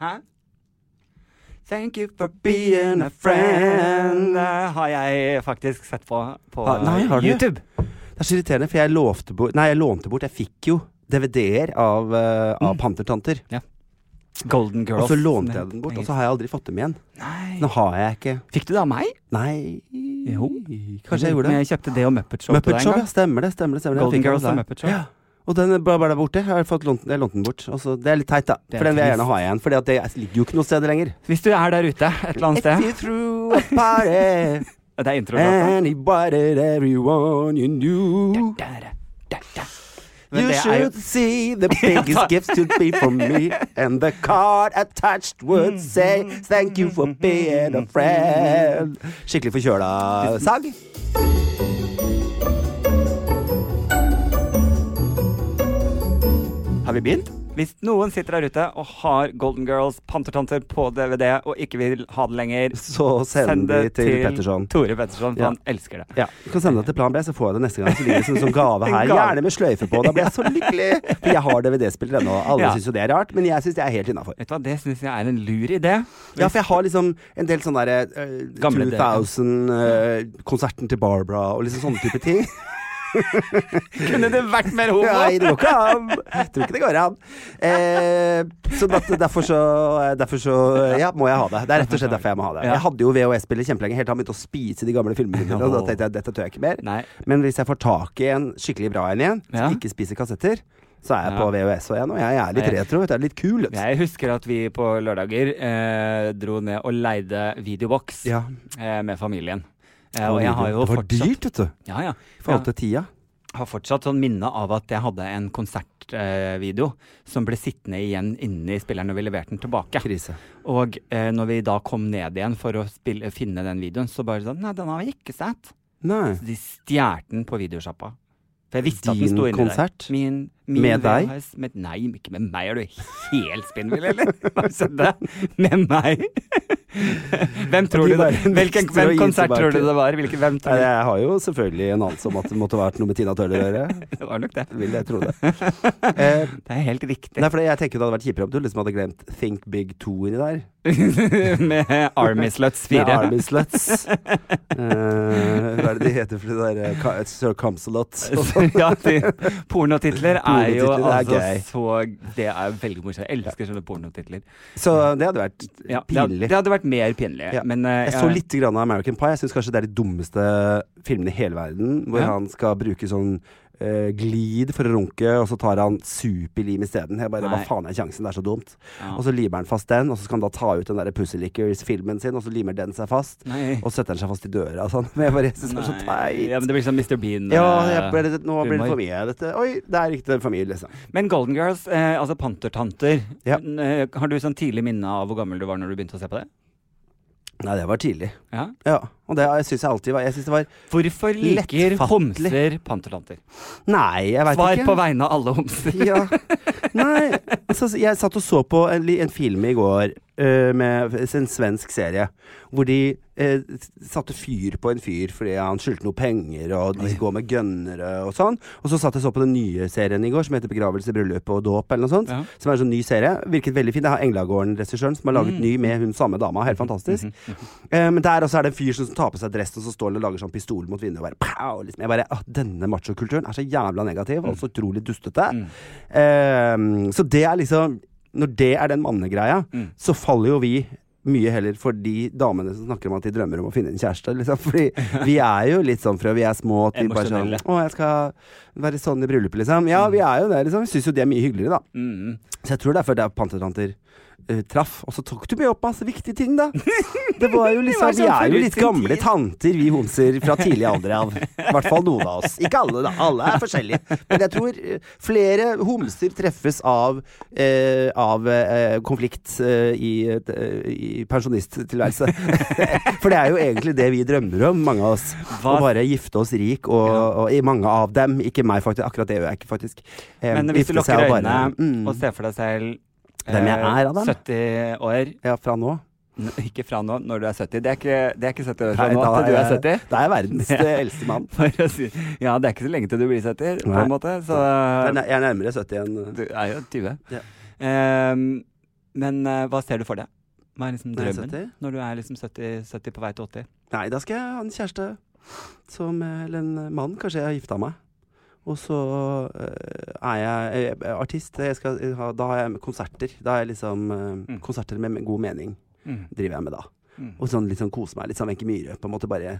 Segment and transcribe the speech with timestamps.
[0.00, 0.18] Hæ?
[1.68, 4.34] Thank you for being a friend.
[4.34, 7.26] Det har jeg faktisk sett på på Ha- nei, har du?
[7.28, 7.60] YouTube.
[7.76, 10.22] Det er så irriterende, for jeg lovte bort Nei, jeg lånte bort.
[10.22, 10.80] Jeg fikk jo
[11.10, 13.40] DVD-er av, uh, av Pantertanter.
[14.46, 15.02] Golden Girls.
[15.02, 16.94] Og så lånte jeg den bort, og så har jeg aldri fått dem igjen.
[17.18, 17.58] Nei.
[17.60, 19.06] Nå har jeg ikke Fikk du det av meg?
[19.34, 19.82] Nei
[20.28, 20.48] Jo.
[21.08, 21.52] Kanskje jeg gjorde det.
[21.52, 23.04] Men jeg kjøpte det og Muppet Show Muppet Show, ja.
[23.08, 23.52] Stemmer det.
[23.56, 24.04] stemmer det, stemmer det.
[24.04, 24.56] Golden Girls og.
[24.60, 24.90] Muppet Show.
[24.90, 25.04] Ja.
[25.48, 26.42] Og den er bare der borte.
[26.44, 27.64] Jeg har fått lånt, jeg den bort.
[27.72, 28.58] Altså, det er litt teit, da.
[28.74, 29.60] For den vil jeg gjerne ha igjen.
[29.64, 31.14] For det ligger jo ikke noe sted lenger.
[31.28, 34.66] Hvis du er der ute et eller annet sted If you threw a party
[34.98, 36.74] Det er introlåta.
[36.74, 38.34] everyone you knew
[40.32, 44.72] You er jo should see the biggest gift to be from me And the card
[44.74, 50.72] attached would say Thank you for being a friend Skikkelig forkjøla sag
[56.98, 57.28] Har begynt?
[57.54, 62.00] Hvis noen sitter der ute og har Golden Girls Pantertanter på DVD og ikke vil
[62.14, 65.50] ha det lenger, Så send det til Petterson Tore Petterson, for Ja.
[65.52, 66.06] han elsker det.
[66.18, 67.94] Ja, Du kan sende det til Plan B, så får jeg det neste gang.
[67.94, 69.06] Så ligger det som en sånn gave her.
[69.06, 70.02] Gjerne med sløyfe på.
[70.02, 70.90] Da blir jeg så lykkelig.
[71.22, 72.34] For jeg har DVD-spiller ennå.
[72.46, 72.72] Alle Ja.
[72.74, 74.34] syns jo det er rart, men jeg syns det er helt innafor.
[74.38, 75.94] Vet du hva, det syns jeg er en lur idé.
[76.36, 81.62] Ja, for jeg har liksom en del sånne derre uh, Gamle 2000-konserten til Barbara og
[81.62, 82.42] liksom sånne type ting.
[84.08, 85.06] Kunne det vært mer homo?
[85.08, 86.08] Nei, det går ikke an!
[86.54, 87.16] Tror ikke det går an.
[87.64, 88.42] Eh,
[88.78, 89.58] så derfor så
[90.18, 90.56] Derfor så
[91.00, 91.62] Ja, må jeg ha det.
[91.68, 92.66] Det er rett og slett derfor jeg må ha det.
[92.68, 95.58] Jeg hadde jo VHS-spiller kjempelenge, helt til han begynte å spise de gamle filmene.
[95.58, 96.82] Og da tenkte jeg dette tør jeg ikke mer.
[96.86, 97.00] Nei.
[97.30, 99.68] Men hvis jeg får tak i en skikkelig bra en igjen, Ja.
[99.68, 100.60] som ikke spiser kassetter,
[101.04, 101.38] så er jeg Ja.
[101.38, 102.16] på VHS og jeg nå.
[102.18, 103.00] jeg er litt retro.
[103.06, 103.62] Jeg er litt kul.
[103.62, 103.72] vet.
[103.78, 108.42] Jeg husker at vi på lørdager eh, dro ned og leide videoboks Ja.
[108.78, 109.62] eh, med familien.
[110.16, 111.66] Eh, og jeg har jo det var fortsatt dyrt, vet du.
[111.90, 112.12] Ja, ja.
[112.38, 113.04] I forhold til tida.
[113.48, 116.90] Jeg har fortsatt sånn minne av at jeg hadde en konsertvideo
[117.28, 120.02] som ble sittende igjen inne i spilleren når vi leverte den tilbake.
[120.04, 120.36] Krise.
[120.68, 124.24] Og eh, når vi da kom ned igjen for å spille, finne den videoen, så
[124.28, 125.72] bare sånn Nei, den har vi ikke sett.
[126.06, 126.34] Nei.
[126.38, 128.12] Så de stjal den på videosjappa.
[128.68, 129.96] For jeg visste at den Din sto inni konsert?
[130.04, 130.12] der.
[130.12, 130.34] Min,
[130.68, 131.30] min Med deg?
[131.30, 132.68] VHS Med, nei, ikke med meg.
[132.68, 132.82] Er du
[133.32, 134.34] helt spinnvill, eller?
[134.54, 135.14] Hva skjedde?
[135.56, 136.26] Med meg?
[137.72, 138.36] hvem tror du det var?
[138.58, 140.16] Hvilken hvem konsert tror du det var?
[140.18, 140.82] Hvilken, hvem tror du?
[140.82, 143.58] Jeg har jo selvfølgelig en anelse om at det måtte vært noe med Tina Turner
[143.58, 143.84] å gjøre.
[144.18, 144.64] Det var nok det.
[144.80, 145.34] Vil jeg tro det.
[146.18, 147.38] Eh, Det er helt riktig.
[147.42, 149.92] Nei, for jeg tenker det hadde vært kjipere om du liksom hadde glemt Think Big
[150.02, 150.58] 2 inni der.
[151.68, 153.04] med Army Sluts 4.
[153.04, 153.86] Med Army Sluts.
[154.08, 158.14] Eh, hva er det de heter for det der uh, Sir Comsalot?
[158.78, 159.16] ja, de,
[159.70, 161.62] pornotitler er jo Pornotitler er altså gøy.
[161.68, 163.24] så Det er veldig morsomt.
[163.28, 164.42] Jeg elsker sånne pornotitler.
[164.78, 166.48] Så det hadde vært Ja, det, hadde, pinlig.
[166.50, 167.52] det hadde vært mer pinlig.
[167.58, 167.62] Ja.
[167.64, 169.34] Men uh, Jeg så litt grann av American Pie.
[169.36, 170.48] Jeg syns kanskje det er de dummeste
[171.06, 172.04] filmene i hele verden.
[172.08, 172.32] Hvor Ja.
[172.34, 173.38] han skal bruke sånn
[173.78, 177.20] uh, glid for å runke, og så tar han superlim isteden.
[177.22, 178.24] Jeg bare, Hva faen er sjansen?
[178.26, 178.72] Det er så dumt.
[178.98, 179.12] ja.
[179.14, 181.12] Og så limer han fast den, og så skal han da ta ut den der
[181.14, 183.46] Pussy Lickers-filmen sin, og så limer den seg fast.
[183.46, 183.78] Nei.
[183.78, 185.06] Og setter den seg fast i døra og sånn.
[185.14, 186.42] Men jeg bare synes det er så teit.
[186.50, 187.16] Ja, men det blir sånn Mr.
[187.22, 187.48] Bean.
[187.54, 189.22] Ja, eh, jeg ble, det- nå blir det for mye.
[189.30, 189.54] Dette.
[189.62, 190.90] Oi, det er ikke for mye, liksom.
[191.14, 193.58] Men Golden Girls, eh, altså Pantertanter, Ja.
[193.62, 196.26] har du sånn tidlig minne av hvor gammel du var når du begynte å se
[196.26, 196.48] på det?
[197.64, 198.30] Nei, det var tidlig.
[198.54, 198.68] Ja.
[198.84, 198.98] Ja.
[199.28, 202.08] Og det syns jeg alltid var Jeg synes det var Hvorfor liker Lettfattelig.
[202.08, 203.36] homser pantertanter?
[203.86, 205.92] Nei, jeg veit Svar på vegne av alle homser.
[206.08, 206.22] Ja.
[206.96, 207.36] Nei,
[207.68, 211.90] altså, jeg satt og så på en, en film i går uh, med en svensk
[211.92, 212.28] serie,
[212.72, 213.60] hvor de uh,
[214.08, 218.10] satte fyr på en fyr fordi han skyldte noe penger, og de går med gønnere
[218.24, 218.56] og sånn.
[218.82, 221.50] Og så satt jeg så på den nye serien i går, som heter 'Begravelse, bryllup
[221.54, 222.32] og dåp', eller noe sånt.
[222.32, 222.40] Ja.
[222.58, 223.34] Som er en sånn ny serie.
[223.46, 224.02] Virket veldig fin.
[224.08, 225.60] Det har Englagården-regissøren som har laget Mm.
[225.60, 226.64] ny med hun samme dama.
[226.64, 227.28] Helt fantastisk.
[227.92, 229.92] Eh, men der også er det en fyr som tar på seg dress, og så
[229.94, 231.82] står han og lager sånn pistol mot vinduet og bare pow!
[231.84, 232.04] Liksom.
[232.06, 235.50] Jeg bare ah, Denne machokulturen er så jævla negativ og så utrolig dustete.
[235.58, 235.66] Mm.
[236.22, 237.98] Eh, så det er liksom
[238.38, 239.86] Når det er den mannegreia, Mm.
[239.96, 240.86] så faller jo vi
[241.28, 243.98] mye heller for de damene som snakker om at de drømmer om å finne en
[244.00, 244.32] kjæreste.
[244.36, 244.56] Liksom.
[244.64, 244.84] Fordi
[245.26, 247.92] vi er jo litt sånn fra vi er små at vi bare sånn Å, jeg
[247.96, 248.32] skal
[248.84, 249.88] være sånn i bryllupet, liksom.
[249.90, 250.86] Ja, vi er jo det, liksom.
[250.86, 251.80] Vi syns jo de er mye hyggeligere, da.
[251.98, 252.38] Mm.
[252.62, 253.92] Så jeg tror derfor det er pantertanter
[254.48, 255.00] eh, traff.
[255.08, 256.70] Og så tok du med opp masse viktige ting, da.
[257.40, 261.14] Det var jo liksom Vi er jo litt gamle tanter, vi homser, fra tidlig alder
[261.20, 261.34] av.
[261.38, 262.58] I hvert fall noen av oss.
[262.62, 263.12] Ikke alle, da.
[263.22, 264.18] Alle er forskjellige.
[264.30, 267.20] Men jeg tror eh, flere homser treffes av,
[267.54, 272.30] eh, av eh, konflikt eh, i, eh, i pensjonisttilværelse.
[273.22, 275.30] For det er jo egentlig det vi drømmer om, mange av oss.
[275.62, 278.40] Hva- Å bare gifte oss rik, og, og, og i mange av dem.
[278.44, 279.06] Ikke meg, faktisk.
[279.08, 280.02] Akkurat det gjør jeg ikke, faktisk.
[280.42, 282.00] Men hvis du lukker øynene mm.
[282.08, 282.96] og ser for deg selv
[283.46, 284.26] Hvem jeg eh, er Adam?
[284.26, 285.98] 70 år Ja, fra nå.
[286.38, 287.80] N- Ikke fra nå, når du er 70.
[287.82, 290.04] Det er ikke, det er ikke 70 år fra Nei, nå at du er 70.
[290.10, 291.46] Da er jeg verdens eh, eldste mann.
[291.96, 292.08] Si,
[292.44, 294.02] ja, det er ikke så lenge til du blir 70, på Nei.
[294.04, 294.34] en måte.
[294.46, 297.16] Så Jeg er er nærmere 70 enn du er jo 20.
[297.34, 297.40] Ja.
[297.82, 298.44] Ehm,
[299.18, 300.30] Men eh, hva ser du for deg?
[300.78, 301.70] Hva er liksom drømmen 70?
[301.82, 303.66] når du er liksom 70, 70 på vei til 80?
[303.96, 305.08] Nei, da skal jeg ha en kjæreste
[305.90, 307.16] som Eller en mann.
[307.18, 307.96] Kanskje jeg har gifta meg.
[308.68, 308.98] Og så
[309.56, 311.56] eh, er jeg eh, artist.
[311.64, 311.98] Jeg skal,
[312.36, 313.32] da har jeg konserter.
[313.40, 314.60] Da har jeg liksom eh, Mm.
[314.64, 315.74] Konserter med god mening
[316.34, 316.82] driver jeg med da.
[317.18, 317.32] Mm.
[317.38, 318.30] Og sånn litt sånn kose meg.
[318.30, 318.96] Litt sånn Wenche Myhre.
[319.00, 319.58] På en måte bare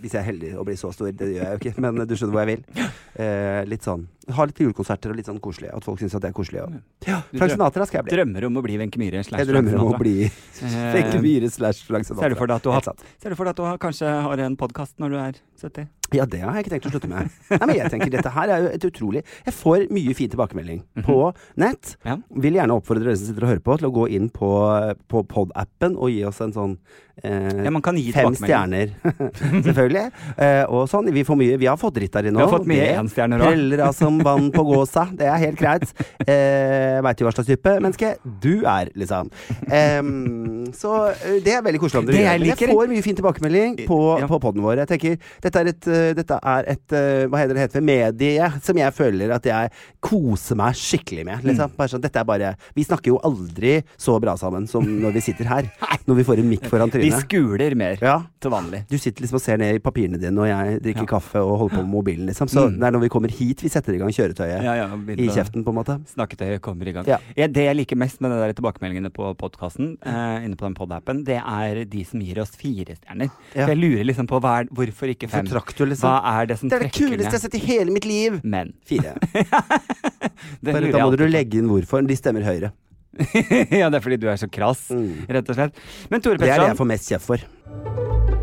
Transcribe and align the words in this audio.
Hvis 0.00 0.12
jeg 0.14 0.20
er 0.20 0.26
heldig 0.26 0.48
og 0.58 0.66
blir 0.66 0.76
så 0.80 0.90
stor. 0.92 1.10
Det 1.12 1.28
gjør 1.30 1.44
jeg 1.44 1.54
jo 1.54 1.60
ikke, 1.60 1.80
men 1.84 2.02
du 2.08 2.14
skjønner 2.16 2.34
hvor 2.34 2.46
jeg 2.46 2.56
vil. 2.56 2.90
Eh, 3.24 3.60
litt 3.70 3.84
sånn 3.86 4.08
Ha 4.32 4.46
litt 4.48 4.60
julekonserter 4.62 5.12
og 5.12 5.18
litt 5.18 5.26
sånn 5.28 5.40
koselig. 5.44 5.68
At 5.76 5.84
folk 5.84 6.00
syns 6.00 6.14
at 6.16 6.22
det 6.24 6.30
er 6.30 6.36
koselig. 6.36 6.62
Og. 6.64 6.78
Ja, 7.06 7.18
Frank 7.34 7.52
Sinatra 7.52 7.84
skal 7.88 8.00
jeg 8.00 8.06
bli. 8.08 8.14
Drømmer 8.16 8.46
om 8.48 8.56
å 8.56 8.62
bli 8.64 8.78
Wenche 8.80 9.00
Myhre 9.02 9.24
slash 9.26 9.42
Jeg 9.44 9.50
drømmer 9.52 9.76
om 9.80 9.92
å 9.92 9.98
bli 10.00 10.14
Sinatra. 10.30 10.94
Wenche 10.94 11.18
Eh, 11.18 11.24
Myhre 11.26 11.50
slash 11.52 11.84
Frank 11.88 12.08
Sinatra. 12.08 12.24
Ser 12.24 12.34
du 12.34 12.40
for 12.40 12.46
deg 12.48 12.56
at 12.56 12.64
du 12.64 12.72
har, 12.72 12.88
ser 13.20 13.34
du 13.34 13.36
for 13.36 13.44
deg 13.44 13.52
at 13.56 13.60
du 13.60 13.66
har, 13.68 13.76
kanskje 13.82 14.14
har 14.28 14.44
en 14.46 14.56
podkast 14.56 14.96
når 15.02 15.12
du 15.12 15.20
er 15.20 15.42
70? 15.60 15.88
Ja, 16.14 16.26
det 16.30 16.40
har 16.44 16.52
jeg 16.54 16.66
ikke 16.66 16.74
tenkt 16.76 16.86
å 16.86 16.90
slutte 16.92 17.08
med. 17.10 17.30
Nei, 17.50 17.64
men 17.66 17.74
jeg 17.74 17.90
tenker 17.90 18.10
Dette 18.12 18.30
her 18.30 18.50
er 18.52 18.60
jo 18.62 18.68
et 18.76 18.84
utrolig 18.86 19.22
Jeg 19.24 19.54
får 19.56 19.86
mye 19.90 20.12
fin 20.14 20.28
tilbakemelding 20.30 20.82
på 21.02 21.16
nett. 21.58 21.94
Ja. 22.06 22.18
Vil 22.44 22.58
gjerne 22.58 22.76
oppfordre 22.76 23.08
dere 23.08 23.16
som 23.18 23.30
sitter 23.30 23.46
og 23.46 23.50
hører 23.54 23.62
på, 23.64 23.76
til 23.80 23.88
å 23.88 23.94
gå 23.96 24.04
inn 24.14 24.28
på, 24.30 24.50
på 25.10 25.22
pod-appen 25.30 25.96
og 25.96 26.12
gi 26.12 26.20
oss 26.28 26.38
en 26.44 26.52
sånn 26.54 26.76
eh, 27.18 27.64
Ja, 27.64 27.72
man 27.74 27.82
kan 27.82 27.98
gi 27.98 28.12
Fem 28.14 28.36
stjerner, 28.38 28.92
selvfølgelig. 29.66 30.04
Eh, 30.36 30.62
og 30.68 30.84
sånn. 30.92 31.10
Vi 31.14 31.24
får 31.26 31.40
mye 31.40 31.58
Vi 31.64 31.70
har 31.72 31.80
fått 31.80 31.96
dritt 31.98 32.14
der 32.14 32.28
inne 32.30 32.38
Vi 32.42 32.46
har 32.46 32.52
fått 32.52 32.68
mye 32.70 32.84
Det 32.84 32.94
enstjerner 33.00 33.42
òg. 33.42 33.56
Heller 33.56 33.84
av 33.88 33.96
som 33.98 34.13
vann 34.22 34.50
på 34.54 34.62
gåsa. 34.64 35.06
Det 35.16 35.26
er 35.26 35.38
helt 35.38 35.58
greit. 35.58 35.92
Eh, 36.28 37.00
Veit 37.04 37.20
jo 37.20 37.26
hva 37.26 37.32
slags 37.34 37.48
type 37.48 37.72
menneske 37.80 38.14
du 38.40 38.64
er, 38.66 38.90
liksom. 38.96 39.30
Eh, 39.68 40.02
så 40.74 40.92
det 41.44 41.52
er 41.54 41.62
veldig 41.64 41.80
koselig 41.82 42.00
om 42.02 42.06
dere 42.08 42.16
Det 42.16 42.24
gjør 42.24 42.38
det. 42.44 42.60
Jeg 42.64 42.70
får 42.74 42.88
mye 42.92 43.02
fin 43.04 43.16
tilbakemelding 43.18 43.76
på, 43.88 43.98
Ja. 44.20 44.26
på 44.30 44.40
poden 44.40 44.62
vår. 44.64 44.76
Jeg 44.84 44.88
tenker, 44.94 45.18
dette 45.42 45.60
er 45.60 45.66
et, 45.72 45.88
eh, 45.88 46.12
dette 46.14 46.38
er 46.42 46.64
et 46.68 46.92
eh, 46.92 47.26
Hva 47.28 47.38
heter 47.40 47.54
det 47.54 47.64
heter, 47.68 47.80
medie 47.82 48.52
som 48.62 48.76
jeg 48.76 48.92
føler 48.94 49.30
at 49.34 49.44
jeg 49.44 49.70
koser 50.04 50.56
meg 50.56 50.74
skikkelig 50.74 51.24
med. 51.24 51.42
Liksom. 51.44 51.70
Mm. 51.70 51.76
Bare 51.76 51.88
sånn, 51.88 52.00
dette 52.04 52.20
er 52.20 52.24
bare 52.24 52.54
Vi 52.76 52.84
snakker 52.84 53.08
jo 53.14 53.18
aldri 53.24 53.82
så 53.98 54.18
bra 54.20 54.36
sammen 54.36 54.66
som 54.68 54.84
når 54.84 55.12
vi 55.14 55.20
sitter 55.20 55.44
her. 55.50 55.70
Når 56.04 56.16
vi 56.18 56.24
får 56.28 56.38
en 56.42 56.48
mikk 56.50 56.66
foran 56.68 56.90
trynet. 56.92 57.06
Vi 57.14 57.20
skuler 57.24 57.74
mer 57.74 57.96
Ja. 58.02 58.18
til 58.38 58.50
vanlig. 58.52 58.82
Du 58.90 58.98
sitter 58.98 59.22
liksom 59.24 59.36
og 59.36 59.40
ser 59.40 59.56
ned 59.56 59.74
i 59.76 59.78
papirene 59.80 60.18
dine, 60.20 60.36
og 60.38 60.44
jeg 60.46 60.82
drikker 60.82 61.06
Ja. 61.06 61.18
kaffe 61.18 61.40
og 61.40 61.56
holder 61.62 61.76
på 61.78 61.80
med 61.80 61.88
mobilen, 61.94 62.26
liksom. 62.28 62.46
Så 62.46 62.68
Mm. 62.68 62.78
det 62.78 62.84
er 62.84 62.90
når 62.92 63.00
vi 63.00 63.08
kommer 63.08 63.30
hit 63.30 63.62
vi 63.62 63.68
setter 63.70 63.94
i 63.94 63.96
gang 63.96 64.03
kjøretøyet 64.12 64.62
Ja, 64.64 64.74
ja, 64.76 64.86
i 65.14 65.28
kjeften, 65.32 65.64
på 65.64 65.72
en 65.72 65.78
måte. 65.78 65.96
Snakketøyet 66.10 66.60
kommer 66.60 66.88
i 66.88 66.92
gang. 66.92 67.06
Ja. 67.08 67.18
Det 67.48 67.64
jeg 67.64 67.76
liker 67.76 67.96
mest 67.96 68.20
med 68.20 68.30
de 68.34 68.52
tilbakemeldingene 68.58 69.10
på 69.14 69.30
podkasten, 69.40 69.96
eh, 70.04 70.44
inne 70.44 70.56
på 70.56 70.66
den 70.68 70.74
pod-appen, 70.74 71.24
det 71.24 71.40
er 71.40 71.84
de 71.84 72.04
som 72.04 72.20
gir 72.20 72.40
oss 72.42 72.50
fire 72.58 72.96
stjerner. 72.98 73.30
For 73.54 73.72
jeg 73.72 73.78
lurer 73.80 74.04
liksom 74.04 74.26
på 74.28 74.42
er, 74.44 74.68
hvorfor 74.74 75.08
ikke 75.14 75.28
fem? 75.30 75.46
Traktor, 75.46 75.86
liksom? 75.86 76.08
Hva 76.10 76.40
er 76.40 76.46
det 76.46 76.58
som 76.58 76.68
trekker 76.68 76.90
Det 76.90 76.90
er 76.90 76.90
det 76.90 76.98
kuleste 76.98 77.30
jeg 77.30 77.40
har 77.40 77.44
sett 77.48 77.54
i 77.54 77.64
hele 77.66 77.90
mitt 77.94 78.04
liv! 78.04 78.40
Men. 78.44 78.74
Fire. 78.84 79.14
Da 80.64 80.72
må 81.04 81.16
du 81.16 81.26
legge 81.28 81.58
inn 81.60 81.68
hvorfor. 81.70 82.04
De 82.06 82.16
stemmer 82.18 82.44
høyre. 82.44 82.72
ja, 83.70 83.88
det 83.90 84.00
er 84.00 84.02
fordi 84.02 84.18
du 84.18 84.28
er 84.28 84.36
så 84.40 84.50
krass, 84.50 84.88
Mm. 84.90 85.26
rett 85.30 85.48
og 85.48 85.54
slett. 85.56 85.82
Men 86.10 86.20
Tore 86.20 86.38
Det 86.38 86.50
er 86.50 86.58
det 86.58 86.72
jeg 86.72 86.80
får 86.82 86.90
mest 86.90 87.12
kjeft 87.12 87.30
for. 87.30 88.33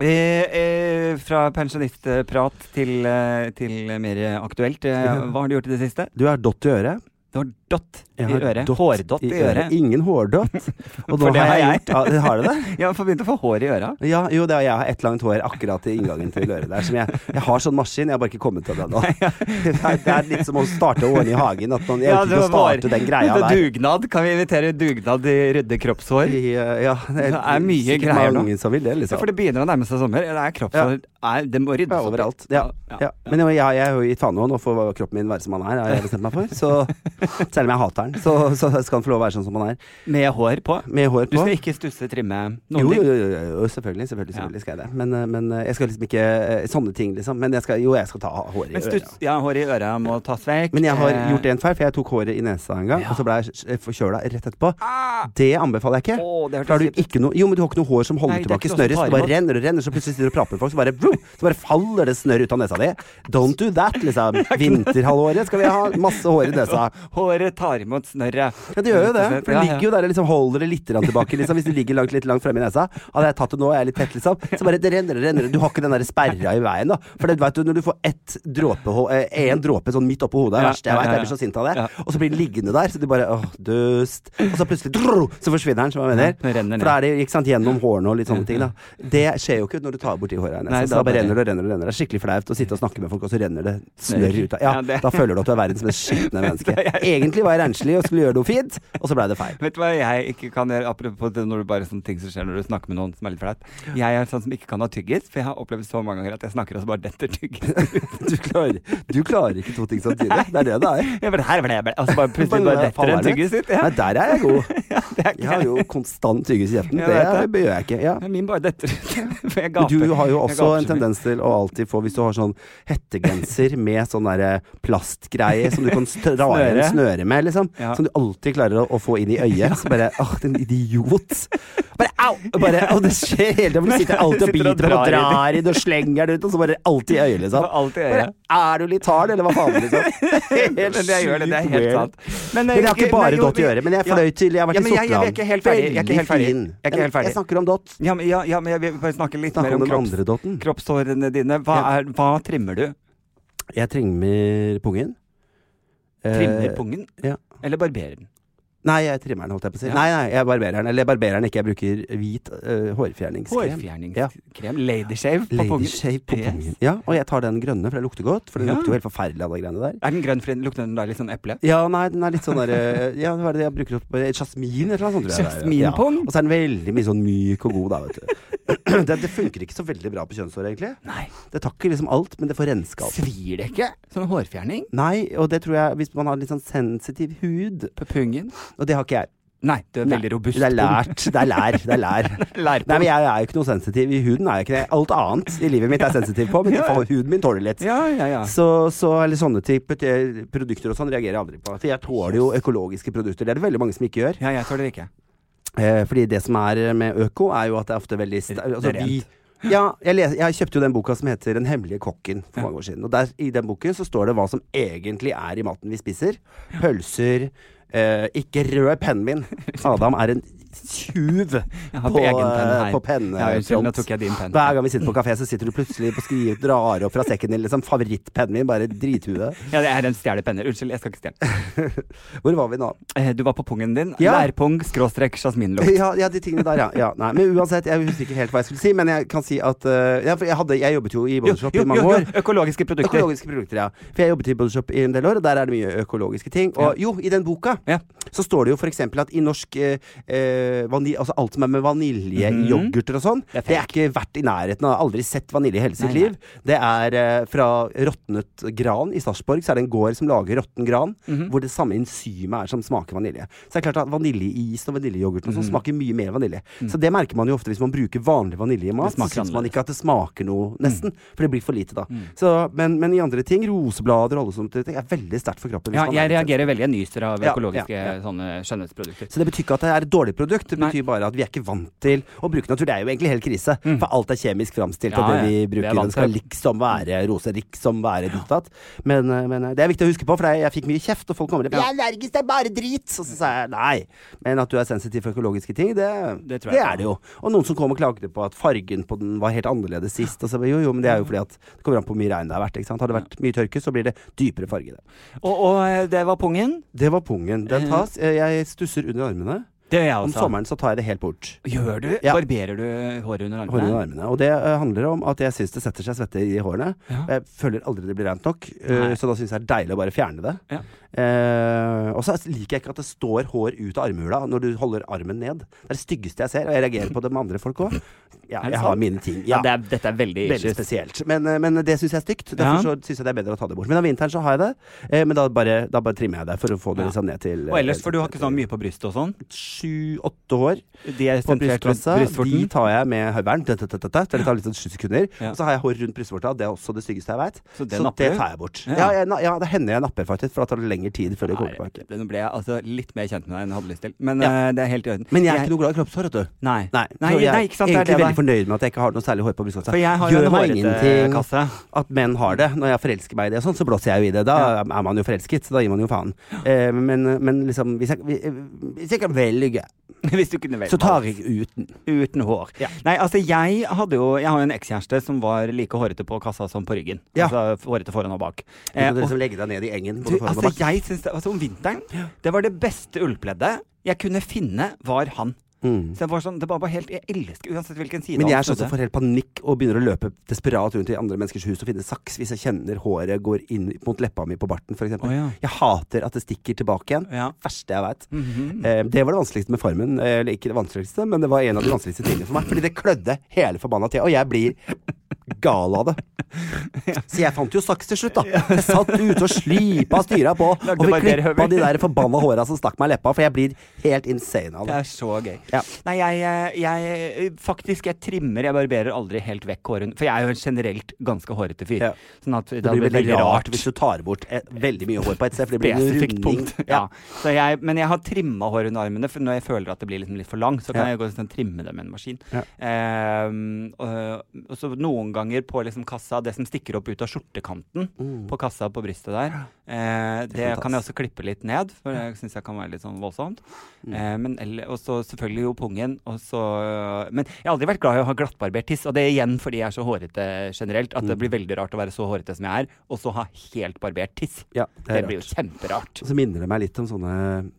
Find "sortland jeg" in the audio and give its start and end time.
144.88-145.38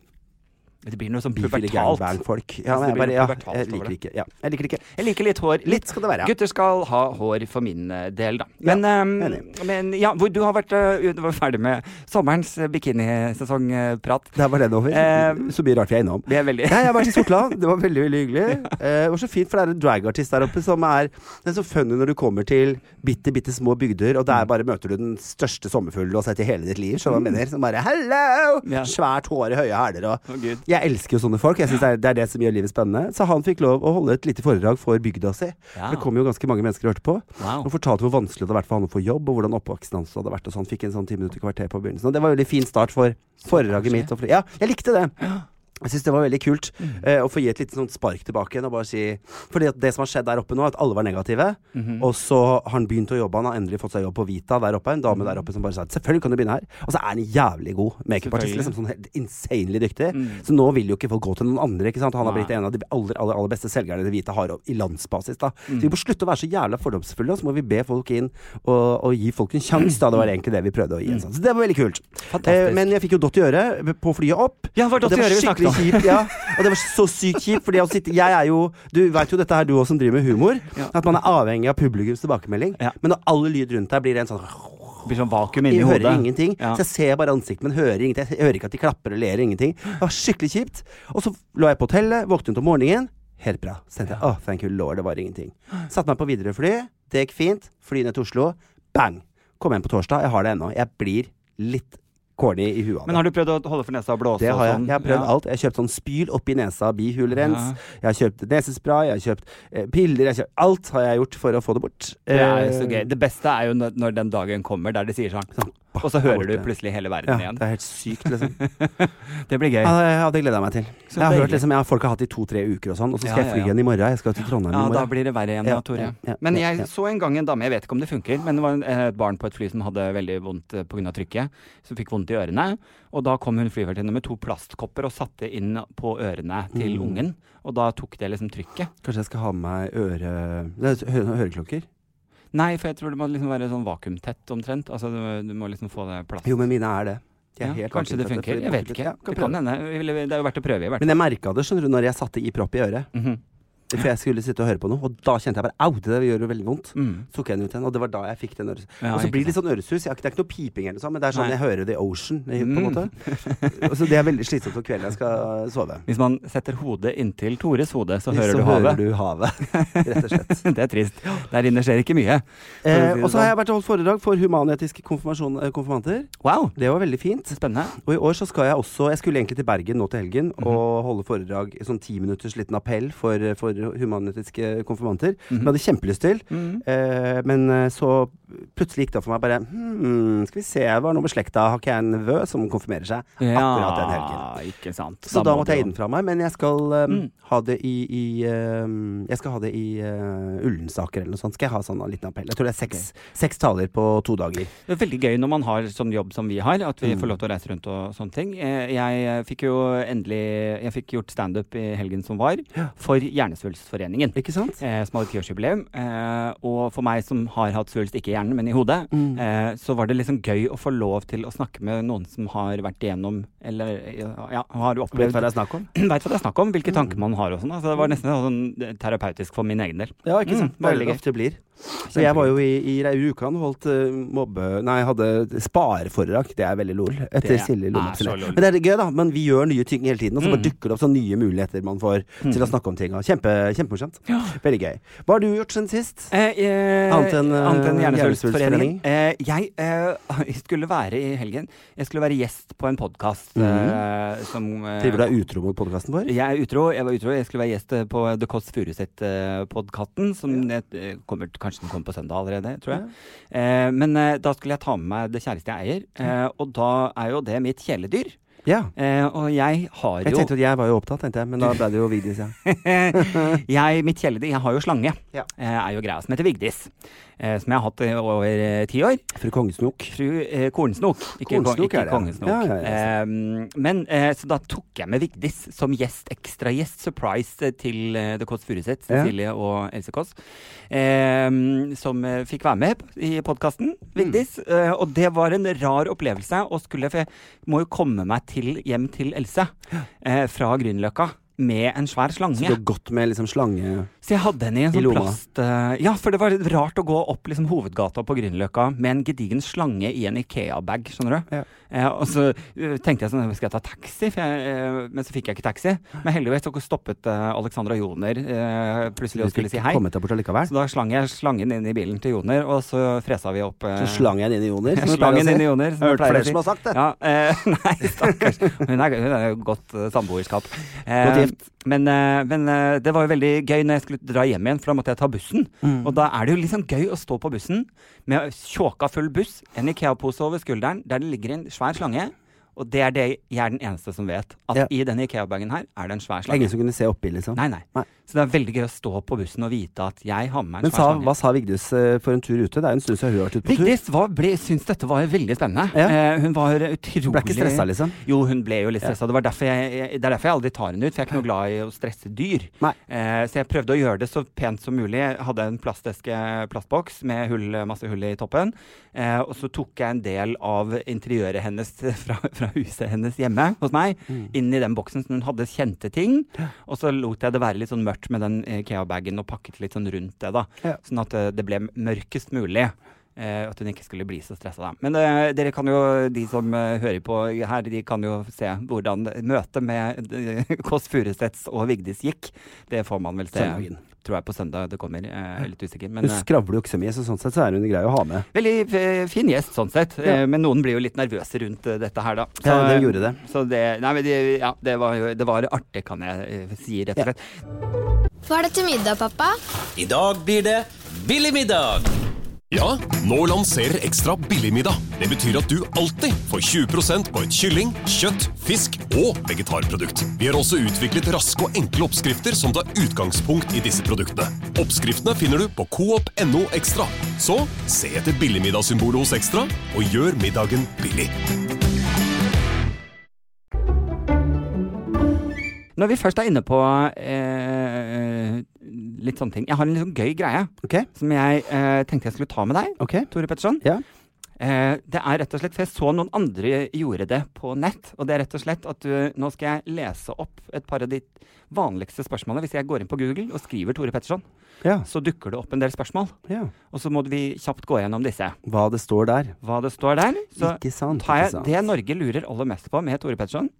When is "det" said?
0.80-0.96, 6.06-6.08, 17.60-17.68, 19.04-19.10, 19.58-19.62, 31.82-31.90, 32.00-32.10, 32.20-32.26, 35.90-36.00, 38.44-38.48, 42.14-42.22, 44.94-45.08, 46.04-46.12, 49.78-49.92, 64.04-64.12, 70.10-70.18, 70.52-70.62, 71.42-71.52, 74.86-74.90, 76.66-76.72, 89.80-89.96, 95.00-95.04, 97.10-97.24, 100.44-100.52, 104.42-104.50, 111.78-111.82, 112.26-112.40, 113.08-113.18, 117.58-117.64, 119.50-119.58, 120.30-120.42, 122.22-122.28, 125.26-125.34, 128.04-128.10, 128.60-128.62, 138.16-138.30, 140.78-141.02, 143.14-143.18, 146.08-146.22, 147.10-147.16, 148.18-148.26, 149.26-149.36, 149.76-150.32, 151.54-151.64, 155.98-156.20, 157.92-158.00, 159.42-159.50, 160.04-160.10, 161.24-161.28, 164.08-164.16, 170.76-170.78, 176.76-176.88, 189.12-189.16, 197.60-197.78, 199.58-199.72, 202.64-202.74, 204.86-204.94, 220.06-220.16, 225.40-225.50, 226.30-226.38, 227.90-227.98, 230.78-230.86, 231.06-231.14, 236.54-236.60, 237.56-237.60, 238.60-238.68, 240.90-240.92, 265.34-265.42, 267.44-267.58, 271.92-272.00, 282.10-282.12, 295.16-295.32, 306.34-306.40, 326.88-326.94, 333.02-333.14, 336.46-336.56, 341.22-341.32, 342.90-343.02, 343.12-343.26, 346.08-346.16, 348.38-348.42, 352.78-352.86, 359.26-359.34, 360.20-360.24, 364.22-364.30, 377.52-377.60, 380.38-380.52, 381.54-381.64, 392.90-393.06, 394.92-394.98, 402.90-403.00, 403.24-403.32, 403.64-403.82, 404.28-404.36, 404.84-404.98, 405.40-405.48, 408.68-408.72, 410.68-410.82, 415.18-415.26, 445.08-445.20, 447.30-447.40, 448.28-448.34, 455.52-455.58, 458.90-459.00, 459.80-459.92, 461.64-461.84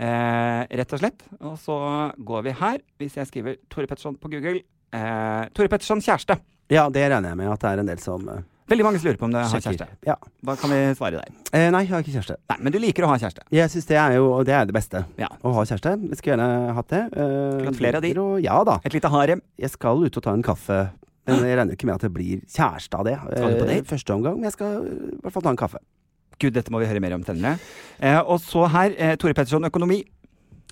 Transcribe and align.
Eh, 0.00 0.62
rett 0.80 0.94
og 0.96 1.02
slett. 1.02 1.22
Og 1.40 1.54
så 1.62 1.76
går 2.18 2.48
vi 2.48 2.56
her. 2.58 2.80
Hvis 2.98 3.18
jeg 3.20 3.30
skriver 3.30 3.60
Tore 3.70 3.86
Petterson 3.90 4.16
på 4.18 4.30
Google. 4.32 4.64
Eh, 4.94 5.44
Tore 5.54 5.70
Petterson 5.70 6.02
kjæreste. 6.02 6.38
Ja, 6.72 6.88
det 6.90 7.04
regner 7.12 7.34
jeg 7.34 7.38
med 7.38 7.52
at 7.52 7.62
det 7.62 7.70
er 7.70 7.82
en 7.84 7.90
del 7.92 8.00
som 8.02 8.26
eh, 8.32 8.42
Veldig 8.72 8.84
mange 8.86 8.96
som 8.96 9.10
lurer 9.10 9.18
på 9.20 9.26
om 9.26 9.32
du 9.34 9.36
har 9.36 9.60
kjæreste. 9.60 9.86
Ja. 10.08 10.14
Hva 10.40 10.54
kan 10.56 10.72
vi 10.72 10.78
svare 10.96 11.18
der? 11.20 11.32
Eh, 11.52 11.66
nei, 11.68 11.82
jeg 11.84 11.90
har 11.92 12.00
ikke 12.00 12.14
kjæreste. 12.14 12.38
Nei, 12.48 12.56
men 12.64 12.72
du 12.72 12.78
liker 12.80 13.04
å 13.04 13.10
ha 13.10 13.18
kjæreste. 13.20 13.44
Jeg 13.52 13.72
syns 13.74 13.88
det 13.90 13.98
er 14.00 14.14
jo 14.16 14.30
det, 14.40 14.54
er 14.56 14.70
det 14.70 14.76
beste. 14.76 15.02
Ja. 15.20 15.28
Å 15.28 15.52
ha 15.52 15.64
kjæreste. 15.68 15.92
Jeg 16.08 16.16
skulle 16.20 16.38
gjerne 16.38 16.76
hatt 16.78 16.94
det. 16.94 17.02
Eh, 17.12 17.68
flere 17.76 18.00
av 18.00 18.06
de. 18.06 18.12
Og, 18.22 18.38
Ja 18.40 18.62
da. 18.64 18.78
Et 18.88 18.96
lite 18.96 19.10
harem. 19.12 19.44
Jeg 19.60 19.74
skal 19.74 20.00
ut 20.06 20.16
og 20.16 20.24
ta 20.24 20.32
en 20.32 20.46
kaffe. 20.46 20.78
Men 21.28 21.44
jeg 21.44 21.56
regner 21.56 21.72
jo 21.72 21.78
ikke 21.78 21.88
med 21.88 21.94
at 21.98 22.06
det 22.08 22.12
blir 22.12 22.40
kjæreste 22.52 22.98
av 23.00 23.04
det. 23.08 23.18
Skal 23.20 23.52
du 23.52 23.60
på 23.60 23.68
eh, 23.68 23.70
date? 23.74 23.88
Første 23.92 24.16
omgang. 24.16 24.40
Men 24.40 24.48
jeg 24.48 24.56
skal 24.56 24.80
i 24.80 25.20
hvert 25.20 25.36
fall 25.36 25.44
ta 25.44 25.52
en 25.52 25.60
kaffe. 25.60 25.84
Gud, 26.40 26.54
dette 26.56 26.72
må 26.72 26.80
vi 26.82 26.88
høre 26.90 27.02
mer 27.02 27.14
om 27.16 27.24
senere. 27.26 27.58
Eh, 28.00 28.18
og 28.20 28.40
så 28.42 28.66
her, 28.70 28.94
eh, 28.98 29.16
Tore 29.20 29.34
Petterson 29.34 29.64
økonomi. 29.68 30.02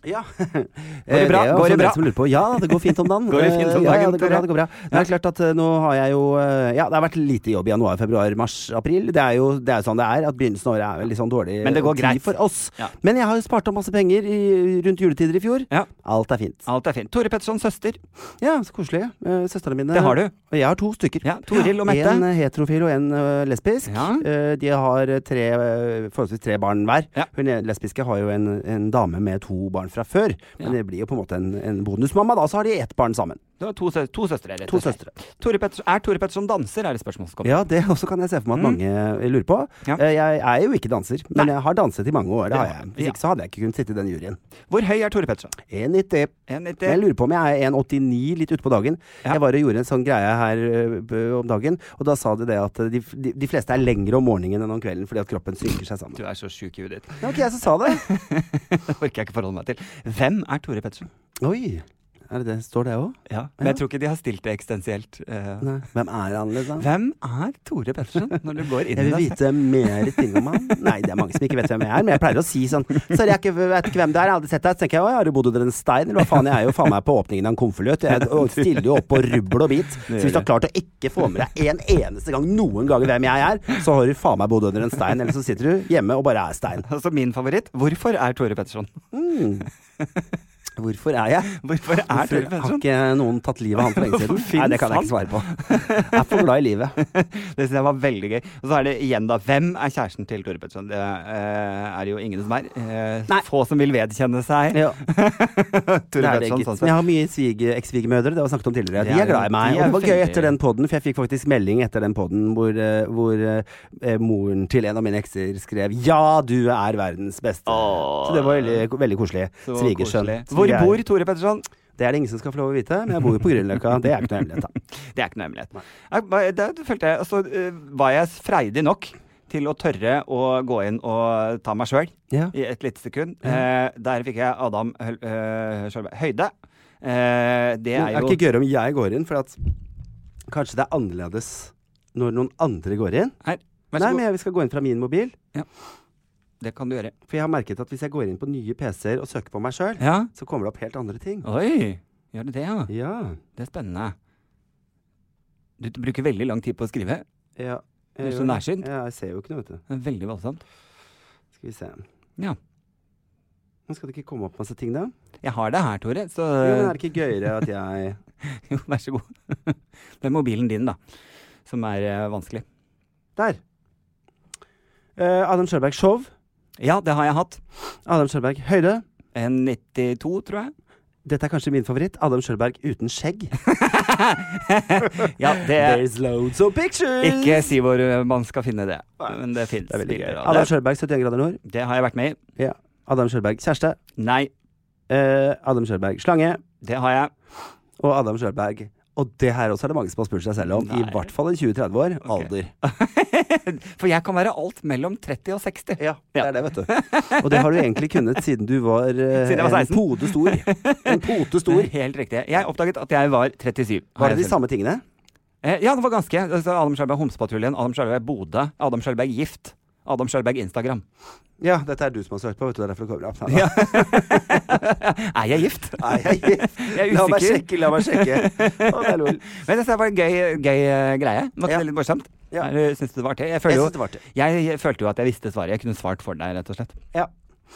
Ja. 0.05 0.23
Går 0.33 0.67
det 1.07 1.29
bra? 1.31 1.41
er 1.45 1.51
jo 1.53 1.57
Går 1.59 1.69
det 1.73 1.79
bra? 1.79 1.91
som 1.95 2.07
på. 2.17 2.27
Ja, 2.31 2.43
det 2.61 2.69
går 2.73 2.81
fint 2.83 2.99
om 3.03 3.09
dagen. 3.11 3.29
Går 3.33 3.43
det 3.45 3.51
fint 3.55 3.75
om 3.77 3.83
Eh, 3.83 3.87
dagen, 3.87 4.03
ja, 4.03 4.11
det 4.11 4.21
går 4.21 4.29
bra. 4.33 4.41
Det 4.43 4.51
går 4.51 4.59
bra. 4.59 4.67
Det 4.91 4.99
er 5.01 5.09
klart 5.11 5.27
at 5.31 5.41
eh, 5.47 5.53
nå 5.59 5.67
har 5.85 5.95
jeg 5.99 6.12
jo 6.15 6.23
eh, 6.43 6.73
Ja, 6.79 6.87
det 6.91 6.97
har 6.99 7.05
vært 7.07 7.19
lite 7.21 7.53
jobb 7.55 7.69
i 7.69 7.73
januar, 7.73 7.97
februar, 8.01 8.35
mars, 8.38 8.57
april. 8.75 9.11
Det 9.15 9.23
er 9.23 9.37
jo 9.38 9.47
det 9.62 9.75
er 9.77 9.85
sånn 9.87 10.01
det 10.01 10.07
er. 10.07 10.27
At 10.31 10.38
begynnelsen 10.38 10.69
av 10.73 10.77
året 10.77 11.03
er 11.05 11.09
litt 11.11 11.21
sånn 11.21 11.31
dårlig 11.33 11.61
Men 11.67 11.77
det 11.77 11.83
går 11.87 11.99
greit. 12.01 12.23
for 12.25 12.38
oss. 12.43 12.71
Ja. 12.81 12.88
Men 13.07 13.21
jeg 13.21 13.27
har 13.31 13.38
jo 13.38 13.45
spart 13.47 13.69
opp 13.71 13.79
masse 13.79 13.93
penger 13.95 14.27
i, 14.27 14.38
rundt 14.87 15.01
juletider 15.05 15.38
i 15.38 15.43
fjor. 15.45 15.67
Ja. 15.71 15.85
Alt 16.17 16.35
er 16.35 16.43
fint. 16.43 16.59
Alt 16.71 16.87
er 16.91 16.99
fint. 16.99 17.11
Tore 17.15 17.31
Petterson 17.33 17.61
søster. 17.62 17.99
Ja, 18.43 18.59
så 18.67 18.75
koselig. 18.77 19.05
Søstrene 19.23 19.79
mine 19.83 19.95
Det 19.97 20.03
har 20.05 20.19
du. 20.19 20.25
Og 20.53 20.59
jeg 20.59 20.67
har 20.69 20.79
to 20.83 20.93
stykker. 20.99 21.25
Ja, 21.27 21.38
Toril 21.49 21.81
og 21.83 21.87
Mette. 21.88 22.11
En 22.12 22.27
eh, 22.29 22.35
heterofil 22.43 22.83
og 22.87 22.91
en 22.93 23.07
eh, 23.17 23.45
lesbisk. 23.49 23.88
Ja. 23.95 24.09
Eh, 24.21 24.53
de 24.61 24.73
har 24.75 25.09
eh, 25.17 25.23
tre, 25.25 25.47
eh, 25.55 26.09
forholdsvis 26.12 26.43
tre 26.45 26.59
barn 26.62 26.85
hver. 26.88 27.07
Ja. 27.17 27.25
Hun 27.38 27.49
er- 27.49 27.62
lesbiske 27.67 28.05
har 28.05 28.19
jo 28.21 28.29
en, 28.35 28.49
en 28.67 28.91
dame 28.93 29.21
med 29.23 29.41
to 29.47 29.69
barn 29.73 29.88
fra 29.94 30.05
før. 30.09 30.35
Men 30.59 30.76
det 30.76 30.85
blir 30.88 31.02
jo 31.02 31.09
på 31.11 31.16
en 31.16 31.22
måte 31.22 31.38
en, 31.38 31.55
en 31.61 31.83
bonusmamma, 31.87 32.37
da. 32.38 32.48
Så 32.48 32.61
har 32.61 32.68
de 32.68 32.78
ett 32.81 32.96
barn 32.98 33.14
sammen. 33.18 33.40
Du 33.62 33.66
har 33.68 33.75
to, 33.79 33.90
sø 33.94 34.03
to 34.11 34.25
søstre. 34.27 34.57
rett 34.59 34.66
To 34.72 34.77
og 34.77 34.83
slett. 34.83 34.98
søstre. 35.07 35.27
Tore 35.38 35.59
er 35.87 36.01
Tore 36.03 36.18
Petterson 36.18 36.48
danser, 36.51 36.83
er 36.88 36.96
det 36.96 37.03
spørsmålet 37.05 37.31
som 37.31 37.38
kommer. 37.38 37.51
Ja, 37.53 37.61
det 37.62 37.85
også 37.87 38.09
kan 38.11 38.18
jeg 38.25 38.31
se 38.33 38.40
for 38.42 38.51
meg 38.51 38.59
at 38.59 38.62
Mm. 38.62 38.66
mange 38.66 38.88
mm. 38.90 39.31
lurer 39.31 39.46
på. 39.46 39.59
Ja. 39.87 39.94
Eh, 40.03 40.14
Jeg 40.18 40.40
er 40.42 40.64
jo 40.66 40.72
ikke 40.75 40.90
danser, 40.90 41.22
men 41.31 41.46
Nei. 41.46 41.55
jeg 41.55 41.62
har 41.62 41.75
danset 41.79 42.07
i 42.11 42.11
mange 42.11 42.29
år. 42.35 42.48
Det 42.51 42.59
har 42.59 42.66
jeg. 42.66 42.90
Hvis 42.96 43.05
Ja. 43.07 43.11
ikke 43.12 43.22
så 43.22 43.29
hadde 43.31 43.42
jeg 43.46 43.51
ikke 43.53 43.62
kunnet 43.62 43.77
sitte 43.79 43.90
i 43.94 43.94
den 43.94 44.09
juryen. 44.11 44.37
Hvor 44.68 44.83
høy 44.83 44.98
er 45.07 45.09
Tore 45.14 45.27
Petterson? 45.27 45.51
1,90. 45.70 46.29
Jeg 46.83 46.98
lurer 46.98 47.14
på 47.14 47.25
om 47.25 47.31
jeg 47.31 47.62
er 47.62 47.70
1,89 47.70 48.37
litt 48.42 48.51
ute 48.53 48.62
på 48.66 48.70
dagen. 48.75 48.98
Ja. 49.25 49.33
Jeg 49.35 49.40
var 49.40 49.55
og 49.55 49.61
gjorde 49.62 49.79
en 49.79 49.85
sånn 49.85 50.05
greie 50.05 50.33
her 50.42 50.57
ø, 50.59 51.38
om 51.38 51.46
dagen, 51.46 51.79
og 52.01 52.05
da 52.07 52.14
sa 52.18 52.35
de 52.35 52.44
det 52.46 52.59
at 52.59 52.75
de, 52.90 52.98
de, 53.01 53.33
de 53.33 53.46
fleste 53.46 53.70
er 53.70 53.79
lengre 53.79 54.18
om 54.18 54.25
morgenen 54.27 54.61
enn 54.61 54.70
om 54.75 54.81
kvelden 54.83 55.07
fordi 55.07 55.20
at 55.22 55.29
kroppen 55.31 55.55
synker 55.55 55.87
seg 55.87 55.98
sammen. 56.03 56.16
Du 56.18 56.25
er 56.27 56.35
så 56.35 56.51
sjuk 56.51 56.79
i 56.79 56.83
huet 56.83 56.90
ditt. 56.98 57.07
Det 57.07 57.22
var 57.22 57.31
ikke 57.33 57.46
jeg 57.46 57.53
som 57.53 57.62
sa 57.62 57.79
det. 57.79 57.94
Det 58.72 58.96
orker 58.98 59.22
jeg 59.22 59.27
ikke 59.29 59.38
forholde 59.38 59.55
meg 59.55 59.66
til. 59.70 59.77
Hvem 60.18 60.42
er 60.48 60.59
Tore 60.59 60.81
Petterson? 60.83 61.11
Oi. 61.46 61.81
Er 62.33 62.40
det 62.40 62.47
det? 62.49 62.55
Står 62.64 62.87
det 62.88 62.95
òg? 62.97 63.11
Ja. 63.29 63.42
Men 63.61 63.68
jeg 63.68 63.77
tror 63.77 63.88
ikke 63.90 63.99
de 64.01 64.09
har 64.09 64.16
stilt 64.16 64.40
det 64.47 64.53
eksistensielt. 64.57 65.18
eh. 65.29 65.49
Hvem 65.92 66.09
er 66.09 66.37
han, 66.38 66.53
liksom? 66.57 66.79
Hvem 66.81 67.03
er 67.29 67.51
Tore 67.68 67.92
Pettersen, 67.92 68.31
når 68.47 68.57
du 68.57 68.62
går 68.71 68.88
inn 68.88 68.97
Jeg 69.03 69.11
vil 69.11 69.27
vite 69.27 69.51
mer 69.53 70.09
ting 70.16 70.33
om 70.40 70.49
han. 70.49 70.64
Nei, 70.81 70.95
det 71.05 71.12
er 71.12 71.18
mange 71.21 71.37
som 71.37 71.45
ikke 71.45 71.59
vet 71.61 71.68
hvem 71.75 71.85
jeg 71.85 71.92
er, 71.92 72.07
men 72.07 72.14
jeg 72.14 72.23
pleier 72.25 72.40
å 72.40 72.45
si 72.47 72.62
sånn 72.73 72.87
Sorry, 72.88 73.29
jeg 73.35 73.38
ikke, 73.42 73.53
vet 73.59 73.90
ikke 73.90 74.01
hvem 74.01 74.14
du 74.14 74.18
er, 74.18 74.25
jeg 74.25 74.33
har 74.33 74.38
aldri 74.40 74.51
sett 74.55 74.64
deg. 74.64 74.79
Så 74.79 74.85
tenker 74.87 74.99
jeg 74.99 75.05
å, 75.05 75.12
har 75.18 75.29
du 75.29 75.33
bodd 75.37 75.51
under 75.53 75.66
en 75.66 75.75
stein, 75.77 76.09
eller 76.09 76.23
hva 76.23 76.27
faen? 76.33 76.49
Jeg 76.49 76.57
er 76.64 76.68
jo 76.71 76.75
faen 76.81 76.92
meg 76.95 77.05
på 77.11 77.16
åpningen 77.21 77.51
av 77.51 77.53
en 77.55 77.61
konvolutt. 77.62 78.07
Jeg 78.09 78.49
stiller 78.57 78.88
jo 78.88 78.97
opp 78.97 79.11
på 79.12 79.21
rubbel 79.27 79.66
og 79.66 79.73
bit. 79.75 79.99
Så 80.09 80.23
hvis 80.23 80.33
du 80.33 80.38
har 80.40 80.47
klart 80.49 80.68
å 80.71 80.73
ikke 80.83 81.12
få 81.12 81.29
med 81.33 81.45
deg 81.45 81.66
en 81.68 81.83
eneste 81.99 82.33
gang 82.35 82.47
noen 82.57 82.88
ganger 82.88 83.12
hvem 83.12 83.29
jeg 83.29 83.47
er, 83.51 83.61
så 83.85 83.99
har 84.01 84.09
du 84.09 84.16
faen 84.18 84.40
meg 84.40 84.51
bodd 84.55 84.71
under 84.71 84.87
en 84.88 84.95
stein, 84.95 85.21
eller 85.21 85.37
så 85.37 85.45
sitter 85.45 85.68
du 85.68 85.92
hjemme 85.92 86.16
og 86.16 86.25
bare 86.27 86.49
er 86.49 86.57
stein. 86.57 86.87
Altså 86.88 87.12
min 87.12 87.35
favoritt. 87.37 87.68
Hvorfor 87.77 88.16
er 88.16 88.33
Tore 88.38 88.57
Petterson? 88.57 88.88
Mm. 89.12 89.61
Hvorfor 90.76 91.12
er 91.12 91.28
jeg? 91.35 91.42
Hvorfor 91.68 91.92
er 92.00 92.06
Hvorfor 92.06 92.62
har 92.62 92.76
ikke 92.78 92.96
noen 93.20 93.40
tatt 93.44 93.61
livet 93.61 93.78
av 93.78 93.85
han 93.85 93.94
for 93.94 94.04
lenge 94.06 94.20
siden? 94.48 94.61
Nei, 94.62 94.68
det 94.72 94.78
kan 94.80 94.94
jeg 94.94 95.02
ikke 95.02 95.12
svare 95.12 95.28
på. 95.28 95.42
Jeg 95.68 96.20
er 96.20 96.28
for 96.30 96.44
glad 96.46 96.62
i 96.62 96.64
livet. 96.66 96.88
Det 97.56 97.66
syns 97.66 97.76
jeg 97.76 97.85
var 97.85 97.98
veldig 98.00 98.28
gøy. 98.32 98.40
Og 98.62 98.66
så 98.70 98.76
er 98.78 98.87
det 98.88 98.94
igjen, 99.04 99.26
da. 99.28 99.37
Hvem 99.42 99.66
er 99.76 99.92
kjæresten 99.92 100.26
til 100.30 100.42
Tore 100.46 100.58
Petterson? 100.62 100.88
Det 100.88 100.96
eh, 100.96 101.88
er 102.00 102.11
jo 102.12 102.16
ingen 102.22 102.40
som 102.42 102.54
er. 102.56 102.68
Eh, 102.72 103.24
Nei. 103.28 103.40
få 103.46 103.64
som 103.68 103.78
vil 103.82 103.92
vedkjenne 103.92 104.40
seg 104.46 104.76
Ja, 104.80 104.90
Tore 106.12 106.32
er 106.32 106.40
Petterson. 106.40 106.62
Sånn 106.62 106.78
sett. 106.78 106.87
jeg 106.88 106.94
har 106.96 107.04
mye 107.06 107.26
svige- 107.30 107.74
eks-svigermødre, 107.76 108.32
det 108.35 108.40
har 108.42 108.48
vi 108.48 108.52
snakket 108.54 108.70
om 108.72 108.76
tidligere. 108.76 109.04
De 109.08 109.16
er- 109.20 109.26
glad 109.28 109.46
i 109.50 109.52
meg. 109.54 109.74
de 109.74 109.78
Og 109.78 109.85
det 109.85 109.92
var 109.92 110.08
gøy 110.12 110.22
etter 110.24 110.42
den 110.48 110.58
podden, 110.62 110.88
for 110.88 110.96
jeg 110.98 111.04
fikk 111.08 111.16
faktisk 111.20 111.46
melding 111.52 111.82
etter 111.85 112.00
den 112.04 112.14
podden 112.16 112.54
hvor, 112.56 112.70
eh, 112.72 113.04
hvor 113.12 113.37
eh, 113.37 114.16
moren 114.22 114.66
til 114.72 114.87
en 114.88 114.96
av 114.96 115.02
mine 115.04 115.20
ekser 115.20 115.52
skrev 115.61 115.92
'Ja, 115.92 116.40
du 116.42 116.68
er 116.70 116.96
verdens 116.96 117.40
beste'. 117.40 117.66
Åh. 117.68 118.28
Så 118.28 118.35
det 118.35 118.44
var 118.44 118.61
veldig, 118.61 118.88
veldig 118.98 119.18
koselig. 119.18 119.48
Svigersønn. 119.66 120.32
Hvor 120.62 120.72
jeg- 120.72 120.85
bor 120.87 121.03
Tore 121.11 121.25
Petterson? 121.29 121.62
Det 121.92 122.07
er 122.09 122.12
det 122.14 122.22
ingen 122.22 122.31
som 122.33 122.40
skal 122.40 122.53
få 122.55 122.57
lov 122.62 122.70
å 122.72 122.75
vite, 122.77 122.96
men 123.05 123.12
jeg 123.18 123.22
bor 123.22 123.35
jo 123.37 123.40
på 123.44 123.51
Grünerløkka. 123.53 123.98
Det 124.03 124.11
er 124.14 124.22
ikke 124.25 124.33
noe 124.33 124.40
hemmelighet, 124.40 124.62
da. 124.64 124.70
Det 125.14 125.22
er 125.22 125.29
ikke 125.29 125.40
noe 125.42 125.48
hemmelighet. 125.48 126.57
Da 126.57 126.68
følte 126.88 127.11
jeg, 127.11 127.18
altså, 127.20 127.42
eh, 127.53 127.70
var 128.01 128.14
jeg 128.16 128.31
freidig 128.46 128.85
nok 128.87 129.11
til 129.53 129.68
å 129.68 129.75
tørre 129.77 130.14
å 130.33 130.40
gå 130.64 130.79
inn 130.88 130.98
og 131.05 131.61
ta 131.62 131.75
meg 131.77 131.87
sjøl 131.90 132.09
Ja. 132.33 132.46
i 132.57 132.64
et 132.64 132.81
lite 132.83 133.03
sekund. 133.05 133.37
Eh, 133.44 133.90
der 134.01 134.25
fikk 134.25 134.37
jeg 134.40 134.57
Adam 134.57 134.94
eh, 134.98 135.90
Skjølberg. 135.92 136.16
Høyde. 136.22 136.48
Eh, 137.03 137.77
det 137.77 137.94
er 137.98 138.09
er 138.09 138.20
jo 138.22 138.29
ikke 138.31 138.40
gøyere 138.46 138.62
om 138.62 138.66
jeg 138.70 138.94
går 138.96 139.12
inn, 139.18 139.27
for 139.29 139.42
at 139.42 139.53
kanskje 140.51 140.79
det 140.81 140.87
er 140.87 140.96
annerledes 140.96 141.51
når 142.16 142.33
noen 142.33 142.51
andre 142.59 142.96
går 142.96 143.14
inn. 143.20 143.33
Her, 143.44 143.59
Nei, 143.92 144.01
men 144.16 144.25
jeg 144.25 144.40
skal 144.40 144.53
gå 144.57 144.62
inn 144.64 144.70
fra 144.72 144.81
min 144.81 144.98
mobil. 145.01 145.29
Det 146.62 146.75
kan 146.79 146.88
du 146.90 146.94
gjøre. 146.94 147.11
For 147.27 147.37
jeg 147.38 147.42
har 147.42 147.51
merket 147.51 147.81
at 147.83 147.90
hvis 147.90 148.03
jeg 148.07 148.12
går 148.14 148.29
inn 148.29 148.38
på 148.38 148.46
nye 148.51 148.75
PC-er 148.79 149.18
og 149.22 149.27
søker 149.31 149.51
på 149.51 149.61
meg 149.62 149.75
sjøl, 149.75 149.96
Ja. 150.01 150.27
så 150.35 150.46
kommer 150.46 150.68
det 150.68 150.75
opp 150.75 150.83
helt 150.85 150.96
andre 151.01 151.18
ting. 151.18 151.40
Oi, 151.48 151.98
gjør 152.35 152.44
det 152.46 152.55
det, 152.55 152.66
ja? 152.68 152.77
Ja. 152.88 153.14
Det 153.59 153.66
er 153.66 153.70
spennende. 153.72 154.12
Du 155.83 155.90
bruker 155.98 156.22
veldig 156.22 156.46
lang 156.46 156.61
tid 156.62 156.77
på 156.79 156.87
å 156.87 156.90
skrive. 156.92 157.25
ja. 157.59 157.81
Du 158.12 158.20
er 158.27 158.35
så 158.37 158.44
nærsynt. 158.44 158.85
Ja, 158.85 159.05
jeg 159.09 159.12
ser 159.16 159.31
jo 159.33 159.38
ikke 159.40 159.55
noe, 159.55 159.62
vet 159.62 159.68
du. 159.72 159.77
Det 159.88 159.94
er 159.96 160.01
veldig 160.05 160.27
voldsomt. 160.29 160.64
Skal 161.57 161.68
vi 161.70 161.72
se. 161.72 161.87
Ja. 162.44 162.53
Nå 163.88 163.94
skal 163.96 164.11
det 164.11 164.18
ikke 164.18 164.27
komme 164.35 164.44
opp 164.51 164.59
masse 164.61 164.75
ting, 164.77 164.92
da? 164.92 165.07
Jeg 165.42 165.55
har 165.57 165.70
det 165.72 165.81
her, 165.81 165.96
Tore, 165.98 166.27
så 166.29 166.44
Jo, 166.44 166.75
men 166.77 166.90
er 166.90 166.92
det 166.92 167.01
ikke 167.01 167.22
gøyere 167.22 167.55
at 167.57 167.70
jeg 167.72 168.12
Jo, 168.70 168.79
vær 168.87 169.01
så 169.01 169.14
god. 169.16 169.33
Det 170.20 170.29
er 170.29 170.35
mobilen 170.37 170.68
din, 170.68 170.85
da, 170.85 170.94
som 171.64 171.83
er 171.88 172.05
uh, 172.05 172.29
vanskelig. 172.37 172.62
Der. 173.40 173.57
Uh, 175.16 175.48
Adam 175.48 175.64
Sjølberg 175.66 175.96
show. 175.96 176.20
Ja, 176.80 177.00
det 177.04 177.14
har 177.14 177.24
jeg 177.28 177.35
hatt. 177.37 177.58
Adam 178.06 178.28
Sjølberg 178.32 178.62
høyde. 178.68 179.02
En 179.37 179.64
92, 179.66 180.42
tror 180.48 180.58
jeg. 180.64 180.70
Dette 181.28 181.46
er 181.46 181.52
kanskje 181.52 181.70
min 181.70 181.85
favoritt. 181.87 182.16
Adam 182.24 182.40
Sjølberg 182.42 182.78
uten 182.85 183.08
skjegg. 183.12 183.44
Ja, 185.42 185.52
det 185.66 185.76
There's 185.78 186.18
loads 186.22 186.61
of 186.61 186.74
pictures! 186.74 187.26
Ikke 187.28 187.58
si 187.64 187.78
hvor 187.82 187.98
eh, 188.00 188.22
man 188.26 188.44
skal 188.46 188.62
finne 188.66 188.85
det, 188.88 188.98
men 189.40 189.54
det 189.56 189.66
fins 189.70 189.90
er 189.92 190.38
Adam. 190.42 190.64
Sjølberg 190.68 190.96
71 191.00 191.22
grader 191.22 191.40
nord. 191.40 191.56
Det 191.64 191.82
har 191.87 191.98
jeg 191.98 192.04
vært 192.06 192.18
med 192.18 192.32
i. 192.32 192.64
Ja. 192.66 192.72
Adam 193.11 193.28
Sjølberg 193.32 193.62
kjæreste. 193.62 193.94
Nei, 194.16 194.48
Eh, 195.12 195.52
Adam 195.68 195.85
Sjølberg 195.85 196.20
slange. 196.22 196.54
det 196.80 196.96
har 196.96 197.11
jeg. 197.12 197.28
Og 198.00 198.14
Adam 198.16 198.38
Sjølberg 198.38 198.87
Og 199.20 199.29
det 199.42 199.51
her 199.53 199.68
også 199.75 199.85
er 199.85 199.92
det 199.92 199.96
mange 199.98 200.09
som 200.09 200.22
har 200.22 200.29
spurt 200.31 200.44
seg 200.46 200.55
selv 200.57 200.72
om. 200.79 200.87
I 200.96 201.03
hvert 201.12 201.33
fall 201.35 201.51
en 201.51 201.57
20-30 201.61 201.98
år. 202.01 202.14
Okay. 202.25 202.33
Alder. 202.33 202.70
For 204.01 204.09
jeg 204.09 204.25
kan 204.25 204.37
være 204.38 204.55
alt 204.57 204.81
mellom 204.88 205.18
30 205.20 205.53
og 205.57 205.61
60. 205.61 205.98
Ja, 206.01 206.14
det 206.33 206.44
er 206.46 206.55
det, 206.57 206.62
vet 206.64 206.79
du. 206.81 206.94
Og 207.42 207.51
det 207.53 207.61
har 207.61 207.75
du 207.75 207.77
egentlig 207.83 208.09
kunnet 208.14 208.40
siden 208.46 208.68
du 208.68 208.79
var, 208.87 209.11
eh, 209.12 209.44
Siden 209.51 209.61
var 209.66 209.77
en 209.83 209.90
16. 209.90 209.96
pode 209.98 210.31
stor. 210.33 210.57
En 211.12 211.20
pote 211.29 211.61
stor. 211.61 211.83
Helt 211.98 212.16
riktig. 212.22 212.44
Jeg 212.48 212.68
oppdaget 212.72 213.03
at 213.05 213.12
jeg 213.18 213.35
var 213.35 213.53
37. 213.53 214.01
Var 214.16 214.33
det 214.33 214.38
de 214.40 214.46
selv. 214.46 214.55
samme 214.57 214.72
tingene? 214.72 214.96
Eh, 215.62 215.77
Ja, 215.85 215.92
det 215.94 216.03
var 216.09 216.16
ganske. 216.16 216.46
Altså, 216.48 216.72
Adam 216.72 216.96
Skjølberg 216.96 217.20
Homsepatruljen, 217.27 217.77
Adam 217.77 217.92
Skjølberg 217.94 218.25
Bodø, 218.27 218.64
Adam 218.81 219.05
Skjølberg 219.05 219.37
Gift, 219.37 219.75
Adam 220.09 220.27
Skjølberg 220.33 220.64
Instagram. 220.64 221.05
Ja, 221.62 221.77
dette 221.87 222.05
er 222.09 222.11
du 222.14 222.20
som 222.27 222.35
har 222.37 222.42
søkt 222.42 222.59
på, 222.59 222.66
vet 222.70 222.77
du. 222.77 222.83
Det 222.83 222.88
er 222.88 222.92
derfor 222.92 223.07
det 223.07 223.12
kommer 223.12 223.29
opp. 223.31 223.38
Nei, 223.46 223.55
Ja. 223.61 223.68
er 225.42 225.46
jeg 225.53 225.61
gift? 225.66 225.88
Nei, 226.03 226.14
jeg, 226.27 226.68
Jeg 226.96 227.09
er 227.09 227.12
la 227.16 227.27
meg 227.31 227.44
sjekke, 227.46 227.79
la 227.81 227.90
meg 227.94 228.07
sjekke. 228.07 228.38
Å, 228.88 229.03
det 229.03 229.12
er 229.12 229.20
lol. 229.20 229.38
Men 229.68 229.83
det 229.83 229.98
var 230.03 230.07
en 230.11 230.18
gøy, 230.18 230.38
gøy 230.64 230.81
uh, 230.88 231.12
greie. 231.22 231.44
Var 231.55 231.68
ikke 231.68 231.75
Ja. 231.77 231.83
det 231.85 231.88
litt 231.90 231.98
morsomt? 232.01 232.31
Ja. 232.53 232.66
Syns 232.98 233.14
du 233.14 233.20
det 233.20 233.25
var 233.25 233.33
artig? 233.37 233.46
Jeg, 233.48 233.55
Jeg 233.57 233.62
føler 233.64 233.79
jo, 233.79 233.87
artig. 234.05 234.20
jeg, 234.37 234.81
følte 234.83 235.07
jo 235.07 235.09
at 235.12 235.22
jeg 235.22 235.31
visste 235.31 235.53
svaret. 235.55 235.72
Jeg 235.77 235.85
kunne 235.87 235.96
svart 235.96 236.25
for 236.25 236.37
deg, 236.37 236.57
rett 236.59 236.72
og 236.75 236.77
slett. 236.81 236.92
Ja. 237.16 237.27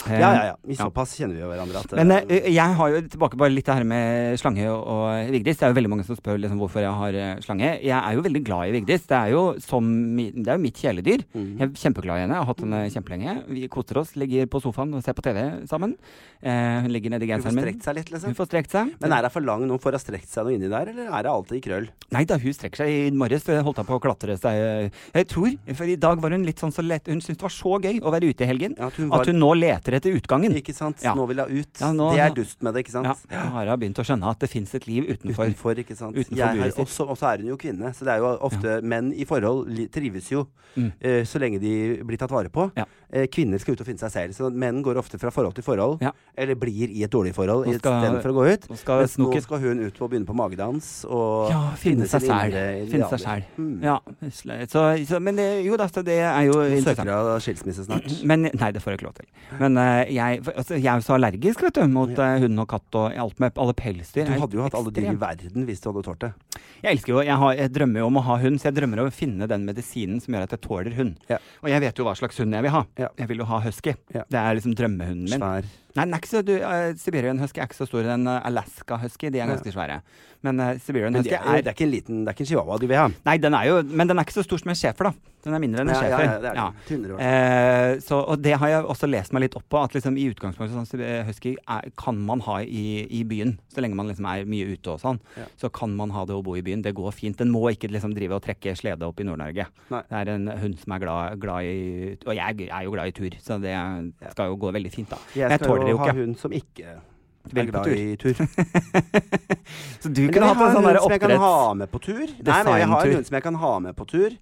Eh, 0.06 0.20
Ja, 0.20 0.30
ja, 0.34 0.44
ja. 0.50 0.56
I 0.66 0.74
ja. 0.76 0.84
såpass 0.84 1.16
kjenner 1.18 1.38
vi 1.38 1.42
jo 1.42 1.50
hverandre 1.50 1.82
at 1.82 1.94
Men 1.98 2.12
eh, 2.18 2.48
jeg 2.52 2.76
har 2.78 2.92
jo 2.92 3.00
tilbake 3.08 3.38
bare 3.40 3.54
litt 3.54 3.66
det 3.66 3.74
her 3.78 3.86
med 3.88 4.38
slange 4.40 4.66
og, 4.70 4.82
og 4.86 5.32
Vigdis. 5.34 5.58
Det 5.58 5.66
er 5.66 5.72
jo 5.72 5.78
veldig 5.80 5.92
mange 5.92 6.06
som 6.06 6.18
spør 6.18 6.38
liksom 6.42 6.60
hvorfor 6.62 6.84
jeg 6.84 6.94
har 7.00 7.40
slange. 7.44 7.72
Jeg 7.82 7.96
er 7.96 8.16
jo 8.18 8.24
veldig 8.26 8.42
glad 8.46 8.70
i 8.70 8.76
Vigdis. 8.76 9.06
Det 9.10 9.16
er 9.18 9.32
jo, 9.34 9.42
som, 9.64 9.88
det 10.18 10.46
er 10.46 10.58
jo 10.58 10.64
mitt 10.66 10.82
kjæledyr. 10.82 11.24
mm. 11.34 11.48
Jeg 11.56 11.68
er 11.68 11.74
kjempeglad 11.82 12.20
i 12.20 12.24
henne. 12.26 12.36
Jeg 12.36 12.44
har 12.44 12.50
hatt 12.52 12.64
henne 12.66 12.82
kjempelenge. 12.94 13.36
Vi 13.56 13.66
koser 13.72 14.02
oss, 14.02 14.14
ligger 14.20 14.46
på 14.52 14.62
sofaen 14.62 14.94
og 14.96 15.04
ser 15.06 15.16
på 15.16 15.24
TV 15.26 15.42
sammen. 15.70 15.96
Uh, 16.44 16.84
hun 16.84 16.92
ligger 16.92 17.14
nedi 17.16 17.30
Hun 17.32 17.42
får 17.42 17.56
strekt 17.56 17.86
seg 17.86 17.96
litt, 17.96 18.10
liksom. 18.12 18.30
Hun 18.30 18.38
får 18.38 18.50
strekt 18.50 18.74
seg. 18.76 18.92
Men 19.00 19.14
er 19.16 19.26
hun 19.26 19.34
for 19.34 19.46
lang 19.46 19.64
nå 19.66 19.78
å 19.80 19.92
ha 19.96 20.00
strekt 20.02 20.28
seg 20.30 20.46
noe 20.46 20.54
inni 20.54 20.70
der, 20.70 20.92
eller 20.92 21.08
er 21.10 21.26
det 21.26 21.32
alltid 21.32 21.58
i 21.58 21.62
krøll? 21.64 21.88
Nei 22.14 22.24
da, 22.28 22.38
hun 22.38 22.54
strekker 22.54 22.84
seg. 22.84 22.92
I 22.92 23.10
morges 23.16 23.46
holdt 23.48 23.80
hun 23.80 23.88
på 23.88 23.98
å 23.98 24.02
klatre 24.02 24.36
seg. 24.40 24.92
Jeg 25.16 25.28
tror, 25.32 25.56
for 25.74 25.90
i 25.90 25.96
dag 26.00 26.20
var 26.22 26.34
hun 26.36 26.44
litt 26.46 26.60
sånn 26.62 26.74
så 26.74 26.84
lett 26.84 27.08
Hun 27.10 27.20
syntes 27.24 27.40
det 27.40 27.46
var 27.46 27.54
så 27.54 27.78
gøy 27.82 28.00
å 28.02 28.12
være 28.14 28.30
ute 28.30 28.44
i 28.44 28.48
helgen 28.48 28.74
Ja, 28.78 28.88
at 28.90 28.98
hun 29.00 29.10
var 29.10 29.24
at 29.24 29.30
hun 29.30 29.38
nå 29.40 29.50
leter 29.58 29.85
etter 29.94 30.10
utgangen. 30.16 30.52
Ikke 30.56 30.74
sant? 30.74 31.02
Ja. 31.02 31.14
Nå 31.14 31.26
vil 31.28 31.38
hun 31.38 31.50
ut. 31.60 31.80
Ja, 31.80 31.92
nå- 31.92 32.12
det 32.14 32.20
er 32.20 32.30
dust 32.34 32.62
med 32.62 32.74
det, 32.74 32.84
ikke 32.86 32.92
sant? 32.92 33.06
Ja, 33.30 33.44
nå 33.44 33.52
har 33.52 33.66
hun 33.66 33.80
begynt 33.80 33.98
å 33.98 34.04
skjønne 34.04 34.30
at 34.30 34.38
det 34.40 34.50
fins 34.50 34.74
et 34.74 34.86
liv 34.86 35.04
utenfor. 35.04 35.46
Utenfor, 35.46 35.74
ikke 35.78 35.96
sant. 35.96 36.16
utenfor 36.16 36.36
jeg 36.36 36.58
har 36.58 36.70
også, 36.86 37.08
og 37.08 37.16
så 37.18 37.32
er 37.34 37.38
hun 37.38 37.48
jo 37.48 37.56
kvinne, 37.56 37.94
så 37.94 38.04
det 38.04 38.12
er 38.14 38.18
jo 38.18 38.38
ofte 38.40 38.82
menn 38.82 39.12
i 39.14 39.24
forhold 39.24 39.90
trives 39.92 40.30
jo 40.30 40.46
Mm. 40.76 40.92
uh, 40.92 41.24
så 41.24 41.38
lenge 41.40 41.58
de 41.58 42.02
blir 42.04 42.18
tatt 42.18 42.30
vare 42.30 42.50
på. 42.52 42.70
Eh, 43.12 43.26
kvinner 43.32 43.58
skal 43.58 43.72
ut 43.74 43.80
og 43.80 43.86
finne 43.86 43.98
seg 44.02 44.10
selv. 44.10 44.34
Så 44.34 44.50
menn 44.52 44.82
går 44.82 44.98
ofte 44.98 45.16
fra 45.18 45.30
forhold 45.30 45.54
til 45.54 45.64
forhold, 45.64 46.02
eller 46.36 46.54
blir 46.54 46.90
i 46.90 47.04
et 47.06 47.10
dårlig 47.10 47.32
forhold 47.34 47.66
istedenfor 47.70 48.32
å 48.32 48.34
gå 48.34 48.46
ut. 48.52 48.66
Nå 48.68 48.76
skal 48.76 48.98
Mens 49.00 49.16
nå 49.16 49.40
skal 49.40 49.58
hun 49.62 49.80
ut 49.86 50.00
og 50.02 50.10
begynne 50.10 50.26
på 50.26 50.34
magedans 50.36 51.04
og 51.08 51.50
Ja, 51.50 51.60
finne 51.80 52.06
seg 52.10 52.26
selv. 52.26 52.90
Finne 52.90 53.08
seg 53.08 53.20
selv. 53.20 53.44
Mm. 53.56 53.82
Ja, 53.82 54.00
så, 54.68 55.06
så, 55.06 55.20
men 55.22 55.36
det, 55.36 55.64
jo 55.64 55.76
da, 55.76 55.86
det 56.02 56.18
er 56.18 56.42
jo 56.48 56.58
søker 56.82 57.08
av 57.14 57.30
skilsmisse 57.40 57.86
snart. 57.86 58.10
Men, 58.26 58.50
nei, 58.52 58.70
det 58.74 58.82
får 58.82 58.92
jeg 58.92 59.00
ikke 59.00 59.08
lov 59.08 59.16
til. 59.20 59.30
Men 59.60 59.75
eh, 59.80 60.12
jeg, 60.16 60.42
altså, 60.52 60.76
jeg 60.76 60.88
er 60.90 61.00
jo 61.00 61.06
så 61.06 61.14
allergisk 61.16 61.62
vet 61.66 61.78
du, 61.78 61.84
mot 61.92 62.12
ja. 62.12 62.32
hund 62.42 62.62
og 62.62 62.68
katt 62.70 62.98
og 63.00 63.16
alt 63.26 63.40
med 63.42 63.60
alle 63.62 63.76
pelsdyr. 63.78 64.28
Du 64.28 64.42
hadde 64.42 64.58
jo 64.58 64.66
hatt 64.66 64.76
alle 64.78 64.92
dyr 64.94 65.10
i 65.12 65.16
verden 65.20 65.68
hvis 65.68 65.82
du 65.82 65.90
hadde 65.90 66.04
tålt 66.06 66.26
det. 66.26 66.32
Jeg 66.82 66.90
elsker 66.92 67.14
jo, 67.14 67.22
jeg, 67.24 67.38
har, 67.42 67.56
jeg 67.58 67.72
drømmer 67.74 68.02
jo 68.02 68.10
om 68.10 68.20
å 68.20 68.26
ha 68.26 68.36
hund, 68.42 68.60
så 68.60 68.70
jeg 68.70 68.78
drømmer 68.80 69.02
om 69.02 69.10
å 69.10 69.14
finne 69.14 69.48
den 69.50 69.64
medisinen 69.68 70.20
som 70.22 70.36
gjør 70.36 70.46
at 70.48 70.54
jeg 70.56 70.64
tåler 70.66 70.98
hund. 70.98 71.16
Ja. 71.32 71.40
Og 71.64 71.72
jeg 71.72 71.84
vet 71.86 71.98
jo 71.98 72.06
hva 72.08 72.14
slags 72.18 72.42
hund 72.42 72.56
jeg 72.56 72.66
vil 72.66 72.74
ha. 72.74 72.84
Ja. 73.00 73.10
Jeg 73.20 73.32
vil 73.32 73.42
jo 73.42 73.48
ha 73.50 73.62
husky. 73.64 73.96
Det 74.12 74.40
er 74.42 74.58
liksom 74.58 74.76
drømmehunden 74.78 75.32
min. 75.32 75.42
Svær. 75.42 75.74
Nei, 75.96 76.20
så, 76.28 76.42
du, 76.44 76.52
uh, 76.60 76.92
Siberian 77.00 77.38
husky 77.40 77.62
er 77.62 77.68
ikke 77.70 77.78
så 77.80 77.88
stor. 77.88 78.06
En 78.16 78.28
uh, 78.28 78.38
Alaska 78.46 78.98
husky, 79.02 79.30
de 79.32 79.40
er 79.40 79.48
ganske 79.50 79.72
svære. 79.72 80.00
Men 80.44 80.60
uh, 80.60 80.74
Siberian 80.82 81.12
Men 81.16 81.22
husky 81.22 81.32
det 81.32 81.40
er, 81.40 81.48
er 81.48 81.64
det 81.64 81.72
er 81.72 81.78
ikke 81.78 81.86
en 81.88 81.94
liten 81.94 82.18
Det 82.22 82.28
er 82.30 82.36
ikke 82.36 82.44
en 82.44 82.50
chihuahua 82.52 82.76
du 82.82 82.86
vil 82.86 83.00
ha. 83.00 83.06
Nei, 83.26 83.38
den 83.42 83.56
er 83.56 83.70
jo 83.70 83.78
Men 83.88 84.10
den 84.10 84.20
er 84.20 84.26
ikke 84.26 84.36
så 84.36 84.44
stor 84.46 84.60
som 84.60 84.70
en 84.70 84.78
schæfer, 84.78 85.08
da. 85.08 85.32
Den 85.46 85.54
er 85.54 85.62
mindre 85.62 85.84
enn 85.84 85.90
en 85.92 85.94
Ja, 85.94 86.06
ja, 86.10 86.18
ja, 86.26 86.38
det 86.42 86.48
er. 86.50 86.56
Ja. 86.58 86.66
Tynnere. 86.88 87.16
Eh, 87.22 88.00
så, 88.02 88.18
og 88.18 88.40
det 88.42 88.56
har 88.58 88.70
jeg 88.72 88.86
også 88.90 89.06
lest 89.06 89.34
meg 89.34 89.44
litt 89.44 89.54
opp 89.54 89.62
på, 89.70 89.78
at 89.78 89.94
liksom 89.94 90.16
i 90.18 90.24
utgangspunktet 90.32 90.74
sånn 90.74 91.04
husky 91.28 91.52
er, 91.62 91.86
kan 92.02 92.18
man 92.26 92.42
ha 92.42 92.56
i, 92.64 93.04
i 93.14 93.20
byen. 93.28 93.52
Så 93.70 93.84
lenge 93.84 93.94
man 93.94 94.10
liksom 94.10 94.26
er 94.26 94.42
mye 94.50 94.66
ute 94.74 94.96
og 94.96 94.98
sånn, 95.04 95.20
Ja. 95.38 95.46
så 95.62 95.70
kan 95.70 95.94
man 95.94 96.10
ha 96.16 96.24
det 96.26 96.34
å 96.34 96.42
bo 96.42 96.56
i 96.58 96.64
byen. 96.66 96.82
Det 96.82 96.96
går 96.98 97.14
fint. 97.14 97.38
Den 97.38 97.52
må 97.54 97.62
ikke 97.70 97.92
liksom 97.92 98.16
drive 98.16 98.40
og 98.40 98.42
trekke 98.42 98.74
slede 98.74 99.06
opp 99.06 99.22
i 99.22 99.28
Nord-Norge. 99.28 99.68
Det 99.92 100.18
er 100.18 100.32
en 100.34 100.50
hund 100.64 100.80
som 100.82 100.96
er 100.96 101.04
glad, 101.04 101.38
glad 101.44 101.70
i 101.70 102.16
Og 102.26 102.34
jeg 102.34 102.66
er 102.66 102.82
jo 102.88 102.96
glad 102.96 103.12
i 103.12 103.14
tur, 103.14 103.38
så 103.46 103.60
det 103.62 103.76
skal 104.34 104.50
jo 104.50 104.58
gå 104.66 104.74
veldig 104.74 104.92
fint, 104.96 105.14
da. 105.14 105.20
Jeg 105.38 105.54
Jeg 105.54 105.62
tåler 105.62 105.85
jo 105.90 105.96
Og 105.96 106.04
ha 106.04 106.10
ikke. 106.10 106.20
hund 106.20 106.36
som 106.36 106.52
ikke 106.52 106.96
Er 107.54 107.70
på 107.72 107.84
tur. 107.84 107.94
i 107.94 108.16
tur. 108.16 108.34
Så 110.02 110.10
du 110.12 110.26
kunne 110.30 110.46
hatt 110.50 110.58
ha 110.60 110.68
en 110.68 110.76
sånn 110.76 110.86
oppdretts... 110.86 111.10
jeg 111.16 111.20
kan 111.22 111.36
ha 111.42 111.74
med 111.78 111.90
på 111.92 112.00
tur. 112.02 112.24
Nei, 112.26 112.60
nei, 112.66 112.78
jeg 112.82 112.88
har 112.92 113.06
en 113.10 113.16
hund 113.18 113.28
som 113.28 113.36
jeg 113.38 113.44
kan 113.46 113.58
ha 113.62 113.72
med 113.82 113.96
på 113.98 114.06
tur, 114.10 114.36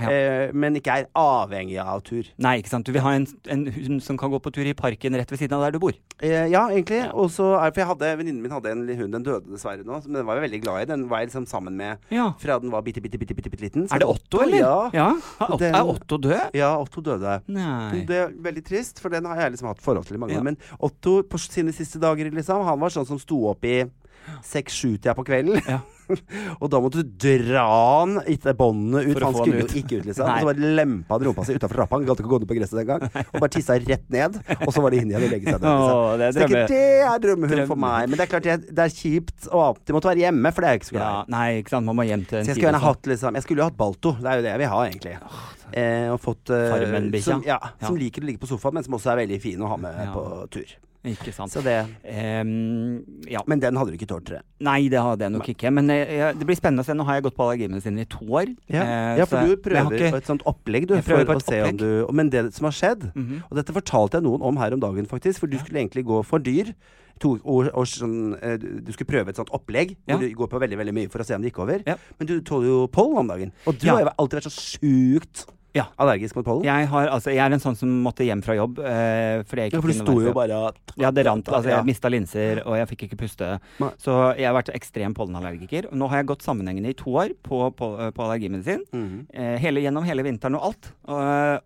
Ja. 0.00 0.06
eh, 0.06 0.52
men 0.54 0.76
ikke 0.78 0.94
er 1.00 1.06
avhengig 1.18 1.76
av 1.82 1.98
tur. 2.06 2.28
Nei, 2.40 2.52
ikke 2.60 2.70
sant. 2.70 2.86
Du 2.86 2.92
vil 2.94 3.02
ha 3.02 3.10
en, 3.18 3.26
en 3.50 3.64
hund 3.74 3.98
som 4.06 4.16
kan 4.20 4.30
gå 4.32 4.38
på 4.40 4.52
tur 4.54 4.68
i 4.70 4.74
parken 4.78 5.16
rett 5.18 5.32
ved 5.34 5.40
siden 5.42 5.56
av 5.58 5.64
der 5.66 5.74
du 5.76 5.80
bor. 5.82 5.96
Eh, 6.22 6.46
ja, 6.52 6.62
egentlig. 6.70 7.00
Og 7.12 7.28
så 7.34 7.48
er 7.58 7.72
For 7.74 7.82
jeg 7.82 7.88
hadde 7.90 8.10
venninnen 8.20 8.40
min 8.44 8.52
hadde 8.54 8.70
en 8.70 8.84
hund, 8.86 9.12
den 9.16 9.24
døde 9.26 9.50
dessverre 9.50 9.82
nå, 9.84 9.98
men 10.06 10.20
den 10.20 10.26
var 10.28 10.38
jeg 10.38 10.44
veldig 10.46 10.60
glad 10.64 10.84
i. 10.84 10.88
Den 10.92 11.04
var 11.10 11.24
jeg 11.24 11.30
liksom 11.32 11.46
sammen 11.50 11.76
med 11.80 11.98
Ja. 12.14 12.28
fra 12.40 12.58
den 12.62 12.70
var 12.72 12.82
bitte, 12.86 13.02
bitte, 13.02 13.18
bitte, 13.20 13.34
bitte, 13.36 13.50
bitte 13.52 13.66
liten. 13.66 13.88
Så 13.90 13.96
Er 13.98 14.04
det 14.04 14.08
Otto, 14.14 14.42
eller? 14.46 14.62
Ja. 14.62 14.90
ja. 14.94 15.08
Er 15.40 15.50
Otto- 15.56 15.68
Er 15.72 15.92
Otto 15.94 16.16
død? 16.18 16.54
Ja, 16.54 16.70
Otto 16.78 17.00
døde. 17.10 17.34
Nei. 17.48 18.04
Det 18.08 18.16
er 18.24 18.32
veldig 18.46 18.64
trist, 18.70 19.00
for 19.02 19.10
den 19.10 19.24
har 19.26 19.36
jeg 19.42 19.56
liksom 19.56 19.68
hatt 19.72 19.82
forhold 19.84 20.06
til 20.08 20.16
i 20.16 20.22
mange 20.22 20.38
år. 20.38 20.42
Men 20.52 20.56
Otto 20.78 21.22
på 21.26 21.38
sine 21.42 21.72
siste 21.74 21.98
dager, 22.00 22.30
liksom, 22.30 22.49
han 22.50 22.80
var 22.82 22.90
sånn 22.90 23.06
som 23.08 23.18
sto 23.22 23.44
opp 23.52 23.64
i 23.64 23.84
seks-sju-tida 24.44 25.14
på 25.16 25.24
kvelden. 25.26 25.58
Ja. 25.66 25.80
og 26.60 26.66
da 26.72 26.78
måtte 26.82 27.02
du 27.04 27.28
dra 27.46 27.62
han 28.02 28.16
etter 28.28 28.54
båndene 28.58 29.04
ut. 29.06 29.20
Han 29.22 29.34
skulle 29.36 29.62
jo 29.62 29.68
ikke 29.80 30.00
ut, 30.00 30.06
liksom. 30.10 30.26
Nei. 30.26 30.34
Og 30.36 30.42
så 30.42 30.48
bare 30.50 30.70
lempa 30.80 31.14
han 31.16 31.24
rumpa 31.28 31.44
si 31.46 31.54
utafor 31.56 31.78
trappa. 31.80 31.98
Han 31.98 32.06
gadd 32.08 32.20
ikke 32.20 32.28
å 32.30 32.32
gå 32.34 32.40
ned 32.42 32.50
på 32.50 32.56
gresset 32.58 32.80
den 32.80 32.88
gang. 32.88 33.04
Og 33.22 33.36
bare 33.38 33.52
tissa 33.54 33.76
rett 33.78 34.06
ned. 34.12 34.38
Og 34.66 34.72
så 34.74 34.82
var 34.84 34.94
det 34.94 35.00
inn 35.04 35.12
igjen 35.12 35.26
og 35.28 35.34
legge 35.34 35.54
seg 35.54 35.62
ned. 35.62 35.68
Liksom. 35.70 36.18
det 36.20 36.26
er 36.28 36.36
drømme- 36.40 36.64
det 36.72 36.82
er 37.10 37.22
drømmehund 37.26 37.64
for 37.70 37.82
meg. 37.86 38.10
Men 38.10 38.18
det 38.20 38.26
er 38.26 38.32
klart 38.34 38.50
jeg, 38.50 38.64
det 38.68 38.86
er 38.86 38.96
kjipt 38.96 39.48
å 39.50 39.62
alltid 39.70 39.96
måtte 39.96 40.10
være 40.12 40.24
hjemme, 40.26 40.54
for 40.56 40.66
det 40.66 40.68
er 40.68 40.76
jeg 40.76 40.82
ikke 40.82 40.90
så 40.90 40.96
glad 40.98 41.06
i. 41.06 41.14
Ja, 41.14 41.24
nei, 41.36 41.46
ikke 41.62 41.74
sant. 41.76 41.90
Man 41.90 42.00
må 42.02 42.08
hjem 42.10 42.26
til 42.26 42.40
en 42.42 42.44
Så 42.44 42.52
jeg 42.52 42.58
skulle 42.58 42.70
gjerne 42.72 42.84
hatt 42.84 43.10
liksom 43.14 43.40
Jeg 43.40 43.46
skulle 43.46 43.62
jo 43.64 43.70
hatt 43.70 43.80
Balto. 43.80 44.14
Det 44.20 44.30
er 44.34 44.42
jo 44.42 44.46
det 44.48 44.54
jeg 44.54 44.62
vil 44.64 44.72
ha, 44.74 44.82
egentlig. 44.90 45.16
Eh, 45.70 46.06
og 46.10 46.20
fått 46.20 46.50
eh, 46.50 46.68
Farmen-bikkja. 46.74 47.30
som, 47.30 47.42
ja, 47.46 47.58
Ja. 47.62 47.86
som 47.86 47.96
liker 47.96 48.26
å 48.26 48.30
ligge 48.32 48.42
på 48.42 48.50
sofaen, 48.50 48.74
men 48.74 48.82
som 48.86 48.98
også 48.98 49.14
er 49.14 49.22
veldig 49.22 49.40
fin 49.40 49.62
å 49.62 49.70
ha 49.70 49.78
med 49.78 50.00
på 50.12 50.26
tur. 50.50 50.78
Ikke 51.02 51.32
sant. 51.32 51.48
Så 51.50 51.62
det 51.64 51.78
um, 52.04 53.00
ja. 53.30 53.40
Men 53.48 53.60
den 53.62 53.76
hadde 53.80 53.92
du 53.92 53.96
ikke 53.96 54.08
tålt, 54.10 54.26
tror 54.28 54.36
jeg. 54.40 54.44
Nei, 54.66 54.88
det 54.92 55.00
hadde 55.00 55.24
jeg 55.24 55.32
nok 55.32 55.48
ikke. 55.54 55.70
Men 55.72 55.88
eh, 55.94 56.04
jeg- 56.18 56.38
det 56.38 56.46
blir 56.46 56.58
spennende 56.58 56.84
å 56.84 56.84
se. 56.84 56.92
Nå 56.92 57.06
har 57.08 57.14
jeg 57.16 57.24
gått 57.24 57.36
på 57.38 57.46
allergimedisinen 57.46 58.00
i 58.02 58.04
to 58.04 58.24
år. 58.26 58.52
Ja, 58.68 58.82
Eh, 58.84 59.16
ja 59.18 59.24
så 59.24 59.28
for 59.30 59.40
du 59.40 59.48
jeg 59.48 59.56
har 59.56 59.86
prøver 59.90 59.96
ikke- 59.98 60.12
på 60.12 60.16
et 60.20 60.26
sånt 60.26 60.42
opplegg, 60.44 60.86
du. 60.88 61.00
For 61.02 61.24
å 61.24 61.40
se 61.42 61.62
om 61.62 61.76
du 61.76 62.06
Men 62.12 62.28
det 62.28 62.52
som 62.54 62.64
har 62.64 62.72
skjedd, 62.72 63.14
Mhm. 63.14 63.42
og 63.50 63.56
dette 63.56 63.72
fortalte 63.72 64.12
jeg 64.20 64.22
noen 64.24 64.42
om 64.42 64.56
her 64.56 64.72
om 64.74 64.80
dagen, 64.80 65.06
faktisk, 65.06 65.38
for 65.40 65.46
du 65.46 65.56
skulle 65.58 65.80
egentlig 65.80 66.04
gå 66.04 66.24
for 66.24 66.38
dyr. 66.38 66.74
To 67.20 67.38
og, 67.44 67.68
og 67.74 67.84
sånn, 67.86 68.38
eh, 68.42 68.56
du 68.56 68.80
du 68.80 68.92
skulle 68.92 69.06
prøve 69.08 69.28
et 69.28 69.36
sånt 69.36 69.50
opplegg 69.52 69.96
Ja. 70.08 70.16
hvor 70.16 70.20
du 70.20 70.34
går 70.34 70.48
på 70.48 70.60
veldig 70.60 70.76
veldig 70.78 70.94
mye 70.94 71.10
for 71.10 71.18
å 71.20 71.24
se 71.24 71.34
om 71.34 71.42
det 71.42 71.52
gikk 71.52 71.58
over. 71.62 71.82
Ja. 71.86 71.96
Men 72.18 72.26
du 72.26 72.40
tåler 72.40 72.66
jo 72.66 72.86
poll 72.88 73.16
om 73.18 73.26
dagen. 73.28 73.52
Og 73.66 73.78
du 73.78 73.88
har 73.88 74.00
jo 74.00 74.08
alltid 74.18 74.40
vært 74.40 74.48
så 74.50 74.78
sjukt 74.78 75.46
Ja. 75.74 75.84
allergisk 76.02 76.36
mot 76.36 76.44
pollen. 76.44 76.64
Jeg, 76.66 76.88
har, 76.90 77.08
altså, 77.14 77.30
jeg 77.30 77.38
er 77.44 77.52
en 77.54 77.62
sånn 77.62 77.76
som 77.78 77.90
måtte 78.02 78.24
hjem 78.26 78.42
fra 78.42 78.56
jobb 78.58 78.78
eh, 78.82 79.42
fordi 79.46 79.62
jeg 79.64 79.70
ikke 79.70 79.78
Ja, 79.78 79.82
for 79.84 79.92
du 79.92 79.98
sto 80.00 80.14
jo 80.24 80.32
bare 80.34 80.60
Ja, 80.98 81.10
det 81.14 81.26
rant. 81.26 81.46
Altså, 81.48 81.70
Ja. 81.70 81.76
jeg 81.78 81.86
mista 81.86 82.08
linser, 82.10 82.62
og 82.66 82.74
jeg 82.76 82.88
fikk 82.90 83.04
ikke 83.08 83.18
puste. 83.22 83.50
Nei. 83.78 83.90
Så 84.02 84.16
jeg 84.36 84.46
har 84.50 84.54
vært 84.58 84.72
ekstrem 84.74 85.14
pollenallergiker. 85.14 85.90
Nå 85.94 86.08
har 86.10 86.18
jeg 86.22 86.26
gått 86.32 86.42
sammenhengende 86.42 86.90
i 86.90 86.98
to 86.98 87.10
år 87.14 87.34
på, 87.46 87.70
på, 87.76 87.90
på 88.12 88.26
allergimedisin. 88.26 88.82
Mhm. 88.92 89.26
Eh, 89.32 89.56
hele, 89.62 89.80
gjennom 89.80 90.04
hele 90.04 90.22
vinteren 90.26 90.56
og 90.58 90.72
alt. 90.72 90.92
Og 91.06 91.20
eh, 91.22 91.58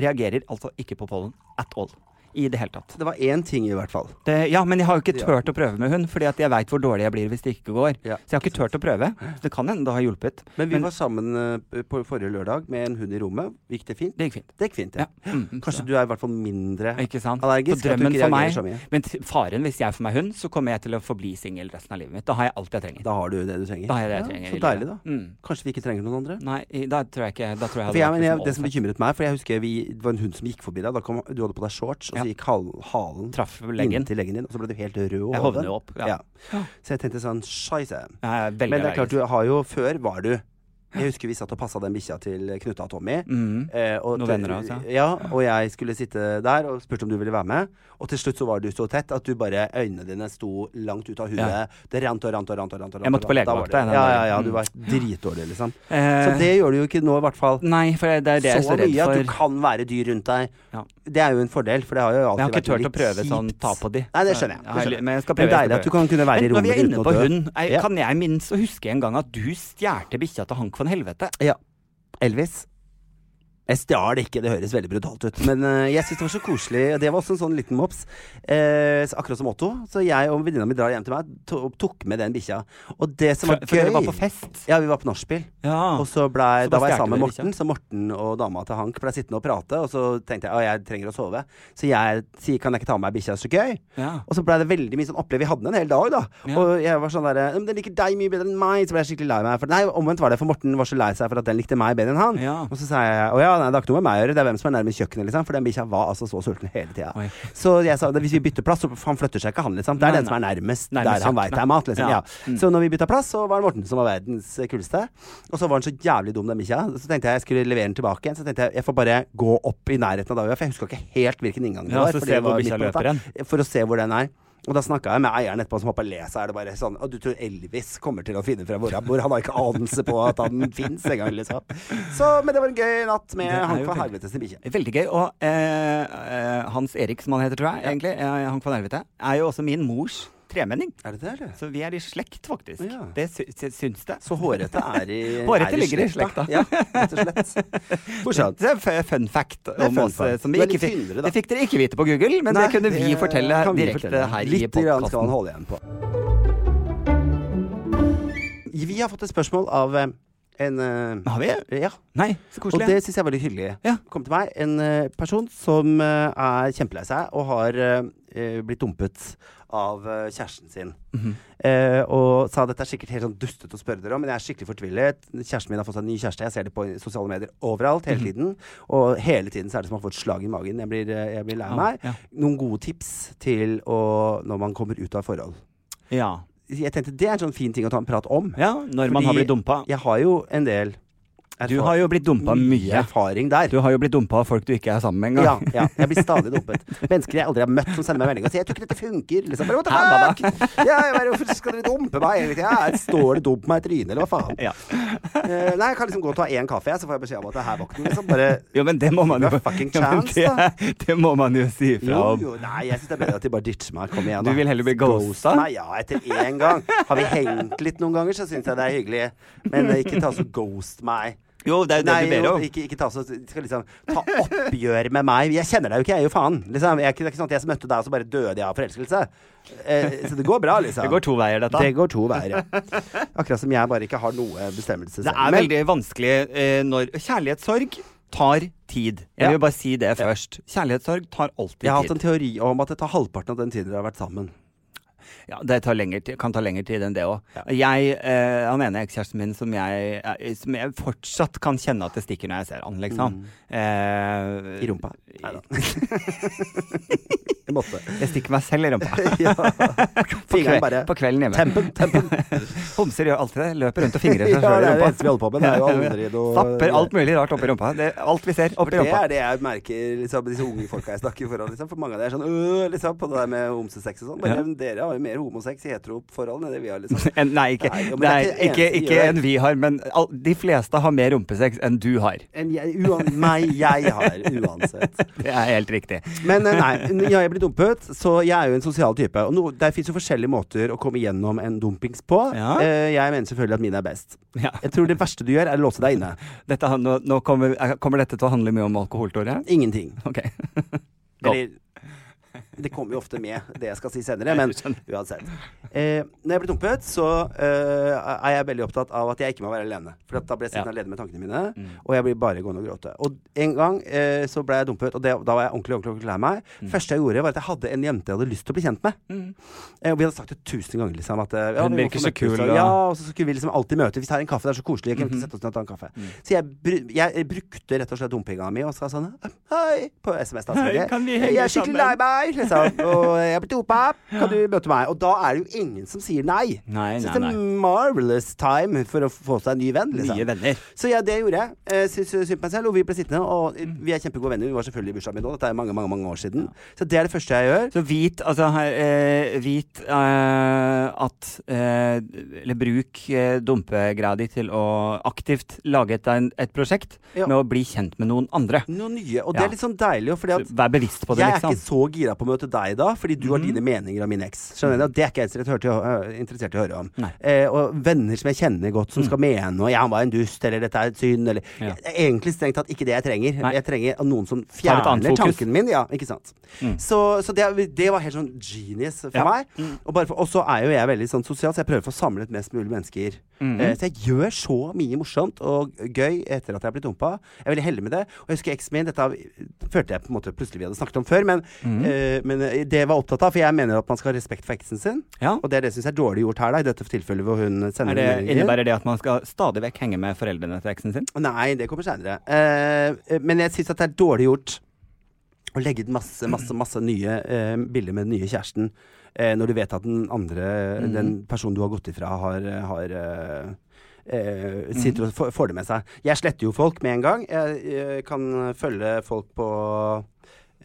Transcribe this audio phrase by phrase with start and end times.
[0.00, 1.90] reagerer altså ikke på pollen at all.
[2.34, 2.96] I det hele tatt.
[2.98, 4.08] Det var én ting, i hvert fall.
[4.24, 5.40] Det, ja, men jeg har jo ikke Ja.
[5.40, 7.72] å prøve med hund, fordi at jeg veit hvor dårlig jeg blir hvis det ikke
[7.74, 7.94] går.
[8.04, 8.16] Ja.
[8.26, 9.14] Så jeg har ikke turt å prøve.
[9.38, 10.42] Så det kan hende det har hjulpet.
[10.56, 11.36] Men vi Men- var sammen
[11.72, 13.54] eh, på forrige lørdag med en hund i rommet.
[13.70, 14.16] Gikk det fint?
[14.16, 14.46] Det gikk fint.
[14.58, 15.06] Det gikk fint, ja.
[15.26, 15.32] Ja.
[15.32, 17.42] Mm, Kanskje så- du er i hvert fall mindre Ikke sant?
[17.42, 17.82] allergisk?
[17.82, 18.78] Så drømmen ikke for meg så mye.
[18.90, 21.92] Men faren, hvis jeg får meg hund, så kommer jeg til å forbli singel resten
[21.92, 22.24] av livet mitt.
[22.24, 23.02] Da har jeg alt jeg trenger.
[23.02, 23.86] Da har du det du trenger.
[23.88, 24.50] Da har jeg det jeg trenger.
[24.50, 24.98] Så deilig, da.
[25.04, 25.30] Mm.
[25.42, 26.38] Kanskje vi ikke trenger noen andre?
[26.40, 28.98] Nei, da tror jeg ikke Da tror jeg jeg, men jeg, liksom det som bekymret
[28.98, 30.92] meg, for jeg husker vi, det var en hund som gikk forbi deg.
[30.94, 34.00] Da kom, du hadde på deg shorts, og så gikk hal, halen Traff leggen.
[34.02, 35.64] inntil leggen din, og så ble du helt rød Jeg over hovnet den.
[35.64, 35.90] jo opp.
[35.96, 36.18] Ja.
[36.82, 38.04] Så jeg tenkte sånn Scheisse.
[38.22, 40.32] Jeg Men det er klart, du har jo Før var du
[40.92, 43.20] Jeg husker vi satt og passa den bikkja til Knutta og Tommy.
[43.26, 43.70] Mm.
[43.72, 44.78] Eh, og Noen venner av oss, ja.
[44.90, 45.08] ja.
[45.30, 47.68] Og jeg skulle sitte der og spurte om du ville være med.
[48.00, 51.06] Og til slutt så var du så tett at du bare øynene dine sto langt
[51.12, 51.38] ut av huet.
[51.38, 51.66] Ja.
[51.92, 52.72] Det rant og rant og rant.
[52.72, 54.42] og rant, og rant Jeg måtte på og legevakta, Ja, ja, ja.
[54.42, 54.54] Du Mm.
[54.54, 55.72] var dritdårlig, liksom.
[55.90, 57.58] Eh, Så det gjør du jo ikke nå, i hvert fall.
[57.62, 59.84] Nei, for det er det jeg er så så redd mye at du kan være
[59.86, 60.48] dyr rundt deg.
[60.72, 60.84] Ja.
[61.10, 62.36] Det er jo en fordel, for det har jo Men kjipt.
[62.36, 64.00] jeg har ikke vært turt å litt prøve sånn ta på de.
[64.14, 64.64] Nei, det skjønner jeg.
[64.64, 65.04] Det skjønner jeg.
[65.04, 65.58] Men jeg skal Men prøve.
[65.60, 67.04] deilig at du kan kunne være i Men når rommet vi er inne uten å
[67.04, 67.20] på dø.
[67.20, 70.86] hund, kan jeg minst å huske en gang at du stjerte bikkja til Hank von
[70.86, 71.28] Helvete?
[71.42, 71.58] Ja.
[72.20, 72.66] Elvis.
[73.70, 75.40] Jeg stjal ikke, det høres veldig brutalt ut.
[75.46, 76.84] Men eh, jeg syns det var så koselig.
[76.98, 78.02] Det var også en sånn liten mops.
[78.42, 79.70] Eh, akkurat som Otto.
[79.92, 82.60] Så jeg og venninna mi drar hjem til meg, og tok med den bikkja.
[82.98, 84.64] Og det som var For, for gøy dere var på fest?
[84.70, 85.44] Ja, vi var på nachspiel.
[85.62, 85.78] Ja.
[86.00, 88.78] Og så ble, Så da var jeg sammen med Morten, så Morten og dama til
[88.80, 89.78] Hank ble sittende og prate.
[89.84, 91.44] Og så tenkte jeg at jeg trenger å sove.
[91.78, 93.76] Så jeg sier kan jeg ikke ta med meg bikkja, så gøy.
[94.00, 94.10] ja.
[94.26, 95.44] Og så ble det veldig mye sånn opplev.
[95.44, 96.24] Vi hadde den en hel dag, da.
[96.50, 96.58] Ja.
[96.58, 98.88] Og jeg var sånn derre Den liker deg mye bedre enn meg.
[98.88, 99.62] Så ble jeg skikkelig lei meg.
[99.62, 101.78] For, nei, omvendt var det, for Morten var så lei seg for at den likte
[101.78, 102.42] meg bedre enn han.
[102.42, 102.56] Ja.
[102.66, 104.36] Og så sa jeg å ja, nei, det har ikke noe med meg å gjøre.
[104.36, 105.46] Det er hvem som er nærmest kjøkkenet, liksom.
[105.48, 107.26] For den bikkja var altså så sulten hele tida.
[107.56, 110.00] Så jeg sa hvis vi bytter plass, så han flytter seg ikke, han, liksom.
[110.00, 112.12] Det er Nei, den som er nærmest, Nærmest der han veit det er mat, liksom.
[112.16, 112.20] Ja.
[112.48, 112.58] Mm.
[112.62, 115.06] Så når vi bytta plass, så var det Morten som var verdens kuleste.
[115.50, 116.82] Og så var han så jævlig dum, den bikkja.
[116.96, 118.40] Så tenkte jeg jeg skulle levere den tilbake igjen.
[118.40, 120.90] Så tenkte jeg jeg får bare gå opp i nærheten av Davia, for jeg huska
[120.90, 122.14] ikke helt hvilken inngang det var.
[122.14, 123.46] Ja, for.
[123.54, 124.30] For å se hvor den er.
[124.68, 126.98] Og da snakka jeg med eieren etterpå, som hoppa å le, er det bare sånn
[127.00, 129.22] Og du tror Elvis kommer til å finne frem hvor han bor?
[129.24, 131.64] Han har ikke anelse på at han fins engang, liksom.
[132.16, 134.60] Så, men det var en gøy natt med Hank van helvetes bikkje.
[134.72, 135.06] Veldig gøy.
[135.08, 139.02] Og eh, eh, Hans Erik, som han heter, tror jeg, egentlig, eh, Hank van Helvete,
[139.20, 140.90] er jo også min mors tremenning.
[141.06, 141.50] Er det det, eller?
[141.58, 142.82] Så vi er i slekt, faktisk.
[142.86, 143.00] Ja.
[143.16, 144.16] Det sy sy syns det.
[144.24, 146.44] Så hårete er i Hårete er ligger i slekta.
[146.52, 147.54] Ja, rett og slett.
[148.26, 148.58] Fortsatt.
[148.60, 150.18] Det er fun fact om fun oss.
[150.18, 150.34] fact.
[150.34, 152.66] eh, Som vi ikke fikk, tynnere, det fikk dere ikke vite på Google, men Nei,
[152.66, 154.26] det kunne vi det fortelle direkte fortelle.
[154.34, 155.36] her i Litt grann skal han podkasten.
[155.36, 155.76] holde igjen på.
[158.80, 160.06] Vi har fått et spørsmål av eh,
[160.60, 161.48] en eh, Har vi?
[161.80, 163.68] Ja, Nei, så og det syns jeg er veldig hyggelig.
[163.86, 163.94] Ja.
[164.12, 168.00] Kom til meg en eh, person som eh, er kjempelei seg og har eh,
[168.34, 169.16] eh, blitt dumpet
[169.72, 170.94] av eh, kjæresten sin.
[171.14, 171.34] Mhm.
[171.64, 174.36] Eh, og sa dette er sikkert helt sånn dustete å spørre dere om, men jeg
[174.40, 175.16] er skikkelig fortvilet.
[175.44, 176.44] Kjæresten min har fått seg en ny kjæreste.
[176.46, 178.26] Jeg ser det på sosiale medier overalt hele Mhm.
[178.26, 178.56] tiden.
[178.88, 180.78] Og hele tiden så er det som å få et slag i magen.
[180.78, 181.98] Jeg blir, eh, jeg blir lei meg.
[182.02, 182.14] Ja.
[182.38, 185.54] Noen gode tips til å, når man kommer ut av forhold.
[186.10, 186.38] Ja.
[186.68, 188.54] Jeg tenkte Det er en sånn fin ting å ta en prat om.
[188.56, 189.84] ja, når man har blitt dumpa.
[189.88, 190.94] Jeg har jo en del
[191.68, 192.92] Du har jo blitt dumpa mye.
[193.02, 193.68] erfaring der.
[193.68, 195.74] Du har jo blitt dumpa av folk du ikke er sammen med Ja, engang.
[195.74, 196.80] ja, jeg blir stadig dumpet.
[197.10, 199.00] Mennesker jeg aldri har møtt som sender meg melding og sier 'jeg tror ikke dette
[199.00, 199.48] funker'.
[199.50, 199.66] Liksom.
[199.66, 200.86] Bare, What the Hæ, fuck?
[200.86, 202.56] Ja, jeg bare, Hvorfor skal dere dumpe meg?
[202.56, 204.56] Ja, står det 'dump meg i trynet', eller hva faen?
[204.58, 204.72] Ja.
[205.34, 207.46] Uh, nei, jeg kan liksom gå og ta én kaffe, så får jeg beskjed om
[207.48, 208.04] at det er her vakten.
[208.04, 208.26] Liksom.
[208.26, 210.92] Bare Jo, men det må man jo fucking chance, Ja, det, da.
[211.06, 212.40] det, må man jo si ifra om.
[212.40, 214.10] jo, nei, jeg syns det er bedre at de bare ditcher meg.
[214.10, 214.50] Kom igjen, da.
[214.50, 215.54] Du vil heller bli ghosta?
[215.56, 216.82] Nei, ja, etter én gang.
[217.08, 219.30] Har vi hengt litt noen ganger, så syns jeg det er hyggelig.
[219.70, 222.62] Men ikke ta så ghost meg Jo, det er jo det Nei, du ber om.
[222.64, 225.54] ikke, ikke ta, så, skal liksom, ta oppgjør med meg.
[225.58, 226.60] Jeg kjenner deg jo ikke, jeg er jo faen.
[226.66, 227.02] Liksom.
[227.04, 228.78] Jeg, det er ikke sånn at jeg møtte deg, og så bare døde jeg av
[228.78, 229.22] forelskelse.
[229.84, 231.04] Eh, så det går bra, liksom.
[231.06, 231.82] Det går to veier, dette.
[231.84, 232.62] Det går to veier, ja.
[233.34, 238.00] Akkurat som jeg bare ikke har noe bestemmelse Det er veldig vanskelig eh, når Kjærlighetssorg
[238.30, 239.24] tar tid.
[239.38, 240.60] Jeg vil bare si det først.
[240.70, 241.86] Kjærlighetssorg tar alltid tid.
[241.88, 244.08] Jeg har hatt en teori om at det tar halvparten av den tiden dere har
[244.08, 244.50] vært sammen.
[245.50, 247.40] Ja, det tid, kan ta lengre tid enn det òg.
[247.74, 252.14] Jeg, eh, han ene ekskjæresten min som jeg, eh, som jeg fortsatt kan kjenne at
[252.14, 253.40] det stikker når jeg ser han, liksom.
[253.70, 255.10] Eh, I rumpa.
[255.40, 255.52] Jeg
[257.76, 257.98] måtte.
[258.20, 259.10] Jeg stikker meg selv i rumpa.
[259.44, 259.52] ja.
[259.54, 259.62] På,
[260.82, 261.56] bare på kvelden hjemme.
[261.58, 262.24] Tempen, tempen.
[262.98, 263.68] Homser gjør alltid det.
[263.80, 265.06] Løper rundt og fingrer Ja, seg sjøl i rumpa.
[265.10, 265.58] Det vi holder på med.
[265.62, 267.88] Det er jo aldri noe Stapper alt mulig rart oppi rumpa.
[268.00, 269.10] Det, alt vi ser, oppi rumpa.
[269.10, 271.68] det er det jeg merker liksom, disse unge folka jeg snakker foran.
[271.74, 271.86] Liksom.
[271.92, 274.40] For mange av dem er sånn øh, liksom, på det der med homsesex og sånn.
[274.42, 274.54] Men Ja.
[274.82, 277.30] dere har jo mer homosex i heteroforhold enn det vi har, liksom.
[277.40, 278.38] En, nei, ikke, Nei, jo, nei,
[278.70, 282.42] ikke ikke, enn vi har, men all, de fleste har mer rumpesex enn du har.
[282.56, 285.20] En jeg, uan, meg, jeg har, uansett.
[285.40, 286.20] Det er helt riktig.
[286.48, 286.92] Men eh, nei,
[287.30, 289.44] jeg er blitt dumpet, så jeg er jo en sosial type.
[289.48, 292.40] Og no, der fins jo forskjellige måter å komme gjennom en dumpings på.
[292.56, 292.74] Ja.
[292.82, 294.38] Eh, jeg mener selvfølgelig at mine er best.
[294.58, 294.72] Ja.
[294.82, 296.32] Jeg tror det verste du gjør, er å låse deg inne.
[296.70, 299.60] Dette, nå, nå kommer, er- kommer dette til å handle mye om alkohol, Tore?
[299.70, 300.12] Ingenting.
[300.28, 300.42] Ok.
[301.40, 301.52] Gå.
[301.52, 301.68] Eller
[302.82, 305.42] Det kommer jo ofte med det jeg skal si senere, men uansett.
[305.92, 307.26] Eh, når jeg blir dumpet, så
[307.58, 310.14] eh, er jeg veldig opptatt av at jeg ikke må være alene.
[310.28, 310.96] For at da blir jeg sittende Ja.
[311.00, 311.88] alene med tankene mine, Mm.
[312.06, 313.14] og jeg blir bare gående og gråte.
[313.20, 316.10] Og en gang eh, så ble jeg dumpet, og det, da var jeg ordentlig ordentlig,
[316.14, 316.62] ordentlig lei meg.
[316.80, 316.90] Mm.
[316.90, 318.84] første jeg gjorde, var at jeg hadde en jente jeg hadde lyst til å bli
[318.86, 319.14] kjent med.
[320.02, 321.40] Eh, og vi hadde sagt det tusen ganger, liksom.
[321.44, 323.98] At, eh, ja, Hun virker så kul, og- Ja, og så skulle vi liksom alltid
[323.98, 324.20] møte.
[324.20, 325.10] Hvis det er en kaffe, det er så koselig.
[325.10, 325.34] Jeg kan Mhm.
[325.36, 326.08] ikke sette oss ned og ta en kaffe.
[326.16, 326.28] Mm.
[326.42, 329.32] Så jeg, jeg brukte rett og slett dumpinga mi og sa sånn
[329.70, 330.10] Hei!
[330.22, 330.74] På SMS, da.
[330.74, 333.02] Hei, kan vi henge jeg er skikkelig lei sammen?» meg, liksom.
[333.10, 333.98] Og jeg er blitt dopa.
[334.30, 335.08] Kan du møte meg?
[335.12, 336.80] Og da er det jo ingen som sier nei.
[336.86, 340.14] Nei, Så nei, det er marvelous time for å få seg en ny venn.
[340.16, 340.36] Liksom.
[340.38, 340.80] Nye venner.
[340.98, 341.76] Så ja, det gjorde jeg.
[341.92, 343.42] Eh, Syntes synd på meg selv, og vi ble sittende.
[343.44, 344.70] Og vi er kjempegode venner.
[344.70, 345.54] Vi var selvfølgelig i bursdagen min nå.
[345.56, 346.68] Dette er mange, mange mange år siden.
[346.98, 347.88] Så det er det første jeg gjør.
[347.96, 352.20] Så vit, altså her, eh, vit eh, at eh,
[352.62, 354.84] Eller bruk eh, dumpegreia di til å
[355.26, 357.46] aktivt lage et, et prosjekt Ja.
[357.46, 358.80] med å bli kjent med noen andre.
[358.90, 359.42] Noen nye.
[359.46, 361.76] Og det er litt sånn deilig, for Så Vær bevisst på det, jeg er liksom.
[361.76, 364.42] ikke så gira på å møte deg da, fordi du har dine meninger om min
[364.42, 364.72] eks.
[364.76, 365.14] Skjønner du?
[365.14, 367.10] Det er ikke jeg interessert, i å- høre om.
[367.40, 370.30] Eh, og venner som jeg kjenner godt, som skal mene og 'ja, han var en
[370.30, 371.94] dust', eller 'dette er et synd', eller Ja.
[372.04, 373.62] Egentlig strengt tatt ikke det jeg trenger.
[373.62, 373.72] Nei.
[373.74, 375.88] Jeg trenger noen som fjerner tanken min.
[375.88, 376.52] Ja, ikke sant.
[376.80, 376.98] Mm.
[376.98, 379.44] Så, så det, det var helt sånn genius for Ja.
[379.44, 379.66] meg.
[379.78, 379.98] Mm.
[380.06, 382.72] Og, så er jo jeg veldig sånn sosial, så jeg prøver å få samlet mest
[382.72, 383.32] mulig mennesker.
[383.60, 383.80] Mhm.
[383.80, 387.38] Eh, så jeg gjør så mye morsomt og gøy etter at jeg har blitt dumpa.
[387.60, 388.26] Jeg er veldig heldig med det.
[388.42, 389.20] Og jeg husker eksen min, dette
[389.90, 392.04] førte jeg på en måte plutselig vi hadde snakket om før, men, mm.
[392.04, 394.36] eh, men eh, det jeg var opptatt av, for jeg mener at man skal ha
[394.38, 395.22] respekt for eksen sin.
[395.40, 395.56] Ja.
[395.58, 397.60] Og det er det syns jeg er dårlig gjort her, da, i dette tilfellet hvor
[397.60, 398.52] hun sender Er det, meldinger.
[398.56, 401.30] innebærer det at man skal stadig vekk henge med foreldrene til eksen sin?
[401.40, 402.40] Nei, det kommer seinere.
[402.48, 404.78] Uh, men jeg syns at det er dårlig gjort
[405.76, 408.90] å legge ut masse, masse, masse nye uh, bilder med den nye kjæresten
[409.38, 410.66] eh, når du vet at den andre,
[411.04, 411.12] mm.
[411.14, 413.70] den personen du har gått ifra, har, har eh,
[414.26, 414.98] eh, Mhm.
[414.98, 416.02] sitter og får det med seg.
[416.26, 417.46] Jeg sletter jo folk med en gang.
[417.48, 419.68] Jeg, jeg kan følge folk på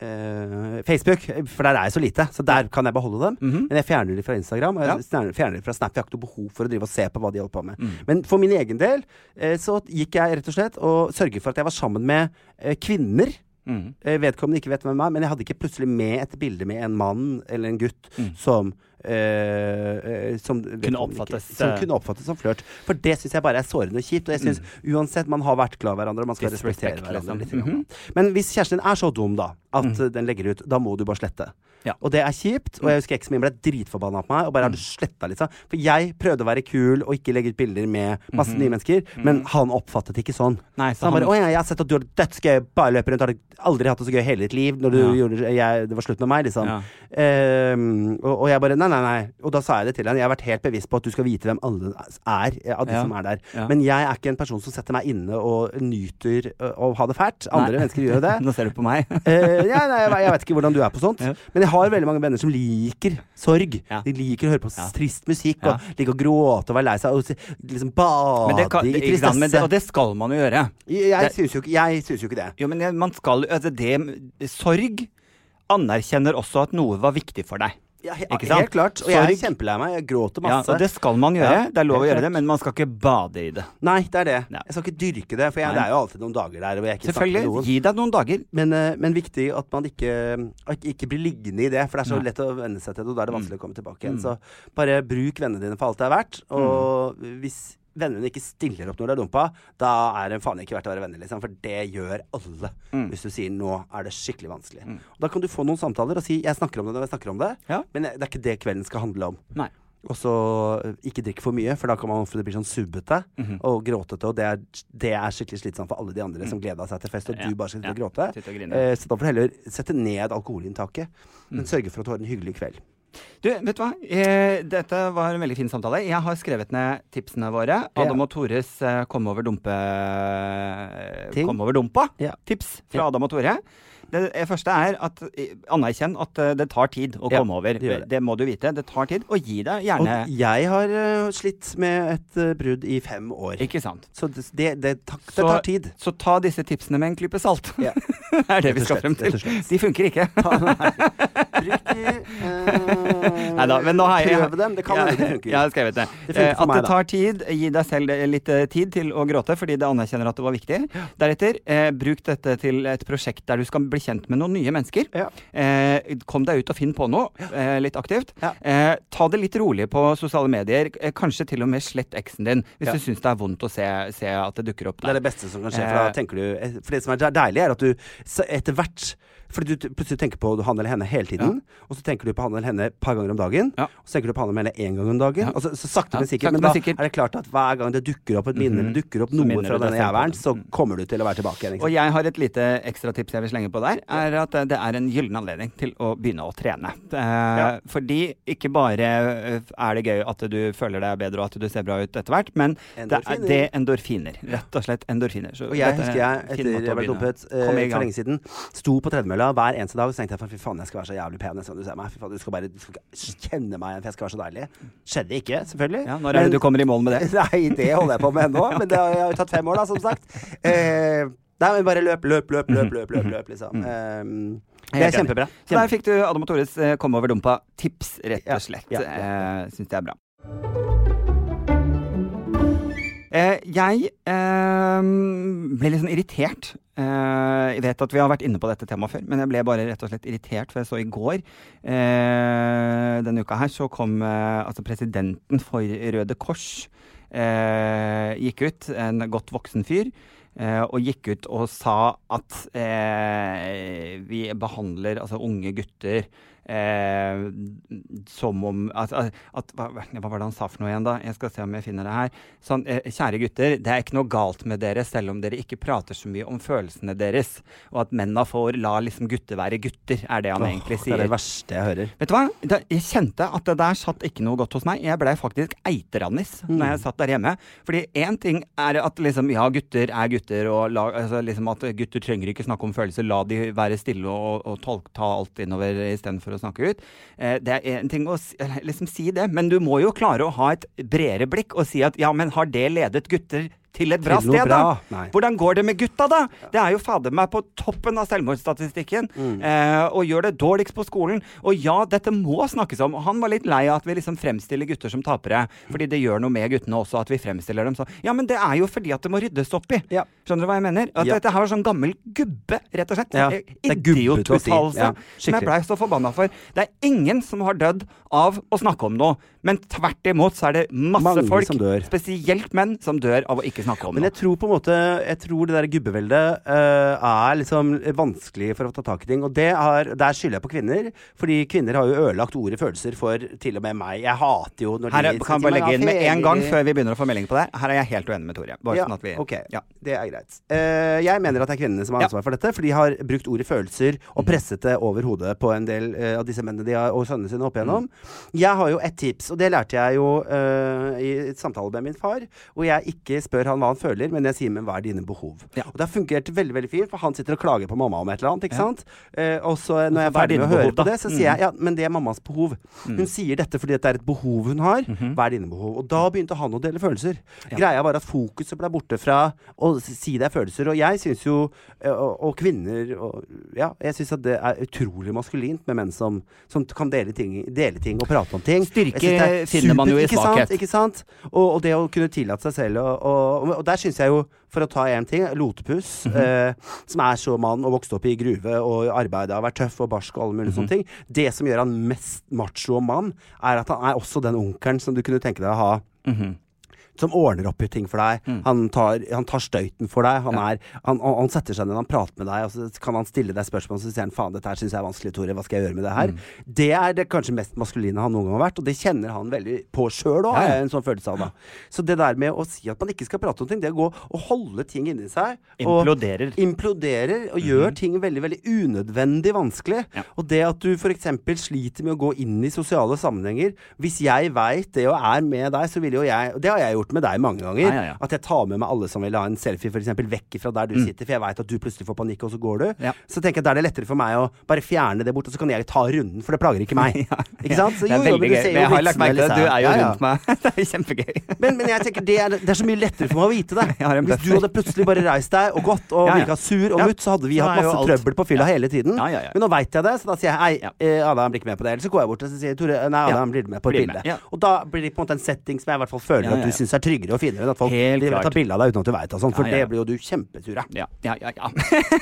[0.02, 2.28] eh, Facebook, for der er jeg så lite.
[2.36, 3.38] Så der kan jeg beholde dem.
[3.42, 3.68] Mhm.
[3.70, 5.32] Men jeg fjerner de fra Instagram, og jeg Ja.
[5.32, 5.94] fjerner- de fra Snap.
[5.96, 7.64] Jeg har ikke noe behov for å drive og se på hva de holder på
[7.66, 7.78] med.
[7.80, 7.90] Mm.
[8.08, 9.04] Men for min egen del
[9.38, 12.30] eh, så gikk jeg rett og slett og sørget for at jeg var sammen med
[12.60, 13.34] eh, kvinner.
[13.68, 13.94] Mhm.
[14.06, 16.84] Eh, vedkommende ikke vet hvem er, men jeg hadde ikke plutselig med et bilde med
[16.84, 18.36] en mann eller en gutt Mm.
[18.38, 18.74] som
[19.08, 22.62] eh, som kunne oppfattes, ikke, Som kunne oppfattes som flørt.
[22.88, 24.30] For det syns jeg bare er sårende og kjipt.
[24.30, 27.46] Og jeg syns uansett man har vært glad i hverandre, og man skal respektere hverandre
[27.46, 27.62] grann.
[27.62, 27.86] Mhm.
[28.16, 30.96] Men hvis kjæresten din er så dum, da, at eh, den legger ut, da må
[31.00, 31.52] du bare slette.
[31.86, 31.94] Ja.
[32.02, 32.80] Og det er kjipt.
[32.82, 35.52] Og jeg husker eksen min ble dritforbanna på meg og bare hadde sletta sånn.
[35.70, 39.04] For jeg prøvde å være kul og ikke legge ut bilder med masse nye mennesker,
[39.22, 40.58] men han oppfattet ikke sånn.
[40.82, 43.12] Nei, Så han bare 'Å ja, jeg har sett at du har dødsgøy, bare løper
[43.14, 45.14] rundt, har aldri hatt det så gøy hele ditt liv når du Ja.
[45.14, 46.66] gjorde jeg, Det var slutt med meg', liksom.
[46.66, 46.82] Ja.
[47.74, 49.22] Um, og, og jeg bare nei, nei, nei.
[49.46, 50.18] Og da sa jeg det til henne.
[50.20, 51.94] Jeg har vært helt bevisst på at du skal vite hvem alle
[52.26, 53.40] er eh, av de som er der.
[53.54, 53.68] Ja.
[53.70, 57.16] Men jeg er ikke en person som setter meg inne og nyter å ha det
[57.16, 57.48] fælt.
[57.52, 57.80] Andre Nei.
[57.86, 58.36] mennesker gjør jo det.
[58.46, 59.06] Nå ser du på meg.
[59.66, 61.20] Eh, ja, nei, jeg, jeg vet ikke hvordan du er på sånt.
[61.26, 63.80] Men jeg har veldig mange venner som liker sorg.
[64.06, 67.18] De liker å høre på trist musikk og liker å gråte og være lei seg
[67.18, 67.24] og
[67.66, 69.52] liksom bade Men det kan, i tristesse.
[69.52, 70.64] det, og det skal man jo gjøre.
[70.88, 71.74] Jeg, jeg syns jo, ikke-
[72.24, 72.50] jo ikke det.
[72.62, 75.08] Jo, men jeg- man skal altså det, Sorg
[75.70, 77.74] anerkjenner også at noe var viktig for deg.
[78.06, 78.66] Ja, he, Ikke sant?
[78.66, 79.06] Helt klart.
[79.06, 79.96] Og jeg er kjempelei meg.
[80.00, 80.66] Jeg gråter masse.
[80.66, 81.56] Ja, og det skal man gjøre.
[81.56, 83.64] Ja, det er lov å gjøre gjøre det, men man skal ikke bade i det.
[83.86, 84.38] Nei, det er det.
[84.54, 84.62] Ja.
[84.64, 86.90] Jeg skal ikke dyrke det, for jeg, det er jo alltid noen dager der hvor
[86.90, 87.54] jeg ikke snakker med Selvfølgelig.
[87.54, 87.68] noen.
[87.70, 88.44] Gi deg noen dager.
[88.60, 90.12] Men, eh, men viktig at man ikke,
[90.76, 93.04] at ikke blir liggende i det, for det er så lett å venne seg til
[93.04, 94.20] det, og da er det vanskelig å komme tilbake igjen.
[94.20, 94.26] Mm.
[94.26, 96.42] Så bare bruk vennene dine for alt det er verdt.
[96.56, 97.60] Og hvis
[97.98, 99.92] vennene ikke stiller opp når du er dumpa, da
[100.24, 101.40] er det faen ikke verdt å være venner, liksom.
[101.42, 102.72] For det gjør alle.
[102.92, 103.10] Mm.
[103.12, 105.00] Hvis du sier 'nå er det skikkelig vanskelig'.
[105.20, 107.30] Da kan du få noen samtaler og si 'jeg snakker om det når jeg snakker
[107.32, 107.84] om det', Ja.
[107.94, 109.38] men det er ikke det kvelden skal handle om.
[109.56, 109.70] Nei.
[110.08, 113.24] Og så eh, ikke drikke for mye, for da kan man ofte bli sånn subbete
[113.40, 113.60] Mhm.
[113.64, 114.24] og gråtete.
[114.28, 114.58] Og det er,
[114.96, 117.40] det er skikkelig slitsomt for alle de andre som gleda seg til fest, og Mm.
[117.42, 118.28] Ja, du bare skal sitte og gråte.
[118.30, 118.74] Og.
[118.74, 121.58] Eh, så da får du heller sette ned alkoholinntaket, Mm.
[121.58, 122.76] men sørge for at du har en hyggelig kveld.
[123.46, 123.92] Du, vet du hva?
[124.02, 126.02] Eh, dette var en veldig fin samtale.
[126.08, 127.84] Jeg har skrevet ned tipsene våre.
[127.94, 129.76] Adam og Tores eh, Kom over dumpe...
[131.36, 131.46] Ting.
[131.48, 132.08] Kom over dumpa.
[132.48, 133.08] Tips fra.
[133.10, 133.60] Adam og Tore.
[134.16, 135.22] Det første er at
[135.76, 137.74] anerkjenn at eh, det tar tid å Ja, komme over.
[137.80, 138.10] det det.
[138.12, 138.72] Det må du vite.
[138.76, 139.24] Det tar tid.
[139.30, 143.32] Og gi deg gjerne Og jeg har eh, slitt med et eh, brudd i fem
[143.36, 143.58] år.
[143.66, 144.08] Ikke sant?
[144.16, 145.92] Så det, det, tar, Så- tar tid.
[146.02, 147.74] Så ta disse tipsene med en klype salt.
[147.82, 147.92] Ja.
[148.32, 149.36] det er det vi skal frem til.
[149.70, 150.28] De funker ikke.
[151.56, 154.76] Bruk de eh, Neida, men nå har jeg- prøve dem.
[154.76, 155.50] Det kan hende det funker.
[155.52, 156.08] Jeg har skrevet det.
[156.28, 157.44] Det Eh, at meg, det tar tid.
[157.50, 160.80] Gi deg selv litt tid til å gråte, fordi det anerkjenner at det var viktig.
[161.22, 164.72] Deretter, eh, bruk dette til et prosjekt der du skal bli kjent med noen nye
[164.76, 165.10] mennesker.
[165.16, 165.28] Ja.
[165.54, 168.34] Eh, kom deg ut og finn på noe, eh, litt aktivt.
[168.42, 168.54] Ja.
[168.62, 170.92] Eh, ta det litt rolig på sosiale medier.
[171.02, 172.94] Eh, kanskje til og med slett eksen din, hvis Ja.
[172.94, 175.24] du syns det er vondt å se, se at det dukker opp Det er det
[175.24, 175.86] beste som kan skje.
[175.90, 176.12] For, da Eh.
[176.14, 177.96] tenker du, for det som er deilig, er at du
[178.50, 179.16] etter hvert
[179.56, 182.44] Fordi du plutselig tenker på han eller henne hele tiden, og så tenker du på
[182.44, 183.72] han eller henne et par ganger om dagen.
[183.80, 183.88] Ja.
[183.88, 185.48] Og så tenker du på han eller henne én gang om dagen.
[185.48, 185.54] Ja.
[185.56, 186.52] Og så, så sakte, Ja, men sikkert.
[186.58, 187.00] Men da sikkert.
[187.00, 188.94] er det klart at hver gang det dukker opp et minne, mm -hmm.
[189.00, 190.64] dukker opp noe fra denne jævelen, så Mm.
[190.72, 191.82] kommer du til å være tilbake igjen.
[191.82, 194.00] Og jeg har et lite ekstratips jeg vil slenge på der.
[194.10, 196.92] Er at det er en gyllen anledning til å begynne å trene.
[197.14, 201.60] Eh, Fordi ikke bare eh, er det gøy at du føler deg bedre og at
[201.60, 204.36] du ser bra ut etter hvert, men det er det endorfiner.
[204.44, 205.52] Rett og slett endorfiner.
[205.56, 208.40] Så Og jeg husker jeg, er etter jeg ble dumpet eh, for lenge siden,
[208.74, 211.18] sto på tredemølla hver eneste dag så tenkte jeg fy faen, jeg skal være så
[211.18, 212.12] jævlig pen du ser meg.
[212.12, 214.36] Fy faen, du skal bare du skal ikke kjenne meg igjen, for jeg skal være
[214.36, 214.68] så deilig.
[215.06, 216.04] Skjedde ikke, selvfølgelig.
[216.08, 217.34] Ja, når er det du kommer i mål med det?
[217.42, 219.86] Nei, det holder jeg på med ennå, men det har, jo tatt fem år, da,
[219.86, 220.24] som sagt.
[220.66, 221.28] Eh,
[221.62, 223.84] nei, men bare løp, løp, løp, løp, løp, løp, løp liksom.
[223.86, 224.24] Eh,
[224.92, 225.16] det er Mhm.
[225.16, 225.46] Kjempebra.
[225.66, 228.86] Så der fikk du Adam og Tores eh, Kom over dumpa-tips, rett og slett.
[228.94, 229.16] ja, ja,
[229.64, 230.16] Eh, Syns det er bra.
[233.36, 235.02] Eh, jeg eh,
[235.80, 236.70] ble litt sånn irritert.
[236.96, 239.64] Eh, jeg vet at vi har vært inne på dette temaet før, men jeg ble
[239.68, 243.90] bare rett og slett irritert, for jeg så i går eh, denne uka her, så
[243.92, 246.88] kom eh, altså presidenten for Røde Kors
[247.36, 250.08] gikk ut, en godt voksen fyr,
[250.88, 252.60] og gikk ut og sa at
[254.30, 256.30] vi behandler altså unge gutter
[256.70, 257.42] eh,
[258.30, 261.18] som om at, at, hva, hva var det han sa for noe igjen, da?
[261.24, 262.40] Jeg skal se om jeg finner det her.
[262.66, 265.80] Sånn, eh, kjære gutter, det er ikke noe galt med dere selv om dere ikke
[265.82, 267.60] prater så mye om følelsene deres.
[267.94, 271.14] Og at menna får la liksom gutter være gutter, er det han Åh, egentlig det
[271.16, 272.14] er det verste jeg hører.
[272.20, 272.44] Vet du hva?
[272.76, 275.04] Da, jeg kjente at det der satt ikke noe godt hos meg.
[275.06, 276.78] Jeg blei faktisk eiterannis Mm.
[276.80, 277.52] når jeg satt der hjemme.
[277.86, 281.84] Fordi én ting er at liksom, ja, gutter er gutter, og la, altså, liksom at
[282.00, 283.28] gutter trenger ikke snakke om følelser.
[283.28, 287.06] La de være stille og, og tolk, ta alt innover istedenfor å snakke ut.
[287.38, 288.38] Eh, det er en ting å
[288.86, 292.04] liksom si det, men du må jo klare å ha et bredere blikk og si
[292.06, 294.78] at ja, men har det ledet gutter til et bra Til sted, bra?
[294.84, 295.16] da?
[295.16, 295.26] Nei.
[295.34, 296.42] Hvordan går det med gutta, da?
[296.74, 299.30] Det er jo fader meg på toppen av selvmordsstatistikken.
[299.36, 299.56] Mm.
[299.64, 301.42] Eh, og gjør det dårligst på skolen.
[301.64, 303.16] Og ja, dette må snakkes om.
[303.16, 305.66] Og han var litt lei av at vi liksom fremstiller gutter som tapere.
[305.92, 308.12] Fordi det gjør noe med guttene også, at vi fremstiller dem sånn.
[308.26, 310.02] Ja, men det er jo fordi at det må ryddes opp i.
[310.14, 310.26] Ja.
[310.46, 311.10] Skjønner du hva jeg mener?
[311.16, 311.40] At Ja.
[311.40, 313.34] dette her var sånn gammel gubbe, rett og slett.
[313.34, 313.64] Ja, det
[314.04, 314.70] gubbete å si.
[314.72, 315.16] Idiotuttalelse.
[315.40, 316.48] Som jeg blei så forbanna for.
[316.76, 319.38] Det er ingen som har dødd av å snakke om noe.
[319.66, 323.66] Men tvert imot så er det masse Mange folk, spesielt menn, som dør av å
[323.66, 327.26] ikke snakke om Men jeg tror på en måte Jeg tror det der gubbeveldet uh,
[327.30, 329.46] er liksom vanskelig for å ta tak i ting.
[329.46, 331.12] Og det har, der skylder jeg på kvinner.
[331.40, 334.24] Fordi kvinner har jo ødelagt ordet følelser for til og med meg.
[334.26, 336.86] Jeg hater jo når Her de kan jeg bare legge inn med en gang før
[336.88, 337.66] vi begynner å få melding på det.
[337.76, 338.78] Her er jeg helt uenig med Tore.
[338.82, 339.82] Bare ja, sånn at vi ok, ja.
[340.06, 340.60] det er greit.
[340.72, 343.18] Uh, jeg mener at det er kvinnene som har ansvar for dette, for de har
[343.28, 344.32] brukt ordet følelser Mm.
[344.40, 347.26] og presset det over hodet på en del uh, av disse mennene de har, og
[347.28, 348.08] sønnene sine opp igjennom.
[348.08, 348.60] Mm.
[348.62, 352.18] Jeg har jo et tips, og det lærte jeg jo i et samtale med min
[352.18, 355.06] far, hvor jeg ikke spør han hva han føler, men jeg sier men hva er
[355.08, 355.66] dine behov?
[355.76, 355.84] Ja.
[355.90, 358.30] Og det har fungert veldig veldig fint, for han sitter og klager på mamma om
[358.30, 358.86] et eller annet, ikke Ja.
[358.90, 359.04] sant?
[359.38, 361.04] Eh, og så når jeg er er ferdig med å høre på da?
[361.12, 362.76] det, så sier jeg ja, men det er mammas behov.
[363.06, 365.02] Hun sier dette fordi det er et behov hun har.
[365.08, 365.98] Hva er dine behov?
[366.02, 367.38] Og da begynte han å dele følelser.
[367.72, 367.78] Ja.
[367.78, 370.90] Greia var at fokuset ble borte fra å si det er følelser.
[370.92, 371.70] Og jeg syns jo,
[372.06, 373.44] og, og kvinner og,
[373.76, 377.64] Ja, jeg syns at det er utrolig maskulint med menn som, som kan dele ting,
[377.74, 378.86] dele ting og prate om ting.
[378.88, 380.72] Styrke er finner man jo i ikke sant.
[380.76, 381.24] Ikke sant?
[381.52, 384.46] Og, og det å kunne tillate seg selv og, og, og der syns jeg jo,
[384.70, 386.36] for å ta én ting, Lotepus, Mhm.
[386.36, 386.74] eh,
[387.08, 390.10] som er så mann og vokste opp i gruve og arbeidet har vært tøff og
[390.10, 390.78] barsk og alle mulige Mhm.
[390.80, 391.06] sånne ting.
[391.32, 395.00] Det som gjør han mest macho og mann, er at han er også den onkelen
[395.02, 396.56] som du kunne tenke deg å ha Mhm.
[397.20, 398.44] Som ordner opp i ting for deg.
[398.66, 400.42] Han, tar, han tar støyten for deg.
[400.48, 403.28] Han, er, han, han setter seg ned, han prater med deg, og så kan han
[403.30, 405.64] stille deg spørsmål, så sier han faen, dette her syns jeg er vanskelig, Tore, hva
[405.66, 406.34] skal jeg gjøre med det her?
[406.82, 409.52] Det er det kanskje mest maskuline han noen gang har vært, og det kjenner han
[409.54, 411.50] veldig på sjøl òg, en sånn følelse av da.
[411.94, 413.98] Så det der med å si at man ikke skal prate om ting, det å
[414.00, 415.56] gå og holde ting inni seg
[415.86, 416.54] og Imploderer.
[416.62, 420.04] imploderer og gjør ting veldig veldig unødvendig vanskelig.
[420.16, 420.24] Ja.
[420.36, 421.28] Og det at du f.eks.
[421.66, 425.72] sliter med å gå inn i sosiale sammenhenger Hvis jeg veit det og er med
[425.76, 427.86] deg, så vil jo jeg Og det har jeg gjort med deg mange ganger.
[427.86, 428.16] Ja, ja.
[428.24, 430.12] At jeg tar med meg alle som vil ha en selfie f.eks.
[430.36, 432.60] vekk fra der du sitter, for jeg veit at du plutselig får panikk, og så
[432.62, 432.88] går du.
[433.04, 433.22] Mm.
[433.32, 435.56] Så tenker jeg da er det lettere for meg å bare fjerne det bort, og
[435.56, 437.22] så kan jeg ta runden, for det plager ikke meg.
[437.66, 437.96] Ikke sant?
[437.98, 438.56] Så det er jo, jo, veldig gøy.
[438.56, 440.50] jo Men jeg har lagt merke til at du er jo rundt meg.
[440.66, 441.34] Det er kjempegøy.
[441.62, 443.78] Men, men jeg tenker det er, det er så mye lettere for meg å vite
[443.78, 443.86] det.
[444.30, 447.36] Hvis du hadde plutselig bare reist deg og gått og virka sur og mutt, så
[447.36, 449.18] hadde vi hatt masse trøbbel på fylla hele tiden.
[449.18, 451.80] Men nå veit jeg det, så da sier jeg hei, eh, Adam blir ikke med
[451.80, 451.96] på det.
[451.96, 454.38] Eller så går jeg bort og sier Tore nei, Adam blir med på et bilde.
[454.52, 456.52] Og da blir det på en måte en setting som jeg i hvert fall føler
[456.52, 456.76] at du ja.
[456.96, 459.02] Syns er tryggere og finere enn at folk Helt og tar bilde av deg uten
[459.02, 460.90] at du veit og sånn, for det blir jo du kjempesur av.
[460.96, 461.52] Ja, ja, ja.
[461.56, 461.70] ja.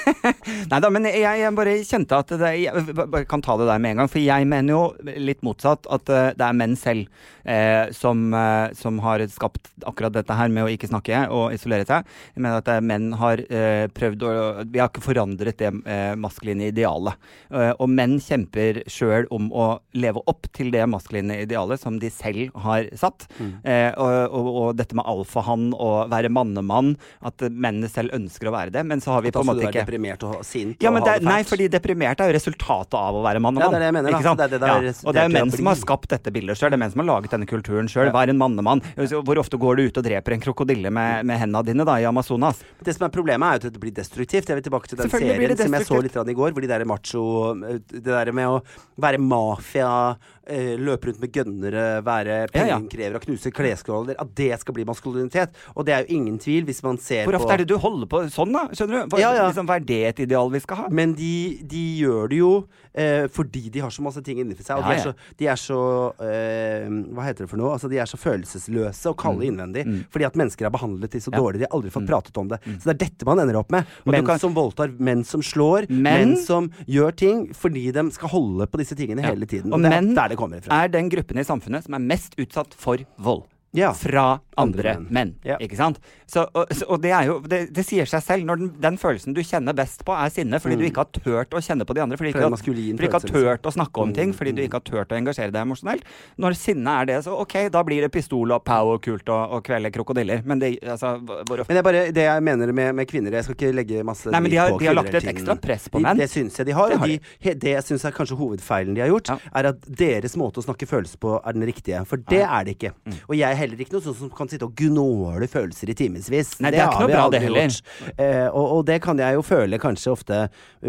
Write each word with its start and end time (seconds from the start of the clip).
Nei 0.72 0.80
da, 0.84 0.90
men 0.94 1.08
jeg, 1.10 1.22
jeg 1.24 1.54
bare 1.58 1.76
kjente 1.88 2.20
at 2.20 2.34
det, 2.42 2.52
jeg 2.64 3.28
kan 3.30 3.44
ta 3.44 3.58
det 3.60 3.70
der 3.70 3.82
med 3.84 3.96
en 3.96 4.04
gang. 4.04 4.12
For 4.12 4.22
jeg 4.24 4.50
mener 4.50 4.74
jo 4.74 5.14
litt 5.22 5.44
motsatt. 5.46 5.88
At 5.94 6.10
eh, 6.12 6.32
det 6.38 6.46
er 6.46 6.58
menn 6.58 6.76
selv 6.80 7.08
eh, 7.44 7.92
som, 7.96 8.26
eh, 8.38 8.74
som 8.78 9.00
har 9.04 9.24
skapt 9.32 9.72
akkurat 9.90 10.16
dette 10.16 10.38
her 10.38 10.52
med 10.54 10.66
å 10.66 10.72
ikke 10.72 10.90
snakke 10.92 11.26
og 11.34 11.56
isolere 11.56 11.88
seg. 11.90 12.10
Jeg 12.36 12.46
mener 12.46 12.62
at 12.62 12.72
eh, 12.74 12.84
menn 12.84 13.12
har 13.20 13.44
eh, 13.48 13.86
prøvd 13.94 14.28
å 14.28 14.34
Vi 14.74 14.82
har 14.82 14.92
ikke 14.92 15.06
forandret 15.06 15.60
det 15.62 15.72
eh, 15.72 16.14
maskuline 16.20 16.70
idealet. 16.72 17.32
Og 17.54 17.90
menn 17.92 18.16
kjemper 18.24 18.82
sjøl 18.92 19.28
om 19.34 19.50
å 19.54 19.66
leve 19.98 20.22
opp 20.30 20.48
til 20.56 20.72
det 20.74 20.84
maskuline 20.90 21.36
idealet 21.44 21.82
som 21.82 22.00
de 22.02 22.10
selv 22.14 22.54
har 22.64 22.88
satt. 22.98 23.28
Eh, 23.64 23.92
og, 24.00 24.34
og, 24.34 24.50
og 24.54 24.63
dette 24.78 24.96
med 24.96 25.06
alfahann 25.10 25.74
og 25.76 26.10
være 26.14 26.32
mannemann, 26.34 26.94
at 27.22 27.44
eh, 27.44 27.52
mennene 27.52 27.90
selv 27.92 28.16
ønsker 28.16 28.48
å 28.50 28.54
være 28.56 28.72
det. 28.72 28.86
Men 28.88 29.04
så 29.04 29.12
har 29.18 29.26
vi 29.26 29.32
Da 29.34 29.40
på 29.40 29.44
en 29.44 29.50
skal 29.50 29.58
du 29.58 29.62
måte 29.62 29.68
være 29.68 29.82
er 29.82 29.86
deprimert 29.86 30.24
og 30.30 30.46
sint 30.48 30.80
ja, 30.84 30.90
og 30.90 30.96
men 30.96 31.04
ha 31.04 31.10
det, 31.10 31.20
det 31.20 31.28
er- 31.28 31.32
nei, 31.34 31.42
fordi 31.50 31.68
deprimert 31.74 32.24
er 32.24 32.32
jo 32.32 32.38
resultatet 32.38 32.98
av 33.00 33.20
å 33.20 33.24
være 33.26 33.42
mann 33.44 33.58
og 33.58 33.64
Ja, 33.66 33.70
det 33.70 33.76
er 33.76 33.84
det 33.84 33.90
jeg 33.92 33.98
mener. 34.00 34.10
Ikke 34.14 34.28
sant? 34.30 34.40
Det 34.40 34.46
er 34.48 34.54
det 34.56 34.62
det 34.64 34.70
er 34.70 34.88
ja. 34.88 34.94
Og 35.04 35.14
det 35.14 35.24
er 35.24 35.34
menn 35.36 35.52
som 35.52 35.66
har 35.74 35.80
skapt 35.84 36.10
dette 36.14 36.32
bildet 36.34 36.58
sjøl. 36.60 36.70
Det 36.72 36.80
er 36.80 36.84
menn 36.86 36.94
som 36.94 37.04
har 37.04 37.10
laget 37.12 37.36
denne 37.36 37.50
kulturen 37.50 37.92
sjøl. 37.92 38.12
Vær 38.14 38.30
en 38.30 38.38
mannemann. 38.40 38.82
Hvor 38.96 39.38
ofte 39.44 39.60
går 39.60 39.76
du 39.78 39.84
ut 39.90 39.98
og 39.98 40.04
dreper 40.08 40.38
en 40.38 40.44
krokodille 40.44 40.92
med, 40.94 41.26
med 41.26 41.40
hendene 41.42 41.66
dine 41.66 41.86
da, 41.88 41.98
i 42.00 42.08
Amazonas? 42.08 42.64
Det 42.84 42.96
som 42.96 43.08
er 43.08 43.14
Problemet 43.14 43.46
er 43.46 43.60
jo 43.60 43.68
at 43.70 43.74
det 43.76 43.82
blir 43.84 43.94
destruktivt. 43.94 44.50
Jeg 44.50 44.58
vil 44.58 44.66
tilbake 44.66 44.90
til 44.90 44.98
den 44.98 45.10
serien 45.10 45.58
som 45.58 45.76
jeg 45.78 45.86
så 45.88 46.02
litt 46.02 46.16
i 46.18 46.34
går, 46.38 46.54
hvor 46.56 46.62
de 46.62 46.68
der 46.72 46.86
macho 46.86 47.54
Det 47.54 48.04
der 48.04 48.32
med 48.32 48.48
å 48.48 48.62
være 49.00 49.20
mafia, 49.22 50.18
eh, 50.48 50.74
løpe 50.80 51.08
rundt 51.10 51.20
med 51.24 51.32
gønnere, 51.34 51.84
være 52.04 52.38
ja. 52.54 52.78
og 52.78 53.22
knuse 53.26 53.52
klesskåler, 53.52 54.16
at 54.20 54.34
det 54.36 54.60
skal 54.60 54.74
bli 54.76 54.86
maskulinitet. 54.86 55.50
Og 55.76 55.86
det 55.86 55.94
er 55.96 56.06
jo 56.06 56.16
ingen 56.18 56.38
tvil 56.40 56.66
hvis 56.66 56.84
man 56.84 56.98
ser 56.98 57.26
på 57.26 57.32
Hvor 57.32 57.40
på 57.40 57.44
ofte 57.46 57.54
er 57.54 57.64
det 57.64 57.68
du 57.72 57.78
holder 57.78 58.08
på 58.12 58.24
sånn, 58.34 58.54
da? 58.54 58.68
Skjønner 58.74 59.04
du? 59.04 59.14
Hva, 59.16 59.20
Ja, 59.24 59.34
ja. 59.38 59.48
Liksom, 59.50 59.68
hva 59.70 59.76
er 59.80 59.86
det 59.88 60.02
et 60.12 60.20
ideal 60.28 60.50
vi 60.52 60.60
skal 60.60 60.78
ha? 60.84 60.88
Men 60.90 61.14
de, 61.16 61.34
de 61.64 61.84
gjør 62.02 62.30
det 62.30 62.38
jo 62.42 62.52
eh, 62.94 63.28
fordi 63.32 63.70
de 63.74 63.80
har 63.84 63.90
så 63.94 64.02
masse 64.06 64.22
ting 64.26 64.40
inni 64.44 64.56
seg. 64.60 64.78
Og 64.78 64.84
Ja, 64.84 64.90
de 64.90 64.96
er 65.00 65.04
så, 65.08 65.14
de 65.40 65.48
er 65.48 65.60
så 65.60 65.80
eh, 66.24 66.88
Hva 67.14 67.26
heter 67.28 67.46
det 67.46 67.50
for 67.52 67.58
noe? 67.62 67.74
Altså, 67.76 67.90
de 67.92 68.00
er 68.02 68.10
så 68.10 68.20
følelsesløse 68.22 69.12
og 69.12 69.18
kalde 69.22 69.48
innvendig. 69.48 69.86
Fordi 70.14 70.28
at 70.28 70.36
mennesker 70.40 70.68
er 70.68 70.74
behandlet 70.74 71.12
de 71.14 71.20
så 71.24 71.32
Mm. 71.34 71.38
Mm. 71.38 71.42
dårlig. 71.44 71.60
De 71.60 71.66
har 71.66 71.74
aldri 71.78 71.90
fått 71.94 72.08
pratet 72.08 72.38
om 72.38 72.48
det. 72.52 72.60
Så 72.78 72.84
det 72.90 72.94
er 72.94 73.00
dette 73.08 73.26
man 73.26 73.40
ender 73.42 73.56
opp 73.58 73.72
med. 73.72 73.86
Menn 74.06 74.26
kan- 74.28 74.40
som 74.40 74.54
voldtar, 74.54 74.92
menn 75.00 75.24
som 75.26 75.42
slår, 75.42 75.88
Men- 75.90 76.04
menn 76.04 76.38
som 76.38 76.70
gjør 76.88 77.16
ting 77.16 77.48
fordi 77.54 77.92
de 77.94 78.04
skal 78.12 78.30
holde 78.30 78.68
på 78.68 78.78
disse 78.78 78.96
tingene 78.96 79.24
hele 79.24 79.46
tiden. 79.46 79.74
Og 79.74 79.82
det 79.82 79.92
er 79.92 80.02
menn 80.02 80.14
der 80.14 80.33
det 80.34 80.42
kommer 80.42 80.64
fra. 80.66 80.84
er 80.84 80.94
den 80.94 81.10
gruppen 81.14 81.40
i 81.42 81.48
samfunnet 81.48 81.86
som 81.86 81.98
er 81.98 82.06
mest 82.12 82.38
utsatt 82.42 82.74
for 82.78 83.02
vold. 83.22 83.46
Ja. 83.74 83.92
Fra 83.98 84.40
andre 84.56 84.64
Andre 84.64 84.92
menn. 85.02 85.08
menn. 85.10 85.30
Ja. 85.44 85.56
Ikke 85.58 85.76
sant? 85.80 85.98
Så, 86.30 86.44
og, 86.54 86.70
og 86.88 87.00
det 87.02 87.10
er 87.12 87.26
jo 87.26 87.40
Det, 87.50 87.60
det 87.74 87.84
sier 87.88 88.06
seg 88.06 88.22
selv. 88.22 88.46
Når 88.46 88.60
den, 88.62 88.68
den 88.84 88.98
følelsen 89.02 89.34
du 89.34 89.42
kjenner 89.42 89.74
best 89.74 90.04
på, 90.06 90.14
er 90.14 90.30
sinne, 90.30 90.60
fordi 90.62 90.78
du 90.78 90.84
ikke 90.86 91.02
har 91.02 91.10
turt 91.16 91.56
å 91.58 91.62
kjenne 91.64 91.86
på 91.90 91.96
de 91.98 92.04
andre. 92.04 92.18
Fordi 92.20 92.32
For 92.36 92.46
fordi 92.54 92.86
du 92.94 93.02
ikke 93.08 93.18
har 93.18 93.26
turt 93.26 93.66
å 93.66 93.74
snakke 93.74 94.04
om 94.04 94.14
ting. 94.14 94.34
Fordi 94.38 94.54
du 94.54 94.62
ikke 94.62 94.78
har 94.78 94.86
turt 94.86 95.12
å 95.14 95.18
engasjere 95.18 95.50
deg 95.56 95.66
emosjonelt. 95.66 96.06
Når 96.38 96.58
sinne 96.60 96.94
er 97.02 97.10
det, 97.10 97.18
så 97.26 97.34
ok, 97.42 97.56
da 97.74 97.82
blir 97.88 98.06
det 98.06 98.12
pistol 98.14 98.54
og 98.54 98.62
pow 98.68 98.94
og 98.94 99.02
kult 99.06 99.30
og, 99.34 99.56
og 99.58 99.66
kvele 99.66 99.90
krokodiller. 99.94 100.46
Men 100.46 100.62
det 100.62 100.72
altså 100.84 101.16
bare... 101.26 101.66
Men 101.66 101.74
det 101.74 101.82
er 101.82 101.88
bare 101.90 102.06
det 102.14 102.28
jeg 102.30 102.46
mener 102.46 102.72
med, 102.78 102.94
med 103.02 103.10
kvinner 103.10 103.34
Jeg 103.40 103.48
skal 103.48 103.58
ikke 103.58 103.74
legge 103.74 104.04
masse 104.06 104.30
Nei, 104.30 104.40
men 104.46 104.52
de 104.54 104.62
har- 104.62 104.70
på 104.76 104.80
de 104.84 104.92
har 104.92 104.98
lagt 105.00 105.14
et 105.18 105.28
ekstra 105.34 105.58
press 105.62 105.90
på 105.90 106.04
de. 106.04 106.14
Det 106.22 106.30
syns 106.30 106.62
jeg 106.62 106.70
de 106.70 106.78
har. 106.78 106.94
Det 106.94 107.02
har 107.02 107.08
de, 107.16 107.18
De, 107.42 107.56
det 107.66 107.74
jeg 107.80 107.88
syns 107.90 108.06
er 108.06 108.14
kanskje 108.16 108.38
hovedfeilen 108.38 108.94
de 108.94 109.02
har 109.02 109.10
gjort, 109.10 109.34
Ja. 109.34 109.40
er 109.58 109.72
at 109.74 109.82
deres 109.90 110.38
måte 110.38 110.62
å 110.62 110.68
snakke 110.70 110.86
følelser 110.90 111.18
på 111.26 111.36
er 111.42 111.58
den 111.58 111.66
riktige. 111.66 112.06
For 112.06 112.22
det 112.22 112.44
er 112.46 112.64
det 112.70 112.78
ikke. 112.78 112.94
Mm. 113.10 113.18
Og 113.28 113.36
jeg 113.42 113.58
heller 113.64 113.84
ikke 113.84 113.96
noe 113.98 114.06
sånn 114.06 114.18
som 114.20 114.32
kan 114.36 114.52
sitte 114.52 114.68
og 114.68 114.76
gnåle 114.78 115.48
følelser 115.50 115.90
i 115.90 115.98
timevis. 115.98 116.54
Nei, 116.62 116.72
det 116.76 116.82
er 116.84 116.92
ikke 116.92 117.08
noe 117.08 117.14
bra, 117.16 117.26
det 117.34 117.42
heller. 117.44 117.80
Eh, 118.14 118.48
og, 118.52 118.66
og 118.78 118.86
det 118.88 119.00
kan 119.04 119.20
jeg 119.20 119.40
jo 119.40 119.44
føle 119.46 119.80
kanskje 119.82 120.14
ofte 120.14 120.44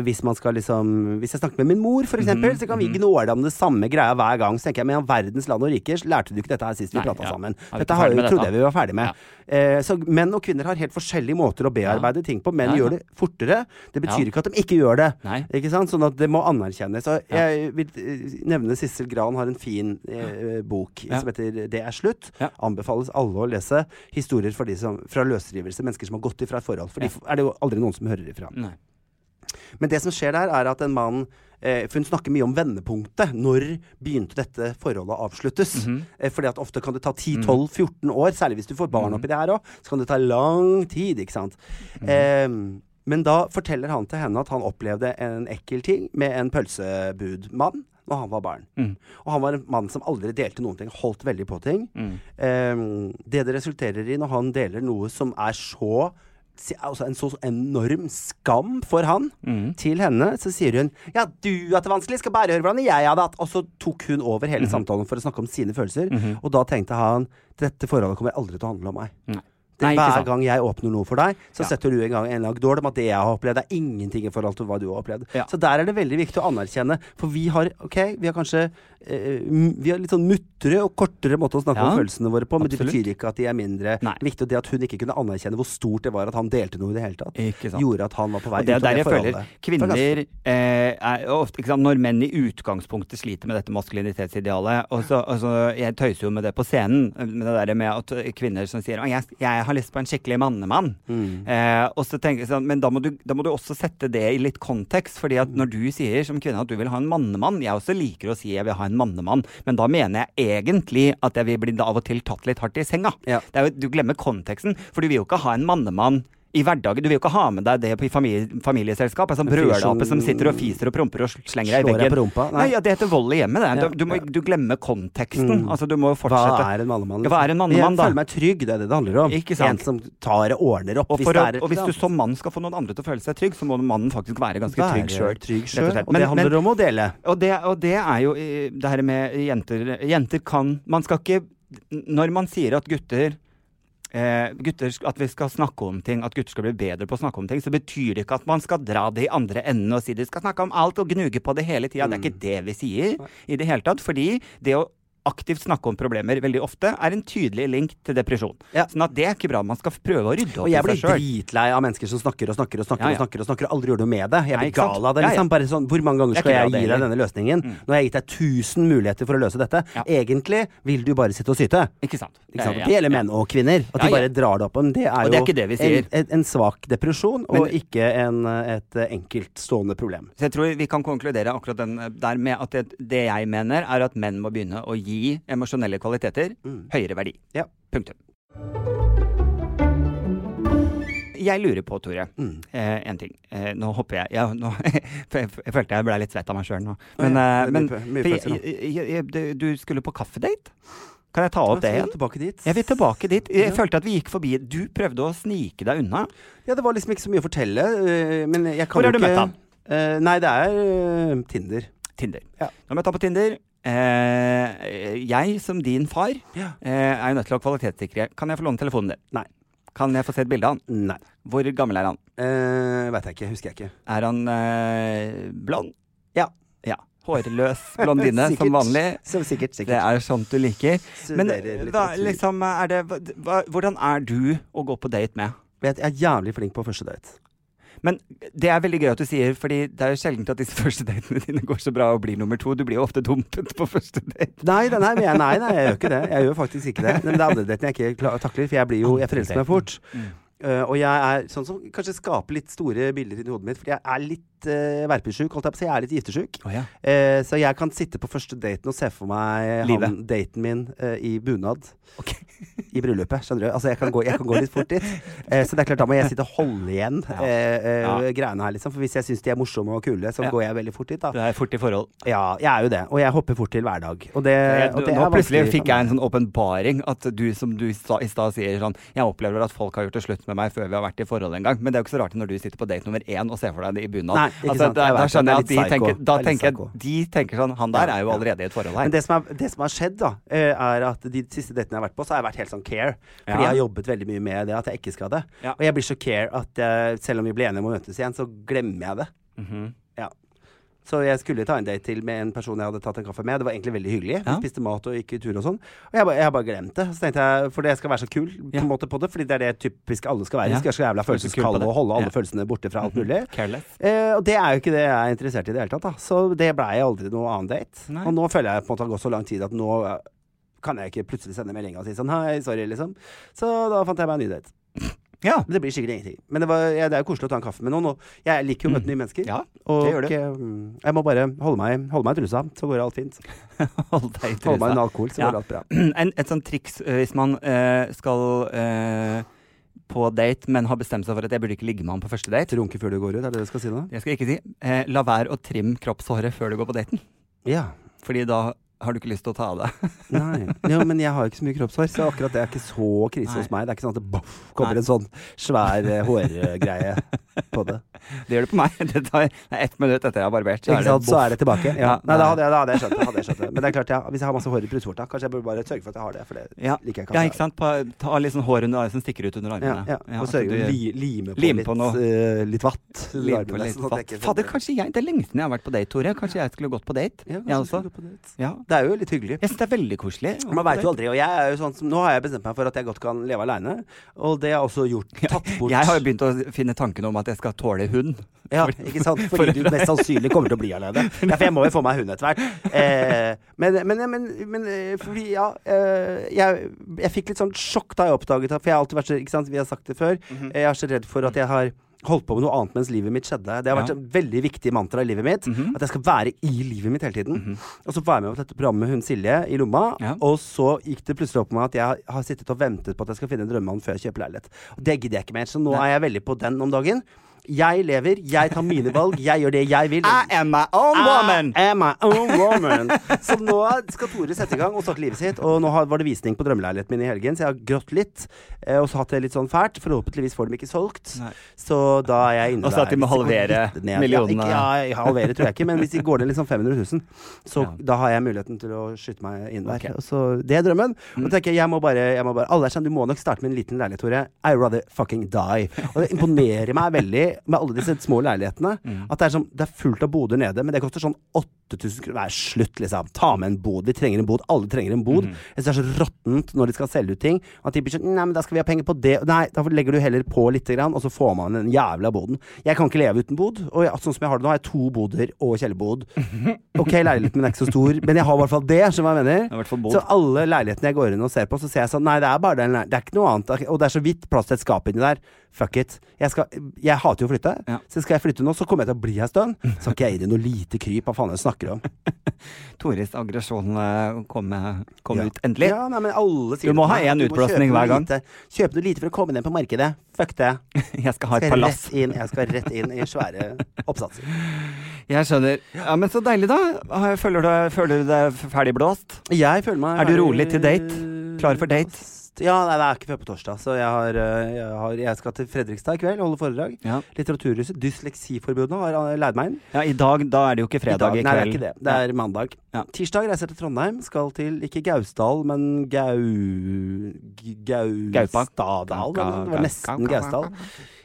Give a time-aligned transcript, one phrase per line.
[0.04, 0.90] hvis man skal liksom
[1.22, 3.52] Hvis jeg snakker med min mor, for mm eksempel, så kan vi gnåle om det
[3.52, 4.56] samme greia hver gang.
[4.58, 6.94] Så tenker jeg, men i verdens land og rike, lærte du ikke dette her sist
[6.94, 7.32] vi prata ja.
[7.34, 7.54] sammen?
[7.54, 9.24] Dette har, ferdig trodde jeg vi var ferdig med.
[9.46, 12.52] Eh, så menn og kvinner har helt forskjellige måter å bearbeide ting på.
[12.54, 12.80] Menn Ja, ja.
[12.82, 13.58] gjør det fortere.
[13.92, 14.30] Det betyr Ja.
[14.30, 15.10] ikke at de ikke gjør det.
[15.24, 15.40] Nei.
[15.52, 15.90] Ikke sant?
[15.90, 17.06] Sånn at det må anerkjennes.
[17.12, 21.20] Og jeg vil eh, nevne Sissel Gran har en fin eh, bok Ja.
[21.20, 22.30] som heter 'Det er slutt'.
[22.40, 22.50] Ja.
[22.64, 23.84] Anbefales alle å lese
[24.14, 26.90] historier fra, de som, fra løsrivelse, mennesker som har gått ifra et forhold.
[26.90, 28.50] For de er det jo aldri noen som hører ifra.
[28.56, 28.74] Nei.
[29.78, 31.26] Men det som skjer der, er at en mann
[31.62, 33.32] eh, For hun snakker mye om vendepunktet.
[33.34, 35.86] Når begynte dette forholdet å avsluttes?
[35.86, 36.00] Mhm.
[36.18, 38.92] eh, fordi at ofte kan det ta 10-12-14 år, særlig hvis du får Mhm.
[38.92, 39.60] barn oppi det her òg.
[39.82, 41.56] Så kan det ta lang tid, ikke sant.
[42.00, 42.08] Mhm.
[42.08, 46.50] Eh, men da forteller han til henne at han opplevde en ekkel ting med en
[46.50, 48.66] pølsebudmann når han var barn.
[48.76, 48.96] Mm.
[49.24, 51.86] Og han var en mann som aldri delte noen ting, holdt veldig på ting.
[51.96, 52.12] Mm.
[52.36, 52.84] Eh,
[53.26, 56.12] det det resulterer i når han deler noe som er så
[56.78, 59.74] Altså en så enorm skam for han Mm.
[59.74, 63.08] til henne, så sier hun Ja, du hatt det vanskelig, skal bare høre hvordan jeg
[63.08, 66.12] hadde hatt Og så tok hun over hele samtalen for å snakke om sine følelser.
[66.44, 67.26] Og da tenkte han
[67.58, 69.10] dette forholdet kommer aldri til å handle om meg.
[69.26, 69.42] Nei.
[69.82, 71.66] Nei, hver gang jeg åpner noe for deg, så Ja.
[71.66, 74.26] setter du en gang en lag dårlig om at det jeg har opplevd, er ingenting
[74.26, 75.26] i forhold til hva du har opplevd.
[75.34, 75.44] Ja.
[75.46, 76.98] Så der er det veldig viktig å anerkjenne.
[77.16, 78.70] For vi har okay, vi har kanskje
[79.06, 82.58] Vi har litt sånn muttere og kortere måte å snakke Ja, om følelsene våre på,
[82.60, 84.14] men det betyr ikke at de er mindre Nei.
[84.24, 84.46] viktige.
[84.46, 86.90] Og det at hun ikke kunne anerkjenne hvor stort det var at han delte noe
[86.92, 87.36] i det hele tatt,
[87.80, 89.52] gjorde at han var på vei Og det er ut av det forholdet.
[89.64, 95.20] kvinner eh, er ofte, sant, Når menn i utgangspunktet sliter med dette maskulinitetsidealet og så,
[95.26, 98.66] og så, Jeg tøyser jo med det på scenen, med det der med at kvinner
[98.70, 100.94] som sier Å, jeg, jeg har lyst på en skikkelig mannemann.
[101.08, 101.44] Mm.
[101.48, 104.08] Eh, og så tenker jeg sånn, Men da må, du, da må du også sette
[104.12, 105.18] det i litt kontekst.
[105.20, 107.96] fordi at når du sier som kvinne at du vil ha en mannemann Jeg også
[107.96, 109.44] liker å si jeg vil ha en en mannemann.
[109.66, 112.78] Men da mener jeg egentlig at jeg vil bli av og til tatt litt hardt
[112.80, 113.12] i senga.
[113.28, 113.42] Ja.
[113.50, 116.22] Det er jo, du glemmer konteksten, for du vil jo ikke ha en mannemann
[116.54, 117.02] i hverdagen.
[117.02, 119.32] Du vil jo ikke ha med deg det på i familie, familieselskap.
[119.34, 122.30] En sånn brølape som sitter og fiser og promper og slenger deg i veggen.
[122.34, 122.46] Nei.
[122.54, 123.64] Nei, ja, det heter vold i hjemmet.
[123.64, 123.88] Det.
[123.90, 125.64] Du, du, må, du glemmer konteksten.
[125.64, 125.68] Mm.
[125.74, 126.60] Altså, du må fortsette.
[126.60, 127.26] Hva er en mannemann?
[127.26, 129.34] Ja, hva er en mannemann, jeg føler meg trygg, det er det det handler om.
[129.40, 129.82] Ikke sant?
[129.82, 131.10] En som tar og ordner opp.
[131.14, 133.24] Og, hvis å, og hvis du som mann skal få noen andre til å føle
[133.24, 135.30] seg trygg, så må mannen faktisk være ganske trygg sjøl.
[135.32, 135.90] Være trygg sjøl.
[135.90, 137.08] og Og det handler men- om å dele.
[137.26, 141.42] Og det, og det er jo det her med jenter Jenter kan Man skal ikke
[141.90, 143.34] Når man sier at gutter
[144.14, 147.22] eh, gutter, At vi skal snakke om ting, at gutter skal bli bedre på å
[147.24, 149.92] snakke om ting, så betyr det ikke at man skal dra det i andre enden
[149.96, 152.08] og si de skal snakke om alt og gnuge på det hele tida.
[152.08, 154.02] Det er ikke det vi sier i det hele tatt.
[154.04, 154.86] Fordi det å
[155.28, 158.54] aktivt snakke om problemer veldig ofte er en tydelig link til depresjon.
[158.76, 158.84] Ja.
[158.90, 159.62] Sånn at det er ikke bra.
[159.66, 162.58] Man skal prøve å rydde opp Og jeg blir dritlei av mennesker som snakker og
[162.58, 163.16] snakker og snakker Ja, ja.
[163.16, 164.42] og snakker og snakker og aldri gjør noe med det.
[164.50, 165.24] Jeg blir gal av det.
[165.28, 167.64] Liksom Bare sånn, Hvor mange ganger er skal jeg, jeg gi deg denne løsningen?
[167.84, 169.82] Nå har jeg gitt deg 1000 muligheter for å løse dette.
[170.04, 171.86] Egentlig vil du bare sitte og syte.
[172.04, 172.36] Ikke sant?
[172.52, 172.82] Ikke sant?
[172.84, 173.86] Det gjelder menn og kvinner.
[173.94, 174.76] At de bare drar det opp.
[174.80, 175.80] Men det er jo det er det.
[175.84, 178.44] En, en, en svak depresjon, og Men- ikke en,
[178.76, 180.30] et enkeltstående problem.
[180.38, 183.86] Så jeg tror vi kan konkludere akkurat den der med at det, det jeg mener,
[183.88, 185.13] er at menn må begynne å gi
[185.48, 186.54] emosjonelle kvaliteter
[186.94, 187.34] høyere verdi.
[187.56, 187.64] Ja.
[187.94, 188.16] Punktum.
[191.44, 192.60] Jeg lurer på, Tore, Mm.
[192.72, 193.32] eh, en ting.
[193.52, 194.70] Eh, nå hopper jeg ja, nå,
[195.34, 196.94] jeg, følte jeg ble litt svett av meg sjøl nå.
[197.18, 198.60] Men, ja, eh, men mye- mye nå.
[198.62, 200.72] jeg, jeg, du skulle på kaffedate?
[201.34, 202.06] Kan jeg ta opp det igjen?
[202.64, 203.48] Jeg vil tilbake dit.
[203.50, 203.74] Jeg Ja.
[203.74, 204.52] følte at vi gikk forbi.
[204.70, 206.28] Du prøvde å snike deg unna.
[206.64, 207.82] Ja, det var liksom ikke så mye å fortelle.
[207.82, 209.54] øh, Men jeg kan Hvor har du ikke møtt ham?
[209.90, 211.88] Eh, nei, det er uh, Tinder.
[212.16, 212.40] Tinder.
[212.60, 212.68] Ja.
[212.88, 213.58] Nå jeg ta på Tinder.
[213.84, 216.70] Eh, jeg som din far Ja.
[216.80, 218.28] eh, er jo nødt til å kvalitetssikre.
[218.36, 219.20] Kan jeg få låne telefonen din?
[219.32, 219.44] Nei.
[219.94, 221.06] Kan jeg få se et bilde av han?
[221.06, 221.18] Nei.
[221.46, 222.18] Hvor gammel er han?
[222.38, 223.50] Eh, Veit jeg ikke.
[223.52, 223.90] Husker jeg ikke.
[224.08, 225.92] Er han eh, blond?
[226.34, 226.48] Ja.
[226.84, 226.96] Ja.
[227.26, 229.04] Hårløs blondine som vanlig.
[229.22, 230.98] Som sikkert, Det er sånt du liker.
[231.36, 231.52] Men
[231.92, 233.04] hva, liksom, er det,
[233.36, 235.52] hva, hvordan er du å gå på date med?
[235.84, 237.38] Jeg er jævlig flink på første date.
[238.04, 238.20] Men
[238.52, 241.06] det er veldig gøy at du sier, fordi det er jo sjelden at disse første
[241.08, 242.76] datene dine går så bra og blir nummer to.
[242.76, 244.60] Du blir jo ofte dumpet på første date.
[244.68, 246.22] Nei, nei, nei, nei, nei, jeg gjør ikke det.
[246.34, 247.18] Jeg gjør faktisk ikke det.
[247.24, 249.62] Men det er andre daten jeg ikke klar, takler, for jeg blir jo Jeg forelsker
[249.62, 249.98] meg fort.
[250.12, 250.32] Mm.
[250.64, 253.92] Uh, og jeg er sånn som kanskje skaper litt store bilder i hodet mitt, fordi
[253.92, 255.88] jeg er litt uh, verpesjuk, holdt jeg på å si.
[255.88, 256.60] Jeg er litt giftesjuk.
[256.64, 256.84] Oh, ja.
[256.86, 260.08] uh, så jeg kan sitte på første daten og se for meg Livet.
[260.08, 261.90] han, daten min uh, i bunad.
[262.20, 262.34] Ok.
[262.94, 263.70] I bryllupet, skjønner du.
[263.74, 265.02] Altså, jeg kan gå, jeg kan gå litt fort dit.
[265.66, 267.20] Så det er klart, da må jeg sitte og holde igjen
[268.34, 268.92] greiene her, liksom.
[268.94, 270.50] For hvis jeg syns de er morsomme og kule, så Ja.
[270.50, 271.32] går jeg veldig fort dit, da.
[271.34, 272.08] Du er fort i forhold.
[272.26, 273.02] Ja, jeg er jo det.
[273.10, 274.28] Og jeg hopper fort til hver dag.
[274.34, 277.02] Og det, Jeg, og det nå plutselig fikk jeg en sånn åpenbaring.
[277.10, 280.18] At du som du sa, i stad sier sånn Jeg opplever at folk har gjort
[280.18, 281.80] det slutt med meg før vi har vært i forhold en gang.
[281.80, 283.58] Men det er jo ikke så rart når du sitter på date nummer én og
[283.60, 284.53] ser for deg det i bunad.
[284.62, 284.94] Altså, sant.
[284.96, 287.94] da, da skjønner jeg at de er tenker, da er tenker, de tenker sånn Han
[287.94, 289.08] der er jo allerede i et forhold her.
[289.08, 291.96] Men det som, er, det som har skjedd, da, eh, er at de siste datene
[291.96, 293.16] jeg har vært på, så har jeg vært helt sånn care.
[293.44, 295.42] Fordi jeg har jobbet veldig mye med det, at jeg ikke skal det.
[295.74, 298.18] Og jeg blir så care at jeg, selv om vi blir enige om å møtes
[298.20, 299.28] igjen, så glemmer jeg det.
[299.64, 299.92] Mhm.
[300.18, 300.28] Ja.
[301.04, 303.44] Så jeg skulle ta en date til med en person jeg hadde tatt en kaffe
[303.44, 303.60] med.
[303.60, 304.38] Det var egentlig veldig hyggelig.
[304.44, 304.56] Vi Ja.
[304.56, 305.76] spiste mat og gikk i tur og sånn.
[305.76, 307.06] Og jeg, ba- jeg bare glemte det.
[307.14, 309.44] Så tenkte jeg, For jeg skal være så kul på en måte på det, fordi
[309.46, 310.70] det er det typisk alle skal være.
[310.70, 310.78] Ja.
[310.80, 312.26] Skal være så jævla følelseskalde og holde alle.
[312.30, 312.32] Mhm.
[312.32, 313.42] følelsene borte fra alt mulig.
[313.52, 313.84] Careless.
[314.00, 316.02] Eh, og det er jo ikke det jeg er interessert i i det hele tatt.
[316.02, 318.08] da Så det blei aldri noe annen date.
[318.08, 318.24] Nei.
[318.24, 320.06] Og nå føler jeg på en måte det har gått så lang tid at nå
[320.06, 320.18] eh,
[320.82, 323.14] kan jeg ikke plutselig sende melding og si sånn hei, sorry, liksom.
[323.54, 324.72] Så da fant jeg meg en ny date.
[325.44, 325.58] Ja.
[325.66, 326.38] Men det blir sikkert ingenting.
[326.48, 328.06] Men det, var, ja, det er jo koselig å ta en kaffe med noen.
[328.14, 329.44] Og jeg liker jo å møte nye mennesker.
[329.44, 329.50] Mm.
[329.52, 329.58] ja.
[329.92, 330.28] og det gjør du.
[330.38, 333.40] eh, jeg må bare holde meg, holde meg i trusa, så går alt fint.
[334.14, 334.70] Hold deg i trusa.
[334.70, 335.50] Holde meg under alkohol, så Ja.
[335.52, 335.82] går alt bra.
[336.24, 339.42] En, et sånt triks eh, hvis man eh, skal eh,
[340.14, 342.28] på date, men har bestemt seg for at jeg burde ikke ligge med han på
[342.32, 342.76] første date.
[342.78, 344.02] Runke før du går ut, er det det du skal si nå?
[344.12, 347.22] Jeg skal ikke si eh, la være å trimme kroppshåret før du går på daten.
[347.68, 347.86] Ja.
[348.24, 348.62] Fordi da
[349.04, 350.10] har du ikke lyst til å ta av deg.
[350.38, 350.66] Nei.
[350.90, 353.10] Jo, men jeg har jo ikke så mye kroppshår, så akkurat det er ikke så
[353.34, 353.62] krise Nei.
[353.62, 353.86] hos meg.
[353.86, 355.04] Det er ikke sånn at det boff, kommer Nei.
[355.04, 355.28] en sånn
[355.68, 357.16] svær eh, hårgreie
[357.74, 358.00] på det.
[358.48, 358.94] Det gjør det på meg.
[359.12, 359.44] Det tar
[359.78, 360.86] ett minutt etter jeg har barbert.
[360.88, 361.26] Ikke sant?
[361.28, 361.92] Så er det tilbake.
[361.94, 362.04] Ja.
[362.04, 363.26] Ja, Nei, da hadde jeg, da hadde jeg skjønt det.
[363.28, 363.68] Hadde jeg skjønt det.
[363.74, 365.66] Men det er klart, ja, hvis jeg har masse hår i brystvorta, kanskje jeg burde
[365.68, 366.44] bare sørge for at jeg har det.
[366.48, 366.64] For det
[367.04, 367.36] liker jeg ikke.
[367.36, 367.76] Ja, ikke sant?
[367.78, 367.90] På,
[368.24, 370.18] ta litt sånn hår under som stikker ut under armene.
[370.40, 372.12] Og sørge for å li, lime på litt, på noe.
[372.16, 373.24] uh, litt vatt.
[373.36, 375.86] Lime på litt sånn ikke- Fader, kanskje jeg Det er lenge siden jeg har vært
[375.86, 376.34] på date, Tore.
[376.38, 377.44] Kanskje jeg skulle gått på date?
[377.46, 378.02] Ja, jeg også.
[378.10, 378.54] på date.
[378.60, 378.72] Ja.
[378.88, 379.58] Det er jo litt hyggelig.
[379.60, 380.54] Jeg syns det er veldig koselig.
[380.74, 381.28] Man veit jo aldri.
[381.30, 383.20] Og jeg er jo sånn som Nå har jeg bestemt meg for at jeg godt
[383.22, 383.94] kan leve aleine.
[384.36, 385.30] Og det har jeg også gjort.
[385.54, 388.34] Tatt bort Jeg har jo begynt å finne tanken om at jeg skal tåle hund.
[388.72, 389.42] Ja, ikke sant?
[389.52, 391.26] Fordi du mest sannsynlig kommer til å bli alene.
[391.40, 392.62] For jeg må jo få meg hund etter hvert.
[392.90, 396.88] Eh, men, men, men, men eh, fordi, ja eh, jeg,
[397.20, 399.38] jeg fikk litt sånn sjokk da jeg oppdaget det, For jeg har alltid vært så
[399.40, 400.38] Ikke sant, vi har sagt det før.
[400.48, 400.72] Mhm.
[400.72, 401.92] Jeg er så redd for at jeg har
[402.24, 403.82] holdt på med noe annet mens livet mitt skjedde.
[403.84, 404.14] Det har vært Ja.
[404.14, 405.68] en veldig viktig mantra i livet mitt.
[405.94, 407.78] At jeg skal være i livet mitt hele tiden.
[408.06, 410.34] Og så var jeg med på dette programmet med hun Silje i lomma, Ja.
[410.40, 413.22] og så gikk det plutselig opp på meg at jeg har sittet og ventet på
[413.22, 414.68] at jeg skal finne en drømmemann før jeg kjøper leilighet.
[414.98, 415.64] Og det gidder jeg ikke mer.
[415.66, 417.22] Så nå er jeg veldig på den om dagen.
[417.64, 420.26] Jeg lever, jeg tar mine valg, jeg gjør det jeg vil.
[420.28, 421.70] I am my own woman!
[421.80, 423.08] I am my own woman.
[423.46, 423.78] Så nå
[424.12, 425.62] skal Tore sette i gang og starte livet sitt.
[425.64, 428.44] Og nå var det visning på drømmeleiligheten min i helgen, så jeg har grått litt.
[428.84, 429.96] Eh, og så hatt det litt sånn fælt.
[430.04, 431.32] Forhåpentligvis får de ikke solgt.
[431.40, 431.54] Nei.
[431.80, 431.98] Så
[432.28, 432.90] da er jeg inne der.
[432.90, 434.68] Og så at de må halvere millionene.
[434.68, 437.24] Ja, ja, halvere tror jeg ikke, men hvis de går ned liksom 500 000,
[437.64, 437.94] så Ja.
[438.12, 439.96] da har jeg muligheten til å skyte meg inn der.
[439.96, 440.06] Ok.
[440.12, 440.20] Mm.
[440.28, 441.16] Så det er drømmen.
[441.40, 443.24] Og da tenker jeg, jeg må bare, jeg må bare Alle er sånn, du må
[443.28, 444.44] nok starte med en liten leilighet, Tore.
[444.64, 445.88] I rather fucking die.
[446.12, 448.96] Og det imponerer meg veldig med alle disse små leilighetene.
[449.04, 449.22] Mm.
[449.28, 452.24] At det er, sånn, det er fullt av boder nede, men det koster sånn 8000
[452.24, 452.38] kroner.
[452.40, 453.28] Nei, slutt, liksom.
[453.36, 454.08] Ta med en bod.
[454.08, 454.64] Vi trenger en bod.
[454.72, 455.46] Alle trenger en bod.
[455.46, 455.58] Mm.
[455.76, 457.60] Jeg syns det er så råttent når de skal selge ut ting.
[457.84, 459.36] At de blir sånn Nei, men da skal vi ha penger på det.
[459.46, 462.58] Nei, da legger du heller på lite grann, og så får man den jævla boden.
[462.86, 463.82] Jeg kan ikke leve uten bod.
[463.92, 466.26] Og jeg, sånn som jeg har det nå, har jeg to boder og kjellerbod.
[466.94, 469.00] Ok, leiligheten min er ikke så stor, men jeg har i hvert fall det.
[469.10, 470.12] Skjønner du hva jeg mener?
[470.14, 472.46] Så alle leilighetene jeg går inn og ser på, så ser jeg sånn Nei, det
[472.46, 473.72] er bare den Det er ikke noe annet.
[473.90, 475.42] Og det er så vidt plass til et skap inni der.
[475.74, 476.20] Fuck it.
[476.38, 476.68] Jeg, skal,
[477.02, 477.70] jeg hater jo å flytte.
[477.90, 477.96] Ja.
[478.06, 479.74] Så skal jeg flytte nå, så kommer jeg til å bli her en stund.
[480.04, 481.26] Så skal jeg gi det noe lite kryp.
[481.26, 482.04] Hva faen er det du snakker om?
[483.02, 484.70] Tores aggresjon eh, kom,
[485.26, 485.48] kom Ja.
[485.50, 485.88] ut endelig.
[485.90, 488.28] Ja, nei, men alle sier Du må det ha én en utblåsning hver gang.
[488.70, 490.12] Kjøpe noe lite for å komme ned på markedet.
[490.38, 490.70] Fuck det.
[491.26, 492.06] Jeg skal ha et palass.
[492.14, 493.68] inn, jeg skal rett inn i svære
[494.06, 494.46] oppsatser.
[495.30, 495.82] Jeg skjønner.
[495.96, 497.34] Ja, Men så deilig, da.
[497.40, 499.40] Føler du, føler du deg ferdigblåst?
[499.54, 501.22] Jeg føler meg Er du rolig til date?
[501.62, 502.43] Klar for date?
[502.62, 503.78] Ja, nei, det er ikke før på torsdag.
[503.82, 506.92] Så jeg, har, øh, jeg, har, jeg skal til Fredrikstad i kveld og holde foredrag.
[507.02, 507.16] Ja.
[507.34, 507.96] Litteraturhuset.
[507.98, 509.80] Dysleksiforbundet har øh, leid meg inn.
[509.94, 511.82] ja, I dag da er det jo ikke fredag i, dag, Nei, det er ikke
[511.82, 511.92] det.
[512.06, 512.76] Det er mandag.
[512.94, 513.02] Ja.
[513.16, 514.20] Tirsdag reiser jeg til Trondheim.
[514.22, 516.38] Skal til ikke Gausdal, men Gau...
[518.38, 519.34] Gaustadal.
[519.34, 520.70] Ga- Det var nesten ga- Gausdal.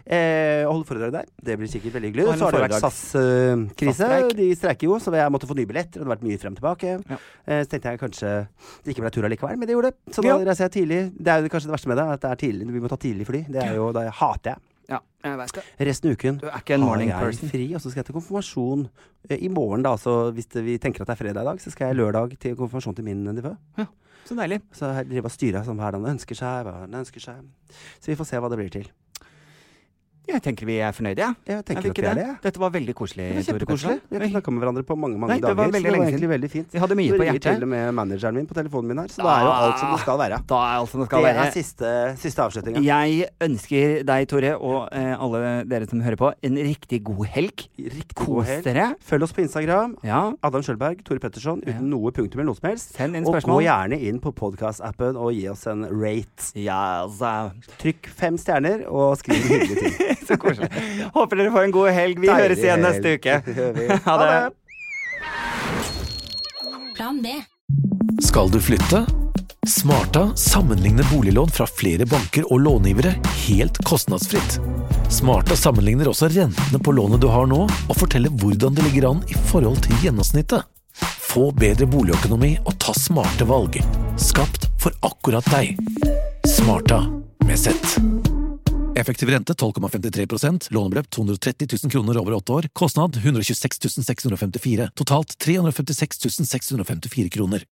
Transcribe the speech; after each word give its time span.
Eh, 0.10 0.64
holde 0.66 0.88
foredrag 0.90 1.12
der. 1.14 1.26
Det 1.46 1.56
blir 1.60 1.70
sikkert 1.70 1.94
veldig 1.94 2.10
hyggelig. 2.10 2.24
Og 2.32 2.38
Så 2.40 2.46
har 2.48 2.56
det 2.56 2.62
vært. 2.64 2.80
SAS-krise. 2.82 4.08
De 4.40 4.48
streiker 4.58 4.88
jo, 4.88 4.96
så 4.98 5.14
jeg 5.14 5.30
måtte 5.34 5.46
få 5.50 5.54
nye 5.58 5.70
billetter. 5.70 6.02
Og 6.02 6.06
det 6.06 6.10
har 6.10 6.16
vært 6.16 6.26
mye 6.26 6.40
frem 6.42 6.56
og 6.56 6.60
tilbake. 6.62 6.94
Ja. 7.10 7.18
Eh, 7.46 7.62
så 7.64 7.70
tenkte 7.76 7.92
jeg 7.94 8.02
kanskje 8.02 8.32
det 8.86 8.96
ikke 8.96 9.04
ble 9.06 9.12
tur 9.14 9.28
allikevel, 9.30 9.60
men 9.62 9.68
det 9.70 9.76
gjorde 9.76 9.92
det. 9.92 10.16
Så 10.16 10.24
da 10.26 10.28
Ja. 10.32 10.38
reiser 10.50 10.66
jeg 10.66 10.74
tidlig. 10.80 11.02
Det 11.18 11.28
er 11.28 11.42
jo 11.46 11.50
kanskje 11.54 11.70
det 11.70 11.76
verste 11.78 11.88
med 11.94 11.98
det, 12.02 12.08
at 12.10 12.22
det 12.22 12.32
er 12.32 12.36
tidlig. 12.48 12.72
vi 12.74 12.80
må 12.80 12.90
ta 12.90 12.98
tidlig 12.98 13.26
fly. 13.28 13.46
Det 13.54 13.62
er 13.64 13.76
jo, 13.76 13.92
da 13.92 14.10
hater 14.10 14.50
jeg. 14.56 14.58
Ja. 14.90 15.00
Resten 15.80 16.10
av 16.10 16.16
uken 16.18 16.38
Du 16.40 16.48
er 16.48 16.58
ikke 16.58 16.74
en 16.74 16.82
har 16.82 16.98
jeg 16.98 17.10
person. 17.14 17.50
fri, 17.50 17.74
og 17.76 17.82
så 17.82 17.92
skal 17.92 18.00
jeg 18.02 18.06
til 18.08 18.16
konfirmasjon 18.16 18.90
eh, 19.30 19.38
i 19.46 19.48
morgen, 19.48 19.84
da. 19.84 19.94
Så 19.96 20.34
hvis 20.34 20.48
det, 20.50 20.64
vi 20.66 20.78
tenker 20.80 21.02
at 21.02 21.08
det 21.08 21.20
er 21.20 21.24
fredag 21.24 21.42
i 21.42 21.46
dag, 21.46 21.60
så 21.62 21.70
skal 21.70 21.94
jeg 21.94 21.98
lørdag 22.02 22.40
til 22.40 22.56
konfirmasjon 22.56 22.96
til 22.96 23.06
min 23.06 23.24
nevø. 23.24 23.54
Så 24.26 24.36
deilig. 24.36 24.62
Så 24.74 24.90
jeg 24.96 25.10
driver 25.10 25.26
og 25.26 25.32
styrer 25.32 25.64
sånn 25.66 25.78
hva 25.78 25.88
er 25.90 25.92
han 25.98 26.06
ønsker 26.18 26.36
seg, 26.36 26.66
hva 26.66 26.74
han 26.82 26.92
ønsker 26.92 27.22
seg. 27.22 27.36
Så 28.02 28.08
vi 28.08 28.16
får 28.16 28.26
se 28.26 28.38
hva 28.38 28.50
det 28.50 28.58
blir 28.58 28.70
til. 28.72 28.90
Jeg 30.30 30.42
tenker 30.46 30.66
vi 30.70 30.76
er 30.86 30.92
fornøyde, 30.94 31.18
ja. 31.24 31.32
Jeg 31.48 31.58
Er 31.58 31.64
tenker 31.66 31.90
at 31.90 31.98
vi 31.98 32.06
er 32.06 32.16
det? 32.16 32.26
det. 32.26 32.42
Dette 32.44 32.60
var 32.62 32.70
veldig 32.72 32.94
koselig. 32.96 33.26
Det 33.30 33.36
var 33.40 33.46
kjempekoselig. 33.50 33.96
Vi 34.10 34.16
har 34.18 34.24
ikke 34.26 34.34
snakka 34.36 34.52
med 34.54 34.62
hverandre 34.64 34.84
på 34.86 34.96
mange 35.00 35.18
mange 35.18 35.30
Nei, 35.34 35.40
det 35.40 35.48
dager. 35.50 35.56
var 35.58 35.66
så 35.66 35.72
veldig 35.72 35.84
det 35.84 35.90
var 35.90 35.98
lenge 35.98 36.06
egentlig 36.10 36.20
siden. 36.20 36.34
veldig 36.36 36.50
fint. 36.54 36.68
Vi 36.74 36.80
hadde 36.84 36.96
mye 37.00 37.10
Så 37.10 37.18
på 37.20 37.26
hjertet. 37.26 37.42
til 37.50 37.64
og 37.64 37.70
med 37.74 37.94
manageren 37.98 38.36
min 38.40 38.46
på 38.50 38.54
telefonen 38.60 38.88
min 38.94 38.98
her, 39.04 39.08
så 39.10 39.24
da 39.26 39.30
er 39.36 39.42
jo 39.48 39.52
alt 39.60 39.80
som 39.80 39.92
det 39.96 40.00
skal 40.04 40.18
være. 40.22 40.38
Da 40.54 40.60
er 40.70 40.76
alt 40.80 40.90
som 40.90 41.00
det 41.02 41.08
skal 41.10 41.24
Det 41.24 41.30
være. 41.30 41.46
er 41.48 41.52
siste, 41.52 41.94
siste 42.22 42.40
avslutninga. 42.46 42.84
Jeg 42.86 43.30
ønsker 43.42 44.04
deg, 44.06 44.28
Tore, 44.30 44.54
og 44.60 44.90
eh, 44.92 45.16
alle 45.18 45.66
dere 45.66 45.90
som 45.90 46.02
hører 46.02 46.16
på, 46.22 46.32
en 46.44 46.56
riktig 46.70 47.04
god 47.04 47.26
helg. 47.26 47.66
Riktig 47.80 48.16
god 48.26 48.44
helg. 48.46 48.64
dere. 48.64 48.88
Følg 49.02 49.24
oss 49.24 49.34
på 49.34 49.42
Instagram. 49.42 49.98
Ja. 50.04 50.22
Adam 50.44 50.62
Sjølberg, 50.62 51.04
Tore 51.04 51.20
Petterson, 51.20 51.62
uten 51.66 51.74
Ja. 51.74 51.80
noe 51.82 52.12
punktum 52.12 52.40
eller 52.40 52.52
noe 52.54 52.60
som 52.60 52.70
helst. 52.70 52.94
Send 52.96 53.16
inn 53.16 53.26
Og 53.26 53.34
gå 53.42 53.60
gjerne 53.66 54.00
inn 54.00 54.20
på 54.20 54.32
podkast-appen 54.34 55.16
og 55.18 55.34
gi 55.34 55.48
oss 55.50 55.66
en 55.68 55.86
rate. 55.90 56.52
Ja, 56.56 57.04
altså. 57.06 57.52
Trykk 57.80 58.08
fem 58.08 58.38
stjerner 58.38 58.86
og 58.90 59.18
skriv 59.18 59.36
hyggelige 59.42 59.80
ting. 59.80 60.16
Så 60.28 60.38
koselig. 60.38 60.70
Håper 61.14 61.40
dere 61.42 61.52
får 61.52 61.64
en 61.70 61.76
god 61.76 61.92
helg. 61.96 62.20
Vi 62.20 62.28
Deilig 62.28 62.44
høres 62.44 62.66
igjen 62.66 62.84
neste 62.86 63.16
uke. 63.18 63.40
Ha 64.08 64.18
det. 64.24 64.34
Plan 66.96 67.22
B. 67.24 67.40
Skal 68.22 68.52
du 68.52 68.60
flytte? 68.62 69.06
Smarta 69.68 70.36
sammenligner 70.36 71.06
boliglån 71.14 71.50
fra 71.54 71.68
flere 71.68 72.06
banker 72.06 72.48
og 72.52 72.60
långivere 72.64 73.14
helt 73.46 73.78
kostnadsfritt. 73.86 74.58
Smarta 75.12 75.56
sammenligner 75.56 76.10
også 76.10 76.30
rentene 76.32 76.80
på 76.84 76.92
lånet 76.96 77.22
du 77.22 77.28
har 77.32 77.48
nå, 77.48 77.62
og 77.68 78.00
forteller 78.00 78.34
hvordan 78.42 78.76
det 78.76 78.88
ligger 78.88 79.10
an 79.12 79.24
i 79.30 79.38
forhold 79.52 79.84
til 79.86 80.00
gjennomsnittet. 80.04 80.66
Få 81.30 81.52
bedre 81.54 81.86
boligøkonomi 81.92 82.56
og 82.66 82.74
ta 82.82 82.96
smarte 82.98 83.46
valg. 83.48 83.78
Skapt 84.20 84.68
for 84.82 84.96
akkurat 85.06 85.46
deg. 85.54 85.78
Smarta 86.50 87.04
med 87.46 87.60
Z. 87.60 88.39
Effektiv 89.00 89.30
rente 89.30 89.54
12,53% 89.54 90.68
lånebeløp 90.76 91.08
230 91.10 91.68
000 91.84 91.92
kroner 91.92 92.18
over 92.20 92.34
åtte 92.36 92.52
år. 92.52 92.66
Kostnad 92.74 93.16
126 93.16 94.04
654. 94.04 94.90
Totalt 94.96 95.38
356 95.40 96.20
654 96.44 97.30
kroner. 97.30 97.64